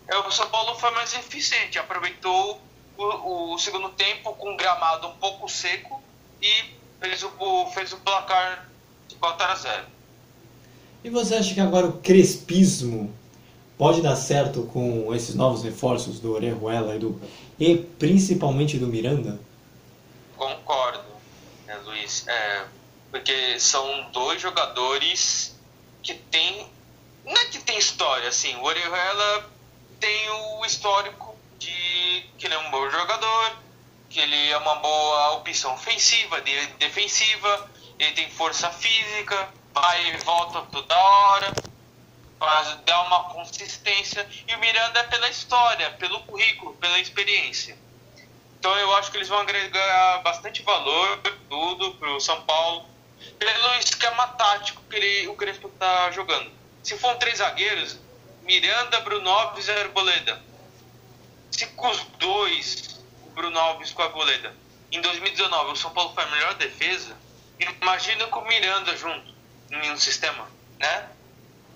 É, 0.07 0.17
o 0.19 0.31
São 0.31 0.49
Paulo 0.49 0.79
foi 0.79 0.91
mais 0.91 1.13
eficiente, 1.13 1.79
aproveitou 1.79 2.61
o, 2.97 3.53
o 3.53 3.57
segundo 3.59 3.89
tempo 3.89 4.33
com 4.33 4.51
um 4.51 4.57
gramado 4.57 5.07
um 5.07 5.13
pouco 5.17 5.47
seco 5.47 6.01
e 6.41 6.51
fez 6.99 7.23
o, 7.23 7.65
fez 7.73 7.93
o 7.93 7.97
placar 7.97 8.69
de 9.07 9.15
4 9.15 9.45
a 9.45 9.55
0. 9.55 9.85
E 11.03 11.09
você 11.09 11.35
acha 11.35 11.53
que 11.53 11.59
agora 11.59 11.87
o 11.87 11.99
crespismo 11.99 13.13
pode 13.77 14.01
dar 14.01 14.15
certo 14.15 14.63
com 14.73 15.13
esses 15.13 15.35
novos 15.35 15.63
reforços 15.63 16.19
do 16.19 16.33
Orejuela 16.33 16.95
e, 16.95 16.99
do, 16.99 17.21
e 17.59 17.77
principalmente 17.77 18.77
do 18.77 18.87
Miranda? 18.87 19.39
Concordo, 20.35 21.05
né, 21.65 21.75
Luiz. 21.85 22.27
É, 22.27 22.65
porque 23.11 23.59
são 23.59 24.09
dois 24.11 24.41
jogadores 24.41 25.55
que 26.01 26.13
têm. 26.13 26.67
Não 27.25 27.33
é 27.33 27.45
que 27.45 27.59
tem 27.59 27.77
história, 27.77 28.27
assim. 28.29 28.55
O 28.55 28.63
Orejuela 28.63 29.49
tem 29.99 30.29
o 30.29 30.65
histórico 30.65 31.26
de 31.59 32.29
que 32.37 32.45
ele 32.45 32.53
é 32.53 32.59
um 32.59 32.71
bom 32.71 32.89
jogador, 32.89 33.57
que 34.09 34.19
ele 34.19 34.49
é 34.49 34.57
uma 34.57 34.75
boa 34.75 35.33
opção 35.33 35.73
ofensiva, 35.73 36.41
defensiva, 36.79 37.69
ele 37.99 38.11
tem 38.13 38.29
força 38.31 38.69
física, 38.71 39.49
vai 39.73 40.13
e 40.13 40.17
volta 40.17 40.61
toda 40.71 40.95
hora, 40.95 41.53
faz, 42.39 42.77
dá 42.85 43.01
uma 43.03 43.23
consistência. 43.25 44.27
E 44.47 44.55
o 44.55 44.59
Miranda 44.59 44.99
é 44.99 45.03
pela 45.03 45.29
história, 45.29 45.91
pelo 45.91 46.19
currículo, 46.21 46.73
pela 46.75 46.99
experiência. 46.99 47.77
Então 48.59 48.75
eu 48.77 48.95
acho 48.95 49.11
que 49.11 49.17
eles 49.17 49.27
vão 49.27 49.39
agregar 49.39 50.21
bastante 50.23 50.63
valor 50.63 51.21
tudo 51.49 51.93
para 51.95 52.15
o 52.15 52.19
São 52.19 52.41
Paulo, 52.43 52.85
pelo 53.37 53.75
esquema 53.75 54.27
tático 54.29 54.81
que 54.89 54.95
ele, 54.95 55.27
o 55.27 55.35
Crespo 55.35 55.67
está 55.67 56.11
jogando. 56.11 56.51
Se 56.83 56.97
for 56.97 57.15
três 57.15 57.39
zagueiros, 57.39 57.99
Miranda, 58.43 58.99
Bruno 59.01 59.29
Alves 59.29 59.67
e 59.67 59.71
Arboleda 59.71 60.41
se 61.51 61.65
com 61.67 61.89
os 61.89 62.01
dois, 62.19 62.99
o 63.25 63.29
Bruno 63.31 63.57
Alves 63.59 63.91
com 63.91 64.01
a 64.01 64.09
Boleda, 64.09 64.55
em 64.91 65.01
2019 65.01 65.71
o 65.71 65.75
São 65.75 65.91
Paulo 65.91 66.13
foi 66.13 66.23
a 66.23 66.27
melhor 66.27 66.53
defesa, 66.55 67.15
imagina 67.59 68.27
com 68.27 68.39
o 68.39 68.47
Miranda 68.47 68.95
junto 68.95 69.33
em 69.71 69.91
um 69.91 69.97
sistema, 69.97 70.47
né? 70.79 71.09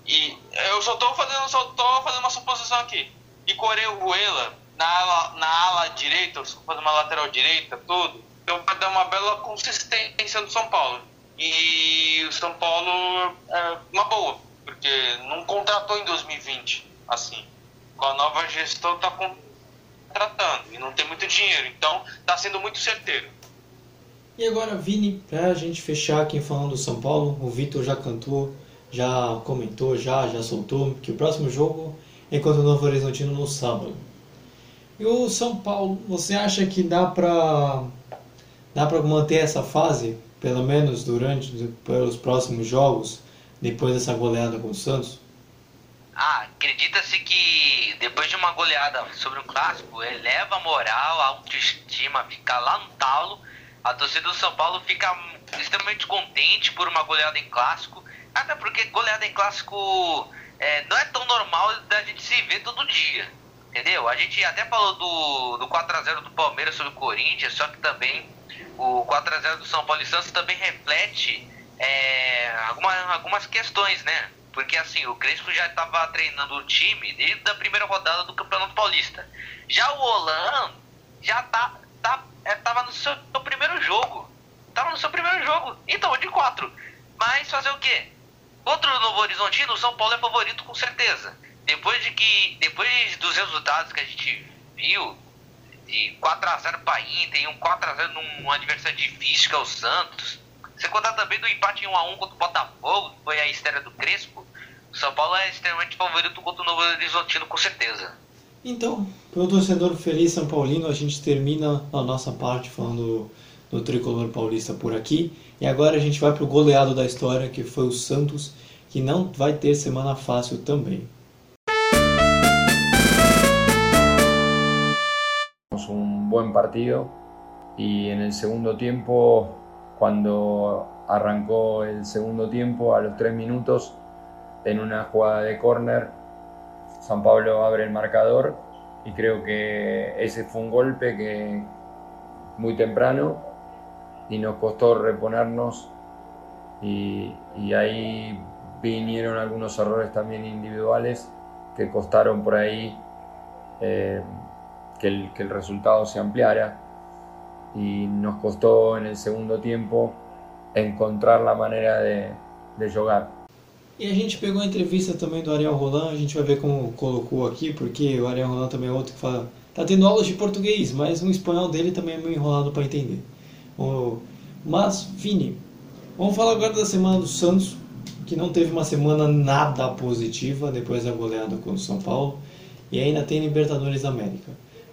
E 0.06 0.36
eu 0.68 0.82
só 0.82 0.96
tô 0.96 1.14
fazendo, 1.14 1.48
só 1.48 1.64
tô 1.64 2.02
fazendo 2.02 2.20
uma 2.20 2.30
suposição 2.30 2.78
aqui. 2.80 3.10
E 3.46 3.54
com 3.54 3.66
o 3.66 3.68
Orejuela 3.68 4.54
na 4.76 4.86
ala, 4.86 5.34
na 5.38 5.46
ala 5.46 5.88
direita, 5.90 6.44
fazendo 6.44 6.82
uma 6.82 6.90
lateral 6.90 7.28
direita, 7.28 7.76
tudo, 7.76 8.24
então 8.42 8.62
vai 8.64 8.76
dar 8.78 8.88
uma 8.88 9.04
bela 9.04 9.36
consistência 9.40 10.40
no 10.40 10.50
São 10.50 10.68
Paulo. 10.68 11.02
E 11.38 12.24
o 12.28 12.32
São 12.32 12.52
Paulo 12.54 13.36
é 13.48 13.78
uma 13.92 14.04
boa, 14.04 14.38
porque 14.64 15.16
não 15.28 15.44
contratou 15.44 15.98
em 15.98 16.04
2020, 16.04 16.86
assim. 17.08 17.46
Com 17.96 18.06
a 18.06 18.14
nova 18.14 18.48
gestão 18.48 18.98
tá 18.98 19.10
com, 19.12 19.36
tratando 20.12 20.64
e 20.72 20.78
não 20.78 20.92
tem 20.92 21.06
muito 21.08 21.26
dinheiro. 21.26 21.66
Então 21.76 22.02
está 22.20 22.36
sendo 22.36 22.60
muito 22.60 22.78
certeiro. 22.78 23.26
E 24.38 24.46
agora, 24.46 24.74
Vini, 24.74 25.22
para 25.28 25.48
a 25.48 25.54
gente 25.54 25.82
fechar 25.82 26.22
aqui 26.22 26.40
falando 26.40 26.70
do 26.70 26.76
São 26.76 27.00
Paulo, 27.00 27.38
o 27.40 27.50
Vitor 27.50 27.84
já 27.84 27.94
cantou, 27.94 28.54
já 28.90 29.40
comentou, 29.44 29.96
já, 29.96 30.26
já 30.28 30.42
soltou 30.42 30.94
que 31.02 31.10
o 31.10 31.14
próximo 31.14 31.50
jogo 31.50 31.94
é 32.30 32.38
contra 32.38 32.60
o 32.60 32.64
Novo 32.64 32.86
Horizontino 32.86 33.32
no 33.32 33.46
sábado. 33.46 33.94
E 34.98 35.04
o 35.04 35.28
São 35.28 35.56
Paulo, 35.56 35.98
você 36.08 36.34
acha 36.34 36.64
que 36.66 36.82
dá 36.82 37.06
para 37.06 37.84
dá 38.74 38.86
para 38.86 39.02
manter 39.02 39.36
essa 39.36 39.62
fase, 39.62 40.16
pelo 40.40 40.62
menos 40.62 41.04
durante 41.04 41.50
pelos 41.84 42.16
próximos 42.16 42.66
jogos, 42.66 43.20
depois 43.60 43.94
dessa 43.94 44.14
goleada 44.14 44.58
com 44.58 44.70
o 44.70 44.74
Santos? 44.74 45.18
Ah, 46.14 46.42
acredita-se 46.42 47.18
que 47.20 47.96
depois 47.98 48.28
de 48.28 48.36
uma 48.36 48.52
goleada 48.52 49.06
sobre 49.14 49.38
um 49.38 49.44
clássico, 49.44 50.02
eleva 50.02 50.56
a 50.56 50.60
moral, 50.60 51.20
a 51.20 51.26
autoestima, 51.26 52.24
fica 52.24 52.58
lá 52.58 52.78
no 52.78 52.88
talo. 52.90 53.40
A 53.82 53.94
torcida 53.94 54.28
do 54.28 54.34
São 54.34 54.54
Paulo 54.54 54.80
fica 54.82 55.10
extremamente 55.58 56.06
contente 56.06 56.72
por 56.72 56.86
uma 56.86 57.02
goleada 57.02 57.38
em 57.38 57.48
clássico, 57.48 58.04
até 58.34 58.54
porque 58.54 58.84
goleada 58.84 59.26
em 59.26 59.32
clássico 59.32 60.30
é, 60.58 60.84
não 60.84 60.96
é 60.96 61.04
tão 61.06 61.24
normal 61.24 61.80
da 61.82 62.02
gente 62.04 62.22
se 62.22 62.40
ver 62.42 62.60
todo 62.60 62.86
dia. 62.86 63.28
Entendeu? 63.68 64.06
A 64.06 64.14
gente 64.14 64.44
até 64.44 64.66
falou 64.66 64.94
do, 64.96 65.56
do 65.56 65.68
4x0 65.68 66.20
do 66.20 66.30
Palmeiras 66.32 66.74
sobre 66.74 66.92
o 66.92 66.94
Corinthians, 66.94 67.54
só 67.54 67.66
que 67.68 67.78
também 67.78 68.28
o 68.76 69.06
4x0 69.06 69.56
do 69.56 69.66
São 69.66 69.84
Paulo 69.86 70.02
e 70.02 70.06
Santos 70.06 70.30
também 70.30 70.56
reflete 70.56 71.48
é, 71.78 72.54
alguma, 72.68 72.94
algumas 73.14 73.46
questões, 73.46 74.04
né? 74.04 74.30
Porque 74.52 74.76
assim, 74.76 75.06
o 75.06 75.16
Crespo 75.16 75.50
já 75.50 75.66
estava 75.66 76.06
treinando 76.08 76.54
o 76.54 76.64
time 76.64 77.12
desde 77.14 77.50
a 77.50 77.54
primeira 77.54 77.86
rodada 77.86 78.24
do 78.24 78.34
Campeonato 78.34 78.74
Paulista. 78.74 79.26
Já 79.68 79.90
o 79.92 79.98
Holan 79.98 80.74
já 81.22 81.42
tá, 81.44 81.74
tá, 82.02 82.22
é, 82.44 82.54
tava 82.56 82.82
no 82.82 82.92
seu, 82.92 83.14
seu 83.14 83.40
primeiro 83.40 83.80
jogo. 83.82 84.30
Tava 84.74 84.90
no 84.90 84.98
seu 84.98 85.10
primeiro 85.10 85.44
jogo. 85.44 85.78
Então, 85.88 86.16
de 86.18 86.28
quatro. 86.28 86.72
Mas 87.16 87.50
fazer 87.50 87.70
o 87.70 87.78
quê? 87.78 88.08
Contra 88.64 88.94
o 88.96 89.00
Novo 89.00 89.20
Horizontino, 89.20 89.72
o 89.72 89.78
São 89.78 89.96
Paulo 89.96 90.14
é 90.14 90.18
favorito 90.18 90.64
com 90.64 90.74
certeza. 90.74 91.36
Depois 91.64 92.02
de 92.02 92.10
que. 92.12 92.56
Depois 92.60 93.16
dos 93.16 93.36
resultados 93.36 93.92
que 93.92 94.00
a 94.00 94.04
gente 94.04 94.46
viu, 94.76 95.18
de 95.86 96.16
4x0 96.20 96.78
para 96.84 97.00
Inter 97.00 97.42
e 97.42 97.46
um 97.46 97.58
4x0 97.58 98.08
num 98.08 98.50
adversário 98.50 98.96
difícil 98.96 99.48
que 99.48 99.54
é 99.54 99.58
o 99.58 99.64
Santos. 99.66 100.41
Você 100.82 100.88
contar 100.88 101.12
também 101.12 101.38
do 101.38 101.46
empate 101.46 101.84
em 101.84 101.88
1x1 101.88 102.16
contra 102.18 102.34
o 102.34 102.38
Botafogo, 102.38 103.10
que 103.10 103.22
foi 103.22 103.38
a 103.38 103.48
estreia 103.48 103.80
do 103.82 103.92
Crespo. 103.92 104.44
O 104.92 104.96
São 104.96 105.14
Paulo 105.14 105.36
é 105.36 105.48
extremamente 105.48 105.94
favorito 105.94 106.42
contra 106.42 106.60
o 106.60 106.64
Novo 106.66 106.82
Horizontino, 106.82 107.46
com 107.46 107.56
certeza. 107.56 108.10
Então, 108.64 109.06
para 109.32 109.44
o 109.44 109.46
torcedor 109.46 109.94
feliz 109.94 110.32
São 110.32 110.48
Paulino, 110.48 110.88
a 110.88 110.92
gente 110.92 111.22
termina 111.22 111.84
a 111.92 112.02
nossa 112.02 112.32
parte 112.32 112.68
falando 112.68 113.30
do, 113.70 113.80
tricolor 113.80 114.28
paulista 114.30 114.74
por 114.74 114.92
aqui. 114.92 115.32
E 115.60 115.68
agora 115.68 115.96
a 115.96 116.00
gente 116.00 116.18
vai 116.18 116.32
para 116.32 116.42
o 116.42 116.48
goleado 116.48 116.96
da 116.96 117.04
história, 117.04 117.48
que 117.48 117.62
foi 117.62 117.86
o 117.86 117.92
Santos, 117.92 118.52
que 118.90 119.00
não 119.00 119.30
vai 119.30 119.52
ter 119.52 119.76
semana 119.76 120.16
fácil 120.16 120.64
também. 120.64 121.08
un 125.88 126.30
buen 126.30 126.52
partido 126.52 127.10
en 127.76 128.20
el 128.20 128.32
segundo 128.32 128.76
tiempo, 128.76 129.61
cuando 130.02 130.88
arrancó 131.06 131.84
el 131.84 132.04
segundo 132.04 132.50
tiempo, 132.50 132.96
a 132.96 133.00
los 133.00 133.16
tres 133.16 133.32
minutos, 133.32 133.96
en 134.64 134.80
una 134.80 135.04
jugada 135.04 135.42
de 135.42 135.60
córner, 135.60 136.08
San 136.98 137.22
Pablo 137.22 137.64
abre 137.64 137.84
el 137.84 137.90
marcador 137.90 138.56
y 139.04 139.12
creo 139.12 139.44
que 139.44 140.16
ese 140.18 140.42
fue 140.42 140.60
un 140.60 140.72
golpe 140.72 141.16
que 141.16 141.62
muy 142.58 142.74
temprano 142.74 143.36
y 144.28 144.40
nos 144.40 144.56
costó 144.56 145.00
reponernos 145.00 145.88
y, 146.80 147.36
ahí 147.72 148.40
vinieron 148.82 149.38
algunos 149.38 149.78
errores 149.78 150.12
también 150.12 150.44
individuales 150.44 151.30
que 151.76 151.88
costaron 151.88 152.42
por 152.42 152.56
ahí 152.56 152.98
eh, 153.80 154.20
que 154.98 155.06
el, 155.06 155.32
que 155.32 155.44
el 155.44 155.50
resultado 155.50 156.04
se 156.06 156.18
ampliara 156.18 156.81
y 157.74 158.06
nos 158.06 158.40
costó 158.40 158.98
en 158.98 159.06
el 159.06 159.16
segundo 159.16 159.58
tiempo 159.58 160.12
encontrar 160.74 161.42
la 161.42 161.54
manera 161.54 162.00
de, 162.00 162.28
de 162.78 162.90
jogar. 162.90 163.42
E 163.98 164.06
a 164.10 164.14
gente 164.14 164.38
pegou 164.38 164.62
a 164.62 164.66
entrevista 164.66 165.14
também 165.14 165.42
do 165.42 165.52
Ariel 165.52 165.74
Roland, 165.74 166.08
a 166.10 166.16
gente 166.16 166.34
vai 166.34 166.42
ver 166.42 166.60
como 166.60 166.92
colocou 166.92 167.46
aqui, 167.46 167.72
porque 167.72 168.20
o 168.20 168.26
Ariel 168.26 168.48
Roland 168.48 168.68
também 168.68 168.88
é 168.88 168.92
outro 168.92 169.12
que 169.12 169.18
fala. 169.20 169.48
Tá 169.74 169.84
tendo 169.84 170.06
aulas 170.06 170.26
de 170.26 170.34
português, 170.34 170.92
mas 170.92 171.22
o 171.22 171.30
espanhol 171.30 171.68
dele 171.70 171.92
também 171.92 172.16
é 172.16 172.18
meio 172.18 172.34
enrolado 172.34 172.72
para 172.72 172.84
entender. 172.84 173.22
Mas, 174.64 175.04
Vini, 175.16 175.56
vamos 176.16 176.36
falar 176.36 176.52
agora 176.52 176.72
da 176.72 176.84
semana 176.84 177.20
do 177.20 177.26
Santos, 177.26 177.76
que 178.26 178.36
não 178.36 178.50
teve 178.50 178.70
uma 178.70 178.84
semana 178.84 179.28
nada 179.28 179.88
positiva 179.88 180.70
depois 180.70 181.04
da 181.04 181.12
goleada 181.12 181.56
contra 181.56 181.72
o 181.72 181.78
São 181.78 181.98
Paulo, 181.98 182.38
e 182.90 182.98
ainda 183.00 183.22
tem 183.22 183.40
Libertadores 183.40 184.02
da 184.02 184.08
América. 184.08 184.52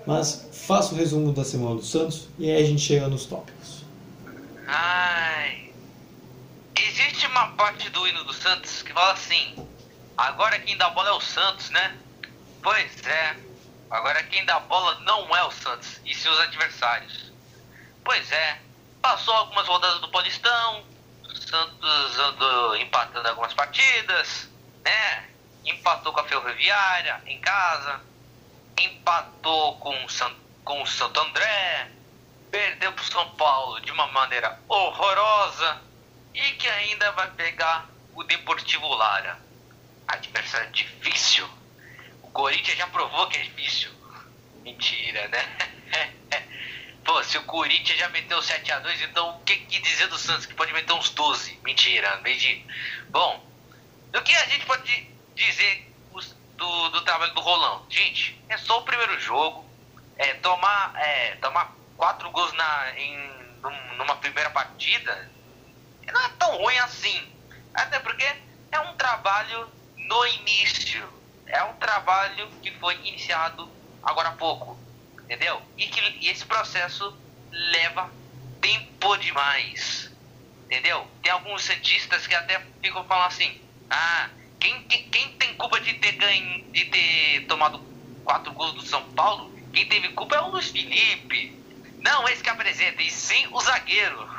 Mas 0.10 0.50
faça 0.52 0.96
o 0.96 0.98
resumo 0.98 1.32
da 1.32 1.46
semana 1.46 1.76
do 1.76 1.86
Santos 1.86 2.30
e 2.40 2.50
aí 2.50 2.64
a 2.64 2.66
gente 2.66 2.82
chega 2.82 3.08
nos 3.08 3.28
tópicos. 3.28 3.84
Ai. 4.66 5.72
Existe 6.76 7.28
uma 7.28 7.50
parte 7.50 7.88
do 7.92 8.08
hino 8.08 8.24
do 8.24 8.34
Santos 8.34 8.82
que 8.82 8.92
fala 8.92 9.14
assim: 9.14 9.56
agora 10.18 10.58
quem 10.62 10.76
dá 10.78 10.90
bola 10.90 11.10
é 11.10 11.12
o 11.12 11.22
Santos, 11.22 11.70
né? 11.70 11.96
Pois 12.64 13.06
é. 13.06 13.38
Agora 13.92 14.24
quem 14.24 14.44
dá 14.46 14.60
bola 14.62 15.00
não 15.02 15.36
é 15.36 15.44
o 15.44 15.52
Santos, 15.52 16.02
e 16.04 16.16
seus 16.16 16.40
adversários. 16.40 17.32
Pois 18.04 18.32
é. 18.32 18.58
Passou 19.04 19.36
algumas 19.36 19.68
rodadas 19.68 20.02
do 20.02 20.10
Paulistão, 20.10 20.86
Santos 21.36 22.18
andou 22.18 22.76
empatando 22.78 23.28
algumas 23.28 23.54
partidas, 23.54 24.50
né? 24.84 25.30
Empatou 25.64 26.12
com 26.12 26.20
a 26.20 26.28
Ferroviária 26.28 27.22
em 27.28 27.40
casa, 27.40 28.02
empatou 28.80 29.78
com 29.78 30.06
o, 30.06 30.10
San, 30.10 30.34
com 30.64 30.82
o 30.82 30.88
Santo 30.88 31.20
André, 31.20 31.92
perdeu 32.52 32.92
para 32.92 33.04
o 33.04 33.06
São 33.06 33.30
Paulo 33.32 33.80
de 33.82 33.92
uma 33.92 34.08
maneira 34.08 34.60
horrorosa 34.68 35.82
e 36.34 36.52
que 36.54 36.68
ainda 36.68 37.12
vai 37.12 37.30
pegar 37.32 37.90
o 38.16 38.24
Deportivo 38.24 38.88
Lara. 38.88 39.40
Adversário 40.08 40.72
difícil. 40.72 41.48
O 42.24 42.30
Corinthians 42.32 42.78
já 42.78 42.88
provou 42.88 43.28
que 43.28 43.38
é 43.38 43.44
difícil. 43.44 43.92
Mentira, 44.64 45.28
né? 45.28 46.48
Pô, 47.04 47.24
se 47.24 47.38
o 47.38 47.44
Corinthians 47.44 47.98
já 47.98 48.10
meteu 48.10 48.40
7x2, 48.40 49.02
então 49.10 49.38
o 49.38 49.40
que, 49.44 49.56
que 49.58 49.80
dizer 49.80 50.08
do 50.08 50.18
Santos 50.18 50.46
que 50.46 50.54
pode 50.54 50.72
meter 50.74 50.94
uns 50.94 51.10
12? 51.10 51.60
Mentira, 51.64 52.18
meio 52.18 52.64
Bom, 53.10 53.44
o 54.14 54.22
que 54.22 54.36
a 54.36 54.46
gente 54.46 54.66
pode 54.66 55.08
dizer 55.36 55.89
do, 55.89 55.89
do 55.89 55.89
trabalho 57.10 57.34
do 57.34 57.42
Rolão. 57.42 57.84
Gente, 57.90 58.40
é 58.48 58.58
só 58.58 58.80
o 58.80 58.84
primeiro 58.84 59.20
jogo. 59.20 59.68
É, 60.16 60.34
tomar, 60.36 60.94
é, 60.96 61.36
tomar 61.36 61.74
quatro 61.98 62.30
gols 62.30 62.52
na, 62.54 63.00
em, 63.00 63.58
numa 63.98 64.18
primeira 64.18 64.50
partida 64.50 65.32
não 66.12 66.22
é 66.22 66.30
tão 66.38 66.58
ruim 66.58 66.78
assim. 66.80 67.32
Até 67.74 68.00
porque 68.00 68.26
é 68.72 68.80
um 68.82 68.96
trabalho 68.96 69.68
no 69.96 70.28
início. 70.28 71.08
É 71.48 71.64
um 71.64 71.74
trabalho 71.76 72.48
que 72.62 72.72
foi 72.80 72.96
iniciado 72.96 73.68
agora 74.04 74.30
há 74.30 74.34
pouco. 74.34 74.78
Entendeu? 75.24 75.62
E 75.78 75.88
que 75.88 76.00
e 76.22 76.30
esse 76.30 76.46
processo 76.46 77.18
leva 77.52 78.12
tempo 78.62 79.18
demais. 79.18 80.12
Entendeu? 80.66 81.08
Tem 81.24 81.32
alguns 81.32 81.64
cientistas 81.64 82.28
que 82.28 82.36
até 82.36 82.60
ficam 82.82 83.04
falando 83.06 83.28
assim: 83.28 83.60
ah, 83.90 84.30
quem, 84.60 84.84
quem, 84.88 85.30
tem 85.34 85.54
culpa 85.56 85.80
de 85.80 85.94
ter 85.96 86.12
ganho, 86.14 86.64
de 86.72 86.86
ter 86.86 87.46
tomado 87.48 87.82
quatro 88.24 88.54
gols 88.54 88.74
do 88.74 88.82
São 88.82 89.02
Paulo? 89.16 89.52
Quem 89.74 89.88
teve 89.88 90.10
culpa 90.10 90.36
é 90.36 90.42
o 90.42 90.50
Luiz 90.50 90.70
Felipe. 90.70 91.58
Não 92.00 92.28
esse 92.28 92.44
que 92.44 92.50
apresenta, 92.50 93.02
e 93.02 93.10
sim 93.10 93.48
o 93.52 93.60
zagueiro. 93.62 94.20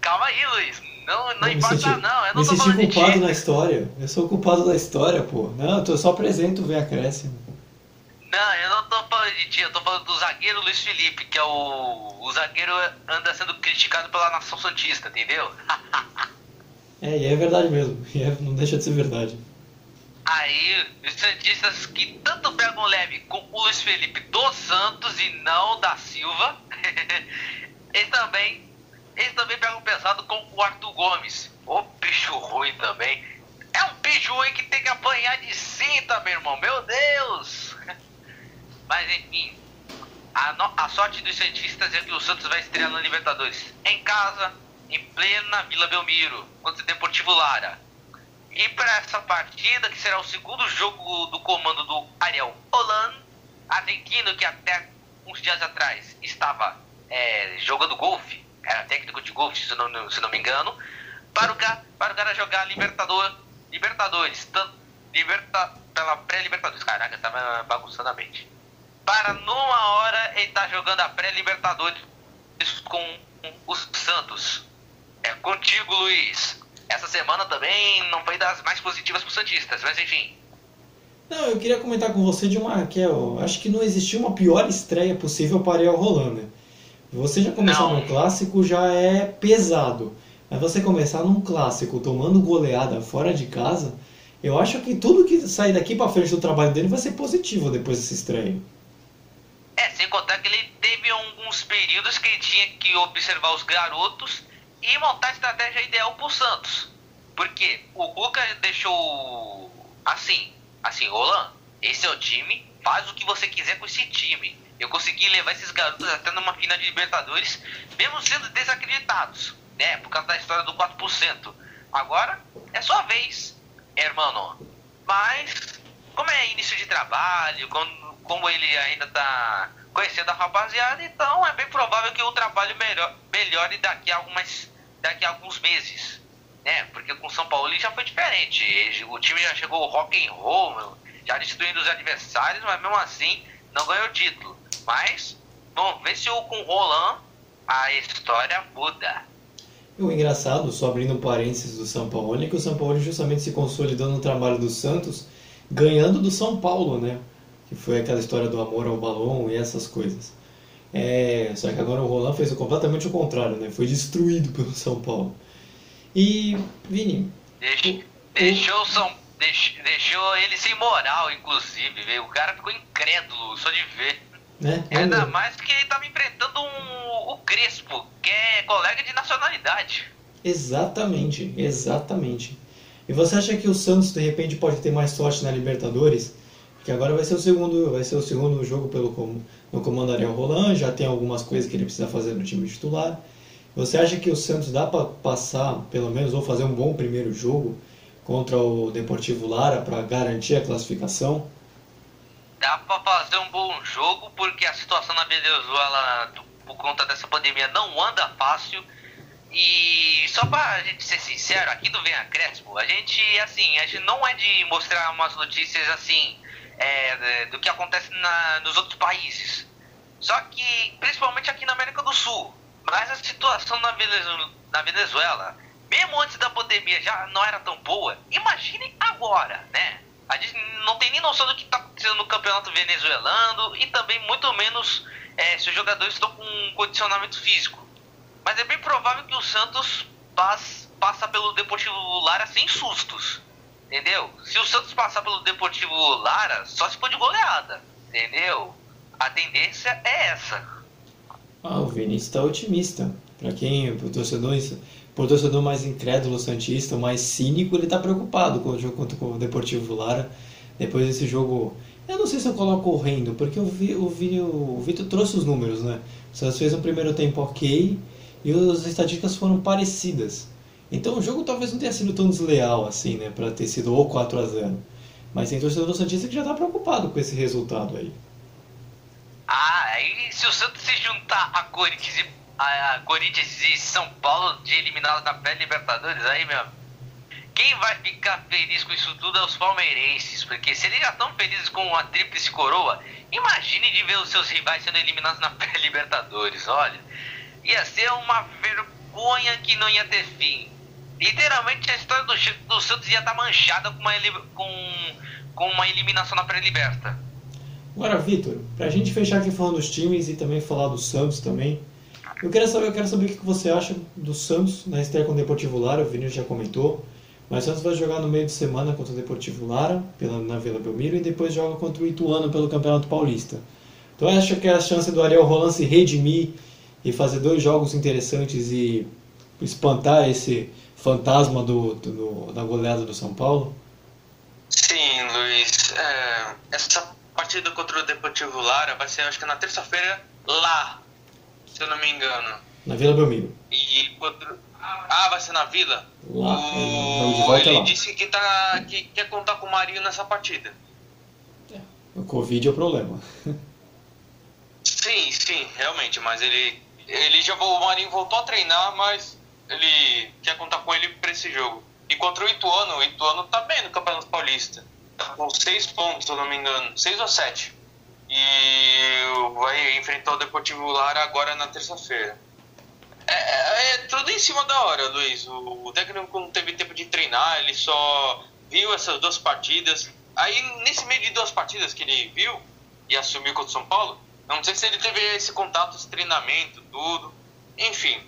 Calma 0.00 0.26
aí, 0.26 0.46
Luiz. 0.46 0.82
Não, 1.06 1.40
não 1.40 1.48
importa, 1.48 1.76
senti, 1.76 2.00
não. 2.00 2.26
Eu 2.26 2.34
não 2.34 2.42
me 2.42 2.48
tô 2.48 2.56
senti 2.56 2.86
culpado 2.86 3.20
na 3.20 3.30
história. 3.30 3.90
Eu 3.98 4.08
sou 4.08 4.28
culpado 4.28 4.66
da 4.66 4.74
história, 4.74 5.22
pô. 5.22 5.48
Não, 5.56 5.84
eu 5.84 5.98
só 5.98 6.10
apresento 6.10 6.62
o 6.62 6.78
acréscimo. 6.78 7.40
Não, 8.30 8.54
eu 8.54 8.70
não 8.70 8.88
tô 8.88 9.02
falando 9.04 9.34
de 9.34 9.50
ti, 9.50 9.60
eu 9.60 9.72
tô 9.72 9.80
falando 9.82 10.04
do 10.04 10.18
zagueiro 10.18 10.62
Luiz 10.62 10.80
Felipe, 10.80 11.26
que 11.26 11.38
é 11.38 11.42
o. 11.42 12.14
O 12.20 12.32
zagueiro 12.32 12.72
anda 13.08 13.34
sendo 13.34 13.54
criticado 13.54 14.08
pela 14.10 14.30
nação 14.30 14.56
Santista, 14.56 15.08
entendeu? 15.08 15.50
É, 17.02 17.18
e 17.18 17.26
é 17.26 17.34
verdade 17.34 17.68
mesmo. 17.68 18.06
E 18.14 18.22
é, 18.22 18.30
não 18.40 18.54
deixa 18.54 18.78
de 18.78 18.84
ser 18.84 18.92
verdade. 18.92 19.36
Aí, 20.24 20.86
os 21.04 21.12
Santistas 21.14 21.86
que 21.86 22.20
tanto 22.24 22.52
pegam 22.52 22.86
leve 22.86 23.18
com 23.20 23.38
o 23.38 23.62
Luiz 23.62 23.82
Felipe 23.82 24.20
dos 24.20 24.54
Santos 24.54 25.18
e 25.20 25.30
não 25.42 25.80
da 25.80 25.96
Silva, 25.96 26.56
eles 27.92 28.08
também, 28.08 28.72
eles 29.16 29.32
também 29.34 29.58
pegam 29.58 29.82
pesado 29.82 30.22
com 30.24 30.48
o 30.52 30.62
Arthur 30.62 30.92
Gomes. 30.92 31.50
O 31.66 31.82
bicho 32.00 32.38
ruim 32.38 32.72
também. 32.74 33.24
É 33.72 33.84
um 33.84 33.94
bicho 34.00 34.32
ruim 34.32 34.52
que 34.52 34.62
tem 34.64 34.82
que 34.82 34.88
apanhar 34.88 35.40
de 35.40 35.52
cinta, 35.56 36.20
meu 36.20 36.34
irmão. 36.34 36.60
Meu 36.60 36.82
Deus! 36.82 37.76
Mas 38.88 39.10
enfim, 39.10 39.58
a, 40.34 40.52
no, 40.52 40.72
a 40.76 40.88
sorte 40.88 41.22
dos 41.22 41.34
Santistas 41.34 41.92
é 41.94 42.00
que 42.00 42.12
o 42.12 42.20
Santos 42.20 42.46
vai 42.46 42.60
estrear 42.60 42.90
na 42.90 43.00
Libertadores 43.00 43.74
em 43.84 44.02
casa 44.04 44.61
em 44.92 45.04
plena 45.06 45.62
Vila 45.64 45.86
Belmiro, 45.88 46.46
contra 46.62 46.82
o 46.82 46.86
Deportivo 46.86 47.32
Lara. 47.32 47.80
E 48.50 48.68
para 48.70 48.98
essa 48.98 49.20
partida, 49.22 49.88
que 49.88 49.98
será 49.98 50.20
o 50.20 50.24
segundo 50.24 50.68
jogo 50.68 51.26
do 51.26 51.40
comando 51.40 51.82
do 51.84 52.06
Ariel 52.20 52.54
Hollande, 52.70 53.22
argentino 53.68 54.36
que 54.36 54.44
até 54.44 54.88
uns 55.26 55.40
dias 55.40 55.60
atrás 55.62 56.16
estava 56.22 56.76
é, 57.08 57.56
jogando 57.60 57.96
golfe, 57.96 58.44
era 58.62 58.84
técnico 58.84 59.22
de 59.22 59.32
golfe, 59.32 59.66
se 59.66 59.74
não, 59.74 60.10
se 60.10 60.20
não 60.20 60.28
me 60.28 60.38
engano, 60.38 60.76
para 61.32 61.52
o 61.52 61.56
para 61.98 62.12
o 62.12 62.16
cara 62.16 62.34
jogar 62.34 62.66
Libertador, 62.66 63.34
Libertadores, 63.70 64.44
tanto, 64.46 64.74
liberta, 65.14 65.74
pela 65.94 66.16
pré-Libertadores. 66.16 66.84
Caraca, 66.84 67.16
tá 67.16 67.62
bagunçando 67.62 68.10
a 68.10 68.14
mente. 68.14 68.46
Para 69.04 69.32
numa 69.32 69.88
hora 69.88 70.32
ele 70.36 70.52
tá 70.52 70.68
jogando 70.68 71.00
a 71.00 71.08
pré-Libertadores 71.08 72.02
com 72.84 73.18
os 73.66 73.88
Santos. 73.92 74.71
É 75.22 75.30
contigo, 75.34 75.94
Luiz. 75.94 76.60
Essa 76.88 77.06
semana 77.06 77.44
também 77.46 78.10
não 78.10 78.24
foi 78.24 78.36
das 78.38 78.62
mais 78.62 78.80
positivas 78.80 79.22
para 79.22 79.28
os 79.28 79.34
Santistas, 79.34 79.82
mas 79.82 79.98
enfim. 79.98 80.32
Não, 81.30 81.46
eu 81.46 81.58
queria 81.58 81.78
comentar 81.78 82.12
com 82.12 82.22
você 82.24 82.46
de 82.46 82.58
uma 82.58 82.86
que 82.86 83.00
eu 83.00 83.38
acho 83.40 83.60
que 83.60 83.70
não 83.70 83.82
existiu 83.82 84.20
uma 84.20 84.34
pior 84.34 84.68
estreia 84.68 85.14
possível 85.14 85.60
para 85.60 85.78
Ariel 85.78 85.96
Rolanda. 85.96 86.44
Você 87.12 87.42
já 87.42 87.52
começar 87.52 87.88
num 87.88 88.06
clássico 88.06 88.62
já 88.62 88.86
é 88.92 89.24
pesado. 89.26 90.14
Mas 90.50 90.60
você 90.60 90.82
começar 90.82 91.22
num 91.22 91.40
clássico 91.40 91.98
tomando 92.00 92.40
goleada 92.40 93.00
fora 93.00 93.32
de 93.32 93.46
casa, 93.46 93.94
eu 94.42 94.58
acho 94.58 94.80
que 94.80 94.94
tudo 94.94 95.24
que 95.24 95.40
sair 95.48 95.72
daqui 95.72 95.94
para 95.94 96.10
frente 96.10 96.28
do 96.28 96.40
trabalho 96.40 96.74
dele 96.74 96.88
vai 96.88 96.98
ser 96.98 97.12
positivo 97.12 97.70
depois 97.70 97.98
desse 97.98 98.12
estreia. 98.12 98.56
É, 99.76 99.88
sem 99.90 100.08
contar 100.10 100.38
que 100.38 100.48
ele 100.48 100.70
teve 100.80 101.08
alguns 101.08 101.62
períodos 101.62 102.18
que 102.18 102.28
ele 102.28 102.38
tinha 102.38 102.66
que 102.78 102.94
observar 102.96 103.54
os 103.54 103.62
garotos 103.62 104.42
e 104.82 104.98
montar 104.98 105.28
a 105.28 105.32
estratégia 105.32 105.82
ideal 105.82 106.14
pro 106.14 106.28
Santos. 106.28 106.90
Porque 107.36 107.84
o 107.94 108.08
Cuca 108.12 108.42
deixou 108.60 109.70
assim, 110.04 110.52
assim, 110.82 111.08
Roland, 111.08 111.52
esse 111.80 112.04
é 112.04 112.10
o 112.10 112.18
time, 112.18 112.66
faz 112.82 113.08
o 113.08 113.14
que 113.14 113.24
você 113.24 113.46
quiser 113.48 113.78
com 113.78 113.86
esse 113.86 114.04
time. 114.06 114.58
Eu 114.78 114.88
consegui 114.88 115.28
levar 115.28 115.52
esses 115.52 115.70
garotos 115.70 116.08
até 116.08 116.30
numa 116.32 116.54
final 116.54 116.76
de 116.76 116.84
Libertadores, 116.84 117.62
mesmo 117.96 118.20
sendo 118.20 118.48
desacreditados, 118.50 119.54
né? 119.78 119.96
Por 119.98 120.08
causa 120.10 120.28
da 120.28 120.36
história 120.36 120.64
do 120.64 120.74
4%. 120.74 121.54
Agora 121.92 122.40
é 122.72 122.82
sua 122.82 123.02
vez, 123.02 123.56
hermano. 123.96 124.58
Mas, 125.06 125.80
como 126.14 126.30
é 126.30 126.50
início 126.50 126.76
de 126.76 126.86
trabalho, 126.86 127.68
como, 127.68 128.16
como 128.24 128.48
ele 128.48 128.76
ainda 128.78 129.06
tá 129.06 129.70
conhecendo 129.92 130.30
a 130.30 130.34
rapaziada, 130.34 131.02
então 131.04 131.46
é 131.46 131.52
bem 131.52 131.66
provável 131.66 132.12
que 132.12 132.22
o 132.22 132.32
trabalho 132.32 132.74
melhor, 132.76 133.14
melhore 133.30 133.76
daqui 133.78 134.10
a 134.10 134.16
algumas 134.16 134.71
daqui 135.02 135.24
a 135.24 135.30
alguns 135.30 135.60
meses, 135.60 136.20
né? 136.64 136.84
Porque 136.92 137.14
com 137.16 137.26
o 137.26 137.30
São 137.30 137.46
Paulo 137.46 137.70
já 137.78 137.90
foi 137.90 138.04
diferente. 138.04 139.04
O 139.10 139.18
time 139.18 139.40
já 139.42 139.54
chegou 139.54 139.86
rock 139.88 140.26
and 140.26 140.32
roll, 140.32 140.96
já 141.26 141.36
destruindo 141.36 141.80
os 141.80 141.88
adversários, 141.88 142.64
mas 142.64 142.80
mesmo 142.80 142.96
assim 142.96 143.42
não 143.74 143.86
ganhou 143.86 144.08
título. 144.10 144.56
Mas 144.86 145.36
vamos 145.74 146.02
ver 146.02 146.16
se 146.16 146.30
o 146.30 146.42
com 146.42 146.62
o 146.62 146.64
Roland 146.64 147.18
a 147.66 147.92
história 147.92 148.64
muda. 148.74 149.24
O 149.98 150.10
engraçado, 150.10 150.72
só 150.72 150.88
abrindo 150.88 151.14
um 151.14 151.20
parênteses 151.20 151.76
do 151.76 151.86
São 151.86 152.08
Paulo, 152.08 152.42
é 152.42 152.46
que 152.46 152.56
o 152.56 152.60
São 152.60 152.76
Paulo 152.76 152.98
justamente 152.98 153.42
se 153.42 153.52
consolidou 153.52 154.08
no 154.08 154.20
trabalho 154.20 154.58
do 154.58 154.70
Santos, 154.70 155.26
ganhando 155.70 156.20
do 156.20 156.30
São 156.30 156.56
Paulo, 156.56 156.98
né? 156.98 157.18
Que 157.68 157.74
foi 157.74 158.00
aquela 158.00 158.18
história 158.18 158.48
do 158.48 158.60
amor 158.60 158.86
ao 158.86 158.96
balão 158.96 159.50
e 159.50 159.56
essas 159.56 159.86
coisas. 159.86 160.32
É, 160.92 161.52
só 161.56 161.72
que 161.72 161.80
agora 161.80 162.02
o 162.02 162.06
Roland 162.06 162.36
fez 162.36 162.52
completamente 162.52 163.06
o 163.06 163.10
contrário, 163.10 163.56
né? 163.56 163.70
Foi 163.70 163.86
destruído 163.86 164.52
pelo 164.52 164.72
São 164.76 165.00
Paulo. 165.00 165.34
E, 166.14 166.56
Vini. 166.88 167.32
Deixou, 167.58 168.02
deixou, 168.34 168.86
São, 168.86 169.10
deixou, 169.38 169.82
deixou 169.82 170.36
ele 170.36 170.56
sem 170.56 170.74
moral, 170.76 171.30
inclusive. 171.32 172.02
Véio. 172.04 172.24
O 172.24 172.28
cara 172.28 172.54
ficou 172.54 172.72
incrédulo 172.72 173.56
só 173.56 173.70
de 173.70 173.82
ver. 173.96 174.22
Né? 174.60 174.84
Ainda 174.90 175.26
mais 175.26 175.56
que 175.56 175.72
ele 175.72 175.82
estava 175.82 176.06
enfrentando 176.06 176.60
um, 176.60 177.32
o 177.32 177.38
Crespo, 177.38 178.06
que 178.22 178.30
é 178.30 178.62
colega 178.62 179.02
de 179.02 179.12
nacionalidade. 179.12 180.04
Exatamente, 180.44 181.52
exatamente. 181.56 182.56
E 183.08 183.12
você 183.12 183.36
acha 183.36 183.56
que 183.56 183.68
o 183.68 183.74
Santos 183.74 184.12
de 184.12 184.20
repente 184.20 184.56
pode 184.56 184.80
ter 184.80 184.92
mais 184.92 185.10
sorte 185.10 185.42
na 185.42 185.50
Libertadores? 185.50 186.36
Porque 186.82 186.90
agora 186.90 187.14
vai 187.14 187.24
ser 187.24 187.34
o 187.34 187.38
segundo, 187.38 187.92
vai 187.92 188.02
ser 188.02 188.16
o 188.16 188.20
segundo 188.22 188.64
jogo 188.64 188.88
pelo 188.88 189.40
no 189.72 189.80
comando 189.82 190.12
Ariel 190.12 190.32
Roland, 190.32 190.74
já 190.74 190.90
tem 190.90 191.06
algumas 191.06 191.40
coisas 191.40 191.70
que 191.70 191.76
ele 191.76 191.84
precisa 191.84 192.08
fazer 192.08 192.34
no 192.34 192.42
time 192.42 192.68
titular. 192.68 193.20
Você 193.76 193.96
acha 193.96 194.16
que 194.16 194.28
o 194.28 194.34
Santos 194.34 194.72
dá 194.72 194.84
para 194.84 195.04
passar, 195.04 195.74
pelo 195.92 196.10
menos, 196.10 196.34
ou 196.34 196.42
fazer 196.42 196.64
um 196.64 196.74
bom 196.74 196.92
primeiro 196.94 197.32
jogo 197.32 197.78
contra 198.24 198.56
o 198.56 198.90
Deportivo 198.90 199.46
Lara 199.46 199.82
para 199.82 200.02
garantir 200.02 200.56
a 200.56 200.60
classificação? 200.60 201.48
Dá 202.58 202.78
para 202.78 202.98
fazer 202.98 203.38
um 203.38 203.50
bom 203.52 203.72
jogo 203.84 204.32
porque 204.36 204.66
a 204.66 204.74
situação 204.74 205.14
na 205.14 205.24
Venezuela, 205.26 206.32
por 206.66 206.76
conta 206.78 207.06
dessa 207.06 207.28
pandemia, 207.28 207.68
não 207.68 208.02
anda 208.02 208.28
fácil. 208.30 208.82
E 209.52 210.24
só 210.26 210.44
pra 210.46 210.80
gente 210.80 211.04
ser 211.04 211.20
sincero, 211.20 211.70
aqui 211.70 211.88
do 211.90 212.02
Venha 212.02 212.24
Crespo, 212.24 212.76
a 212.76 212.84
gente, 212.84 213.22
assim, 213.38 213.78
a 213.78 213.86
gente 213.86 214.04
não 214.04 214.26
é 214.26 214.34
de 214.34 214.64
mostrar 214.64 215.12
umas 215.12 215.36
notícias 215.36 215.88
assim 215.90 216.41
é, 216.78 217.46
do 217.46 217.58
que 217.58 217.68
acontece 217.68 218.10
na, 218.10 218.60
nos 218.60 218.76
outros 218.76 218.96
países. 218.96 219.66
Só 220.20 220.38
que, 220.42 220.96
principalmente 221.00 221.50
aqui 221.50 221.66
na 221.66 221.72
América 221.72 222.02
do 222.02 222.12
Sul, 222.12 222.54
mas 222.84 223.10
a 223.10 223.16
situação 223.16 223.78
na 223.80 223.92
Venezuela, 223.92 224.50
na 224.70 224.82
Venezuela, 224.82 225.56
mesmo 225.90 226.20
antes 226.20 226.36
da 226.36 226.48
pandemia 226.50 227.02
já 227.02 227.26
não 227.28 227.44
era 227.44 227.60
tão 227.60 227.76
boa, 227.78 228.18
imagine 228.30 228.94
agora, 228.98 229.66
né? 229.72 230.00
A 230.28 230.36
gente 230.36 230.54
não 230.86 230.96
tem 230.96 231.10
nem 231.10 231.20
noção 231.20 231.46
do 231.46 231.54
que 231.54 231.64
está 231.64 231.76
acontecendo 231.76 232.14
no 232.14 232.26
campeonato 232.26 232.70
venezuelano 232.72 233.76
e 233.76 233.86
também 233.88 234.18
muito 234.26 234.50
menos 234.54 235.06
é, 235.36 235.58
se 235.58 235.68
os 235.68 235.74
jogadores 235.74 236.14
estão 236.14 236.34
com 236.34 236.42
um 236.42 236.74
condicionamento 236.74 237.38
físico. 237.40 237.86
Mas 238.44 238.58
é 238.58 238.64
bem 238.64 238.78
provável 238.78 239.24
que 239.24 239.34
o 239.34 239.42
Santos 239.42 240.06
passe, 240.34 240.88
passa 240.98 241.28
pelo 241.28 241.52
Deportivo 241.52 242.20
Lara 242.20 242.46
sem 242.46 242.66
sustos. 242.66 243.40
Entendeu? 243.92 244.30
Se 244.42 244.58
o 244.58 244.64
Santos 244.64 244.94
passar 244.94 245.20
pelo 245.20 245.40
Deportivo 245.40 245.94
Lara, 246.22 246.64
só 246.64 246.88
se 246.88 246.96
for 246.96 247.10
de 247.10 247.16
goleada. 247.16 247.78
Entendeu? 248.08 248.72
A 249.20 249.28
tendência 249.28 250.00
é 250.02 250.28
essa. 250.28 250.66
Ah, 251.62 251.78
o 251.78 251.88
Vinícius 251.88 252.22
está 252.22 252.42
otimista. 252.42 253.14
Para 253.38 253.52
quem, 253.52 253.94
pro 253.98 254.08
torcedor, 254.08 254.56
pro 255.14 255.28
torcedor 255.28 255.60
mais 255.60 255.84
incrédulo, 255.84 256.38
santista, 256.38 256.96
mais 256.96 257.20
cínico, 257.20 257.76
ele 257.76 257.84
está 257.84 257.98
preocupado 257.98 258.60
com 258.60 258.70
o 258.70 258.78
jogo 258.78 258.96
contra 258.96 259.22
o 259.22 259.36
Deportivo 259.36 259.94
Lara. 259.94 260.30
Depois 260.78 261.06
desse 261.06 261.26
jogo, 261.26 261.76
eu 262.08 262.18
não 262.18 262.26
sei 262.26 262.40
se 262.40 262.48
eu 262.48 262.54
coloco 262.54 262.88
horrendo, 262.88 263.34
porque 263.34 263.58
eu 263.58 263.66
vi, 263.66 263.90
eu 263.90 264.08
vi 264.08 264.40
o 264.40 264.80
Vitor 264.80 265.04
trouxe 265.04 265.36
os 265.36 265.44
números, 265.44 265.82
né? 265.82 266.00
O 266.32 266.36
Santos 266.36 266.58
fez 266.58 266.72
um 266.72 266.80
primeiro 266.80 267.12
tempo 267.12 267.42
ok 267.42 267.98
e 268.42 268.52
as 268.52 268.86
estatísticas 268.86 269.36
foram 269.36 269.60
parecidas. 269.60 270.48
Então 270.92 271.18
o 271.18 271.22
jogo 271.22 271.42
talvez 271.42 271.72
não 271.72 271.80
tenha 271.80 271.92
sido 271.92 272.12
tão 272.12 272.28
desleal 272.28 272.86
assim, 272.86 273.16
né, 273.16 273.30
para 273.30 273.50
ter 273.50 273.66
sido 273.66 273.94
ou 273.94 274.08
4 274.08 274.38
a 274.38 274.46
0. 274.46 274.86
Mas 275.34 275.48
tem 275.48 275.58
torcedor 275.58 275.86
do 275.86 275.94
Santista 275.94 276.28
que 276.28 276.34
já 276.34 276.42
está 276.42 276.52
preocupado 276.52 277.08
com 277.08 277.18
esse 277.18 277.34
resultado 277.34 277.96
aí. 277.96 278.12
Ah, 279.48 279.84
aí 279.94 280.30
se 280.30 280.46
o 280.46 280.52
Santos 280.52 280.82
se 280.82 280.94
juntar 280.96 281.50
a 281.54 281.62
Corinthians 281.64 282.18
e, 282.18 282.26
a, 282.58 283.00
Corinthians 283.06 283.60
e 283.62 283.76
São 283.78 284.06
Paulo 284.20 284.62
de 284.62 284.74
eliminados 284.74 285.24
na 285.24 285.34
pré-Libertadores, 285.34 286.24
aí, 286.26 286.44
meu 286.44 286.82
quem 287.54 287.74
vai 287.76 287.94
ficar 287.96 288.44
feliz 288.48 288.82
com 288.84 288.92
isso 288.92 289.14
tudo 289.16 289.38
é 289.38 289.44
os 289.44 289.56
palmeirenses, 289.56 290.44
porque 290.44 290.74
se 290.74 290.86
eles 290.86 291.00
já 291.00 291.10
estão 291.10 291.32
felizes 291.34 291.68
com 291.68 291.94
a 291.94 292.04
tríplice 292.04 292.50
coroa, 292.50 293.02
imagine 293.30 293.90
de 293.90 294.02
ver 294.04 294.18
os 294.18 294.30
seus 294.30 294.48
rivais 294.50 294.82
sendo 294.82 294.98
eliminados 294.98 295.40
na 295.40 295.50
pré-Libertadores, 295.50 296.66
olha. 296.66 297.00
Ia 297.64 297.84
ser 297.84 298.10
uma 298.12 298.42
vergonha 298.60 299.56
que 299.58 299.76
não 299.76 299.88
ia 299.88 300.04
ter 300.06 300.24
fim. 300.24 300.68
Literalmente 301.22 301.88
a 301.88 301.94
história 301.94 302.24
do, 302.24 302.34
do 302.68 302.80
Santos 302.80 303.08
ia 303.08 303.20
estar 303.20 303.30
tá 303.30 303.36
manchada 303.36 303.92
com 303.92 304.00
uma, 304.00 304.12
com, 304.54 304.70
com 305.54 305.68
uma 305.68 305.88
eliminação 305.88 306.34
na 306.34 306.42
pré-liberta. 306.42 307.16
Agora, 307.94 308.18
Vitor, 308.18 308.56
pra 308.76 308.90
gente 308.90 309.12
fechar 309.12 309.38
aqui 309.38 309.50
falando 309.50 309.76
dos 309.76 309.88
times 309.88 310.28
e 310.28 310.34
também 310.34 310.60
falar 310.60 310.88
do 310.88 310.98
Santos 310.98 311.38
também, 311.38 311.80
eu 312.42 312.50
quero 312.50 312.66
saber, 312.66 312.88
eu 312.88 312.92
quero 312.92 313.06
saber 313.06 313.26
o 313.26 313.28
que 313.28 313.46
você 313.46 313.70
acha 313.70 313.94
do 314.16 314.34
Santos 314.34 314.84
na 314.86 315.00
estreia 315.00 315.24
com 315.24 315.30
o 315.30 315.36
Deportivo 315.36 315.78
Lara, 315.78 316.02
o 316.02 316.08
Vinícius 316.08 316.34
já 316.34 316.42
comentou, 316.42 317.06
mas 317.48 317.62
o 317.62 317.66
Santos 317.66 317.82
vai 317.82 317.94
jogar 317.94 318.18
no 318.18 318.26
meio 318.26 318.46
de 318.46 318.52
semana 318.52 318.92
contra 318.92 319.12
o 319.12 319.16
Deportivo 319.16 319.64
Lara, 319.66 320.02
pela, 320.18 320.40
na 320.40 320.58
Vila 320.58 320.80
Belmiro, 320.80 321.14
e 321.16 321.20
depois 321.20 321.54
joga 321.54 321.76
contra 321.76 322.02
o 322.02 322.06
Ituano 322.06 322.50
pelo 322.50 322.68
Campeonato 322.68 323.06
Paulista. 323.06 323.60
Então 324.16 324.26
acha 324.26 324.56
que 324.56 324.66
a 324.66 324.80
chance 324.80 325.12
do 325.12 325.22
Ariel 325.22 325.44
Roland 325.44 325.70
se 325.70 325.84
redimir 325.84 326.48
e 327.04 327.12
fazer 327.12 327.38
dois 327.38 327.62
jogos 327.62 327.94
interessantes 327.94 328.72
e 328.72 329.06
espantar 329.60 330.28
esse 330.28 330.68
fantasma 331.02 331.64
do, 331.64 331.94
do, 331.96 332.52
da 332.52 332.62
goleada 332.62 333.04
do 333.04 333.12
São 333.12 333.34
Paulo? 333.34 333.74
Sim, 334.70 335.22
Luiz. 335.32 335.92
É, 335.92 336.54
essa 336.70 337.14
partida 337.34 337.70
contra 337.72 337.98
o 337.98 338.06
Deportivo 338.06 338.60
Lara 338.60 338.94
vai 338.94 339.08
ser, 339.08 339.22
acho 339.22 339.38
que 339.38 339.44
na 339.44 339.56
terça-feira, 339.56 340.24
lá, 340.46 341.02
se 341.66 341.82
eu 341.82 341.88
não 341.88 341.98
me 341.98 342.10
engano. 342.10 342.56
Na 342.86 342.94
Vila 342.94 343.14
Belmiro. 343.14 343.54
E. 343.70 344.16
Ah, 344.80 345.28
vai 345.28 345.40
ser 345.40 345.52
na 345.52 345.64
Vila? 345.64 346.06
Lá. 346.30 346.58
O... 346.58 347.56
Ele 347.56 347.78
lá. 347.78 347.84
disse 347.84 348.14
que, 348.14 348.26
tá, 348.26 348.84
que 348.88 349.04
quer 349.04 349.28
contar 349.28 349.56
com 349.56 349.66
o 349.66 349.70
Marinho 349.70 350.02
nessa 350.02 350.24
partida. 350.24 350.72
É. 351.72 351.80
O 352.14 352.24
Covid 352.24 352.66
é 352.66 352.70
o 352.70 352.74
problema. 352.74 353.20
sim, 354.84 355.32
sim, 355.32 355.66
realmente, 355.76 356.20
mas 356.20 356.40
ele. 356.40 356.80
Ele 357.08 357.42
já 357.42 357.54
o 357.56 357.80
Marinho 357.80 358.10
voltou 358.10 358.38
a 358.38 358.42
treinar, 358.44 358.96
mas 358.96 359.36
ele 359.68 360.32
quer 360.42 360.56
contar 360.56 360.78
com 360.78 360.94
ele 360.94 361.08
para 361.08 361.30
esse 361.30 361.50
jogo. 361.52 361.82
E 362.08 362.16
contra 362.16 362.44
o 362.44 362.48
Ituano, 362.48 362.96
o 362.96 363.02
Ituano 363.02 363.44
tá 363.44 363.60
bem 363.62 363.82
no 363.82 363.90
Campeonato 363.90 364.26
Paulista. 364.26 364.84
Tá 365.16 365.26
com 365.36 365.48
seis 365.50 365.86
pontos, 365.86 366.26
se 366.26 366.32
eu 366.32 366.36
não 366.36 366.48
me 366.48 366.56
engano. 366.56 366.96
Seis 366.96 367.18
ou 367.20 367.28
sete. 367.28 367.74
E 368.28 369.52
vai 369.54 369.98
enfrentar 369.98 370.32
o 370.32 370.38
Deportivo 370.38 370.86
Lara 370.90 371.22
agora 371.22 371.54
na 371.54 371.66
terça-feira. 371.68 372.38
É, 373.26 373.34
é, 373.34 373.94
é, 373.94 373.98
tudo 374.08 374.30
em 374.30 374.38
cima 374.38 374.64
da 374.64 374.82
hora, 374.84 375.08
Luiz. 375.08 375.46
O, 375.46 375.86
o 375.86 375.92
técnico 375.92 376.40
não 376.40 376.50
teve 376.50 376.72
tempo 376.72 376.94
de 376.94 377.06
treinar, 377.06 377.60
ele 377.60 377.74
só 377.74 378.44
viu 378.70 378.92
essas 378.94 379.20
duas 379.20 379.38
partidas. 379.38 380.10
Aí, 380.34 380.62
nesse 380.84 381.04
meio 381.06 381.20
de 381.20 381.30
duas 381.30 381.50
partidas 381.50 381.94
que 381.94 382.02
ele 382.02 382.28
viu 382.34 382.60
e 383.08 383.16
assumiu 383.16 383.52
contra 383.54 383.68
o 383.68 383.72
São 383.72 383.86
Paulo, 383.86 384.18
não 384.48 384.62
sei 384.64 384.74
se 384.74 384.86
ele 384.86 384.98
teve 384.98 385.20
esse 385.36 385.52
contato, 385.52 385.96
esse 385.96 386.08
treinamento, 386.08 386.80
tudo. 386.90 387.32
Enfim, 387.78 388.22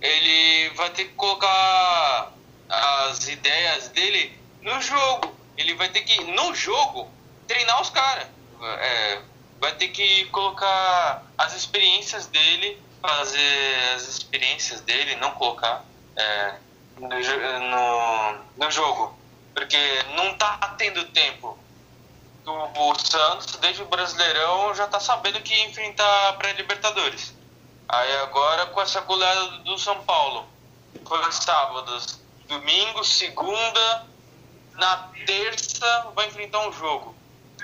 ele 0.00 0.70
vai 0.70 0.90
ter 0.90 1.04
que 1.04 1.14
colocar 1.14 2.32
as 2.68 3.28
ideias 3.28 3.88
dele 3.88 4.38
no 4.62 4.80
jogo. 4.80 5.34
Ele 5.56 5.74
vai 5.74 5.88
ter 5.88 6.02
que, 6.02 6.22
no 6.32 6.54
jogo, 6.54 7.10
treinar 7.46 7.80
os 7.80 7.90
caras. 7.90 8.26
É, 8.60 9.22
vai 9.60 9.72
ter 9.74 9.88
que 9.88 10.26
colocar 10.26 11.22
as 11.38 11.54
experiências 11.54 12.26
dele, 12.26 12.80
fazer 13.00 13.94
as 13.94 14.08
experiências 14.08 14.80
dele, 14.82 15.16
não 15.16 15.30
colocar 15.32 15.84
é, 16.16 16.54
no, 16.98 17.08
no, 17.08 18.38
no, 18.56 18.70
jogo. 18.70 19.18
Porque 19.54 19.78
não 20.14 20.36
tá 20.36 20.74
tendo 20.76 21.04
tempo. 21.06 21.58
O, 22.44 22.90
o 22.90 22.98
Santos, 22.98 23.56
desde 23.56 23.82
o 23.82 23.86
Brasileirão, 23.86 24.74
já 24.74 24.86
tá 24.86 25.00
sabendo 25.00 25.40
que 25.40 25.54
ia 25.54 25.66
enfrentar 25.66 26.34
pré-Libertadores. 26.34 27.34
Aí 27.88 28.16
agora 28.16 28.66
com 28.66 28.80
essa 28.80 29.00
goleada 29.00 29.58
do 29.58 29.78
São 29.78 30.02
Paulo. 30.04 30.46
Foi 31.04 31.32
sábados, 31.32 32.20
domingo, 32.48 33.04
segunda, 33.04 34.06
na 34.74 35.08
terça 35.24 36.06
vai 36.14 36.26
enfrentar 36.26 36.66
um 36.66 36.72
jogo 36.72 37.14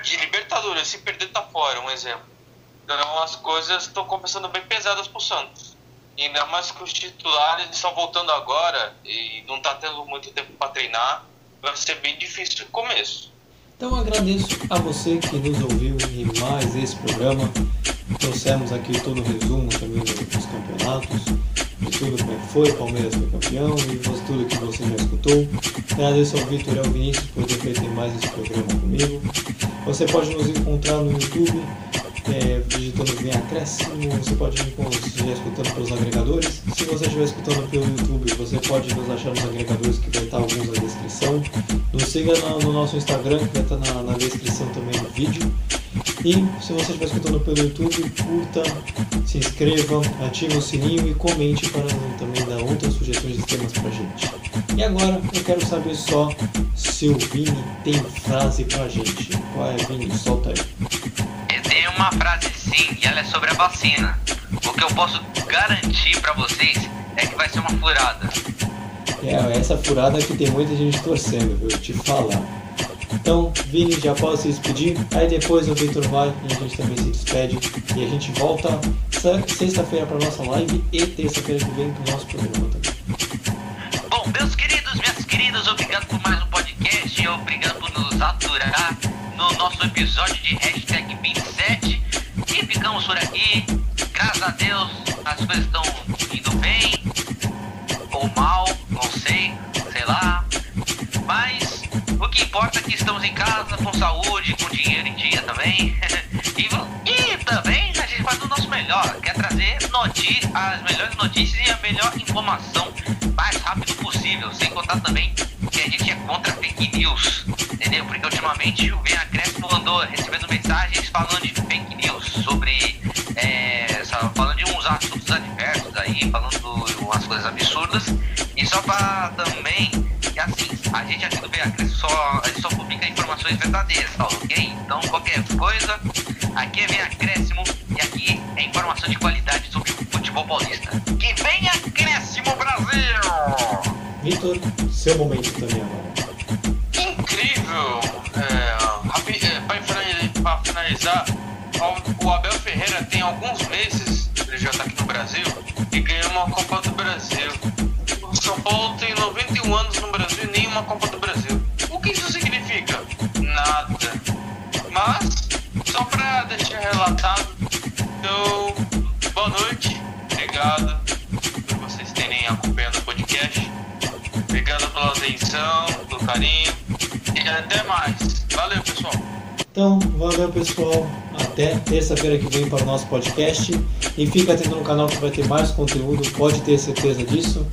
de 0.03 0.17
Libertadores. 0.17 0.89
Se 0.89 0.99
perder, 0.99 1.31
tá 1.31 1.43
fora, 1.43 1.81
um 1.81 1.91
exemplo. 1.91 2.27
Então 2.85 3.23
as 3.23 3.37
coisas 3.37 3.85
estão 3.85 4.05
começando 4.05 4.49
bem 4.49 4.63
pesadas 4.63 5.09
pro 5.09 5.21
Santos. 5.21 5.77
Ainda 6.19 6.45
mais 6.47 6.71
que 6.71 6.83
os 6.83 6.93
titulares 6.93 7.71
estão 7.71 7.95
voltando 7.95 8.31
agora 8.33 8.95
e 9.05 9.43
não 9.49 9.61
tá 9.61 9.75
tendo 9.75 10.05
muito 10.05 10.31
tempo 10.31 10.53
para 10.53 10.69
treinar. 10.71 11.25
Vai 11.61 11.77
ser 11.77 11.97
bem 11.97 12.19
difícil 12.19 12.65
no 12.65 12.71
começo. 12.71 13.33
Então 13.77 13.95
agradeço 13.97 14.47
a 14.71 14.79
você 14.79 15.19
que 15.19 15.37
nos 15.37 15.61
ouviu 15.63 15.97
em 16.11 16.41
mais 16.41 16.77
esse 16.77 16.95
programa. 16.97 17.51
Trouxemos 18.21 18.73
aqui 18.73 19.01
todo 19.01 19.21
o 19.21 19.25
resumo 19.25 19.52
de 21.01 21.91
tudo 21.99 22.17
como 22.19 22.33
é 22.33 22.47
foi, 22.53 22.73
Palmeiras 22.73 23.15
foi 23.15 23.27
campeão 23.29 23.77
e 23.79 23.97
tudo 23.97 24.47
que 24.47 24.57
você 24.59 24.85
já 24.85 24.97
escutou. 24.97 25.49
Agradeço 25.93 26.39
ao 26.39 26.47
Vitor 26.47 26.75
e 26.75 26.79
ao 26.79 26.85
Vinícius 26.85 27.27
por 27.27 27.45
ter 27.45 27.55
feito 27.55 27.83
mais 27.91 28.15
esse 28.17 28.29
programa 28.29 28.81
comigo. 28.81 29.23
Você 29.87 30.07
pode 30.07 30.35
nos 30.35 30.49
encontrar 30.49 30.99
no 30.99 31.13
YouTube 31.13 31.63
é, 32.33 32.63
digitando 32.67 33.13
Vem 33.17 33.33
Acréscimo, 33.33 34.11
você 34.11 34.35
pode 34.35 34.63
me 34.63 34.89
estiver 35.07 35.33
escutando 35.33 35.75
pelos 35.75 35.93
agregadores. 35.93 36.63
Se 36.75 36.85
você 36.85 37.05
estiver 37.05 37.25
escutando 37.25 37.71
pelo 37.71 37.85
YouTube, 37.85 38.35
você 38.35 38.59
pode 38.59 38.95
nos 38.95 39.11
achar 39.11 39.31
nos 39.31 39.45
agregadores 39.45 39.99
que 39.99 40.11
vai 40.11 40.25
estar 40.25 40.37
alguns 40.39 40.67
na 40.67 40.81
descrição. 40.81 41.43
Nos 41.93 42.05
siga 42.05 42.33
no, 42.39 42.59
no 42.61 42.73
nosso 42.73 42.97
Instagram, 42.97 43.39
que 43.39 43.59
vai 43.59 43.63
estar 43.63 43.77
na, 43.77 44.03
na 44.03 44.13
descrição 44.17 44.67
também 44.69 44.99
do 45.01 45.09
vídeo. 45.11 45.53
E 46.25 46.35
se 46.63 46.73
você 46.73 46.93
estiver 46.93 47.05
escutando 47.07 47.41
pelo 47.41 47.59
YouTube, 47.59 48.11
curta, 48.23 48.63
se 49.27 49.39
inscreva, 49.39 50.01
ative 50.25 50.57
o 50.57 50.63
sininho 50.63 51.09
e 51.09 51.15
comente 51.15 51.69
para 51.69 51.87
também 52.19 52.45
dar 52.47 52.63
outras 52.63 52.95
sugestões 52.95 53.37
de 53.37 53.43
temas 53.43 53.73
pra 53.73 53.91
gente. 53.91 54.31
E 54.77 54.83
agora 54.83 55.21
eu 55.35 55.45
quero 55.45 55.67
saber 55.67 55.95
só 55.95 56.31
se 56.75 57.09
o 57.09 57.19
Vini 57.19 57.65
tem 57.85 57.95
frase 57.95 58.65
pra 58.65 58.89
gente. 58.89 59.37
Qual 59.53 59.71
é, 59.71 59.77
Vini? 59.77 60.17
Solta 60.17 60.51
aí 60.51 61.12
uma 61.97 62.11
frase 62.13 62.51
sim, 62.57 62.97
e 63.01 63.07
ela 63.07 63.21
é 63.21 63.25
sobre 63.25 63.51
a 63.51 63.55
vacina. 63.55 64.19
O 64.65 64.73
que 64.73 64.85
eu 64.85 64.89
posso 64.89 65.23
garantir 65.47 66.21
para 66.21 66.33
vocês 66.35 66.79
é 67.17 67.27
que 67.27 67.35
vai 67.35 67.49
ser 67.49 67.61
uma 67.61 67.71
furada. 67.71 68.29
É, 69.23 69.59
essa 69.59 69.77
furada 69.79 70.19
que 70.19 70.37
tem 70.37 70.51
muita 70.51 70.75
gente 70.75 71.01
torcendo, 71.03 71.57
viu? 71.59 71.69
Te 71.79 71.93
falar. 71.93 72.41
Então, 73.13 73.53
Vini, 73.67 74.01
já 74.01 74.15
posso 74.15 74.43
se 74.43 74.49
despedir. 74.49 74.97
Aí 75.15 75.29
depois 75.29 75.69
o 75.69 75.75
Victor 75.75 76.07
vai 76.09 76.33
e 76.49 76.53
a 76.53 76.57
gente 76.57 76.77
também 76.77 76.97
se 76.97 77.11
despede. 77.11 77.59
E 77.97 78.05
a 78.05 78.09
gente 78.09 78.33
volta 78.33 78.81
sexta-feira 79.47 80.07
para 80.07 80.19
nossa 80.19 80.43
live 80.43 80.85
e 80.93 81.07
terça-feira 81.07 81.65
que 81.65 81.71
vem 81.73 81.93
para 81.93 82.09
o 82.09 82.13
nosso 82.13 82.27
programa 82.27 82.69
também. 82.71 82.93
Bom, 84.11 84.33
meus 84.39 84.57
queridos, 84.57 84.95
minhas 84.95 85.25
queridas, 85.25 85.69
obrigado 85.69 86.07
por 86.07 86.21
mais 86.23 86.43
um 86.43 86.47
podcast. 86.47 87.29
Obrigado 87.29 87.79
por 87.79 87.91
nos 88.01 88.21
aturar 88.21 88.99
no 89.37 89.53
nosso 89.59 89.85
episódio 89.85 90.43
de 90.43 90.57
hashtag 90.57 91.12
27. 91.12 91.12
E 93.03 93.05
ficamos 93.05 93.07
por 93.07 93.19
aqui. 93.19 93.67
Graças 94.13 94.43
a 94.43 94.51
Deus, 94.51 94.91
as 95.25 95.37
coisas 95.45 95.65
estão 95.65 95.83
indo 96.33 96.51
bem. 96.59 97.03
Ou 98.13 98.31
mal, 98.37 98.67
não 98.91 99.03
sei, 99.03 99.53
sei 99.93 100.05
lá. 100.07 100.45
Mas 101.27 101.83
o 102.21 102.29
que 102.29 102.43
importa 102.43 102.79
é 102.79 102.83
que 102.83 102.95
estamos 102.95 103.25
em 103.25 103.35
casa, 103.35 103.77
com 103.77 103.93
saúde, 103.95 104.55
com 104.57 104.69
dinheiro 104.71 105.09
em 105.09 105.15
dia 105.15 105.43
também. 105.43 105.97
e, 107.05 107.11
e, 107.11 107.39
também 107.39 107.93
a 107.99 108.07
gente 108.07 108.23
faz 108.23 108.41
o 108.41 108.47
nosso 108.47 108.69
melhor, 108.69 109.21
quer 109.21 109.35
trazer 109.35 109.79
as 110.55 110.83
melhores 110.83 111.17
notícias 111.17 111.67
e 111.67 111.71
a 111.71 111.79
melhor 111.79 112.13
informação 112.17 112.93
mais 113.35 113.57
rápido 113.57 113.95
possível. 113.97 114.53
Sem 114.55 114.71
contar 114.71 115.01
também 115.01 115.33
que 115.71 115.81
a 115.81 115.85
gente 115.85 116.11
é 116.11 116.15
contra 116.15 116.53
fake 116.55 116.97
news, 116.97 117.47
entendeu? 117.73 118.05
Porque 118.05 118.25
ultimamente 118.25 118.93
o 118.93 119.01
Vem 119.03 119.17
Acréscimo 119.17 119.75
andou 119.75 120.01
recebendo 120.01 120.47
mensagens 120.49 121.09
falando 121.09 121.41
de 121.41 121.49
fake 121.49 121.95
news, 121.95 122.25
sobre. 122.45 122.92
É, 124.83 124.85
uns 124.85 124.87
assuntos 124.87 125.31
adversos 125.31 125.97
aí, 125.97 126.31
falando 126.31 126.85
umas 127.01 127.27
coisas 127.27 127.47
absurdas. 127.47 128.05
E 128.57 128.67
só 128.67 128.81
pra 128.83 129.33
também. 129.37 129.91
que 130.21 130.41
assim, 130.41 130.71
a 130.93 131.05
gente 131.05 131.25
aqui 131.25 131.37
do 131.41 131.49
Vem 131.49 131.61
Acréscimo 131.61 131.99
só, 131.99 132.41
a 132.43 132.49
gente 132.49 132.63
só 132.63 132.69
publica 132.69 133.07
informações 133.07 133.57
verdadeiras, 133.57 134.11
tá 134.17 134.25
ok? 134.25 134.73
Então 134.85 135.01
qualquer 135.03 135.43
coisa, 135.57 136.01
aqui 136.57 136.81
é 136.81 136.87
Vem 136.87 137.01
Acréscimo 137.01 137.63
e 137.91 138.01
aqui 138.01 138.41
é 138.57 138.63
informação 138.63 139.09
de 139.09 139.17
qualidade 139.17 139.71
sobre 139.71 139.91
o 139.93 139.95
futebol 139.95 140.47
paulista. 140.47 140.91
Que 141.19 141.35
venha 141.35 141.73
Acréscimo 141.73 142.57
Brasil! 142.57 143.95
Vitor, 144.23 144.59
seu 144.91 145.19
momento 145.19 145.53
também 145.53 145.83
agora. 145.83 146.13
Incrível! 146.95 148.01
É, 148.37 148.83
é 149.47 150.41
para 150.41 150.59
finalizar, 150.59 151.25
o 152.25 152.31
Abel 152.31 152.53
Ferreira 152.53 153.03
tem 153.05 153.21
alguns 153.21 153.67
meses, 153.69 154.12
está 154.73 154.85
aqui 154.85 155.01
no 155.01 155.07
Brasil, 155.07 155.45
e 155.93 156.01
ganhou 156.01 156.31
uma 156.31 156.51
Copa 156.51 156.81
do 156.81 156.91
Brasil. 156.93 157.51
O 158.23 158.37
São 158.37 158.59
Paulo 158.63 158.97
tem 158.97 159.15
91 159.15 159.75
anos 159.75 160.01
no 160.01 160.11
Brasil 160.11 160.45
e 160.45 160.59
nenhuma 160.59 160.83
Copa 160.85 161.07
do 161.09 161.19
Brasil. 161.19 161.63
O 161.91 162.01
que 162.01 162.13
isso 162.13 162.33
significa? 162.33 163.01
Nada. 163.41 163.99
Mas, 164.91 165.49
só 165.91 166.05
para 166.05 166.45
deixar 166.45 166.81
relatado, 166.81 167.49
então, 168.19 168.75
boa 169.35 169.49
noite, 169.51 170.01
obrigado 170.31 171.01
por 171.69 171.77
vocês 171.79 172.11
terem 172.13 172.47
acompanhado 172.47 172.99
o 172.99 173.03
podcast. 173.03 173.71
Obrigado 174.49 174.91
pela 174.91 175.09
atenção, 175.09 175.87
pelo 176.09 176.25
carinho 176.25 176.73
e 177.35 177.49
até 177.49 177.83
mais. 177.85 178.47
Valeu, 178.51 178.83
pessoal. 178.83 179.13
Então, 179.73 179.99
valeu 180.19 180.51
pessoal. 180.51 181.07
Até 181.41 181.77
terça-feira 181.79 182.37
que 182.37 182.47
vem 182.47 182.69
para 182.69 182.83
o 182.83 182.85
nosso 182.85 183.07
podcast. 183.07 183.73
E 184.19 184.27
fica 184.27 184.53
atento 184.53 184.77
no 184.77 184.85
canal 184.85 185.07
que 185.07 185.17
vai 185.17 185.31
ter 185.31 185.49
mais 185.49 185.71
conteúdo, 185.71 186.31
pode 186.33 186.61
ter 186.61 186.77
certeza 186.77 187.25
disso. 187.25 187.67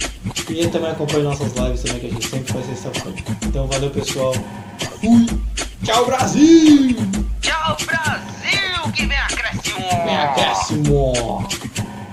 E 0.49 0.65
também 0.67 0.91
acompanhe 0.91 1.23
nossas 1.23 1.53
lives 1.53 1.83
também, 1.83 1.99
que 1.99 2.07
a 2.07 2.09
gente 2.09 2.29
sempre 2.29 2.53
faz 2.53 2.69
esse 2.71 2.87
trabalho. 2.87 3.15
Então, 3.45 3.67
valeu 3.67 3.89
pessoal. 3.89 4.33
Fui! 5.01 5.27
Tchau, 5.83 6.05
Brasil! 6.05 6.95
Tchau, 7.41 7.77
Brasil! 7.85 8.91
Que 8.95 9.05
vem 9.05 9.17
acréscimo! 9.17 9.89
Vem 10.05 10.17
acréscimo! 10.17 11.47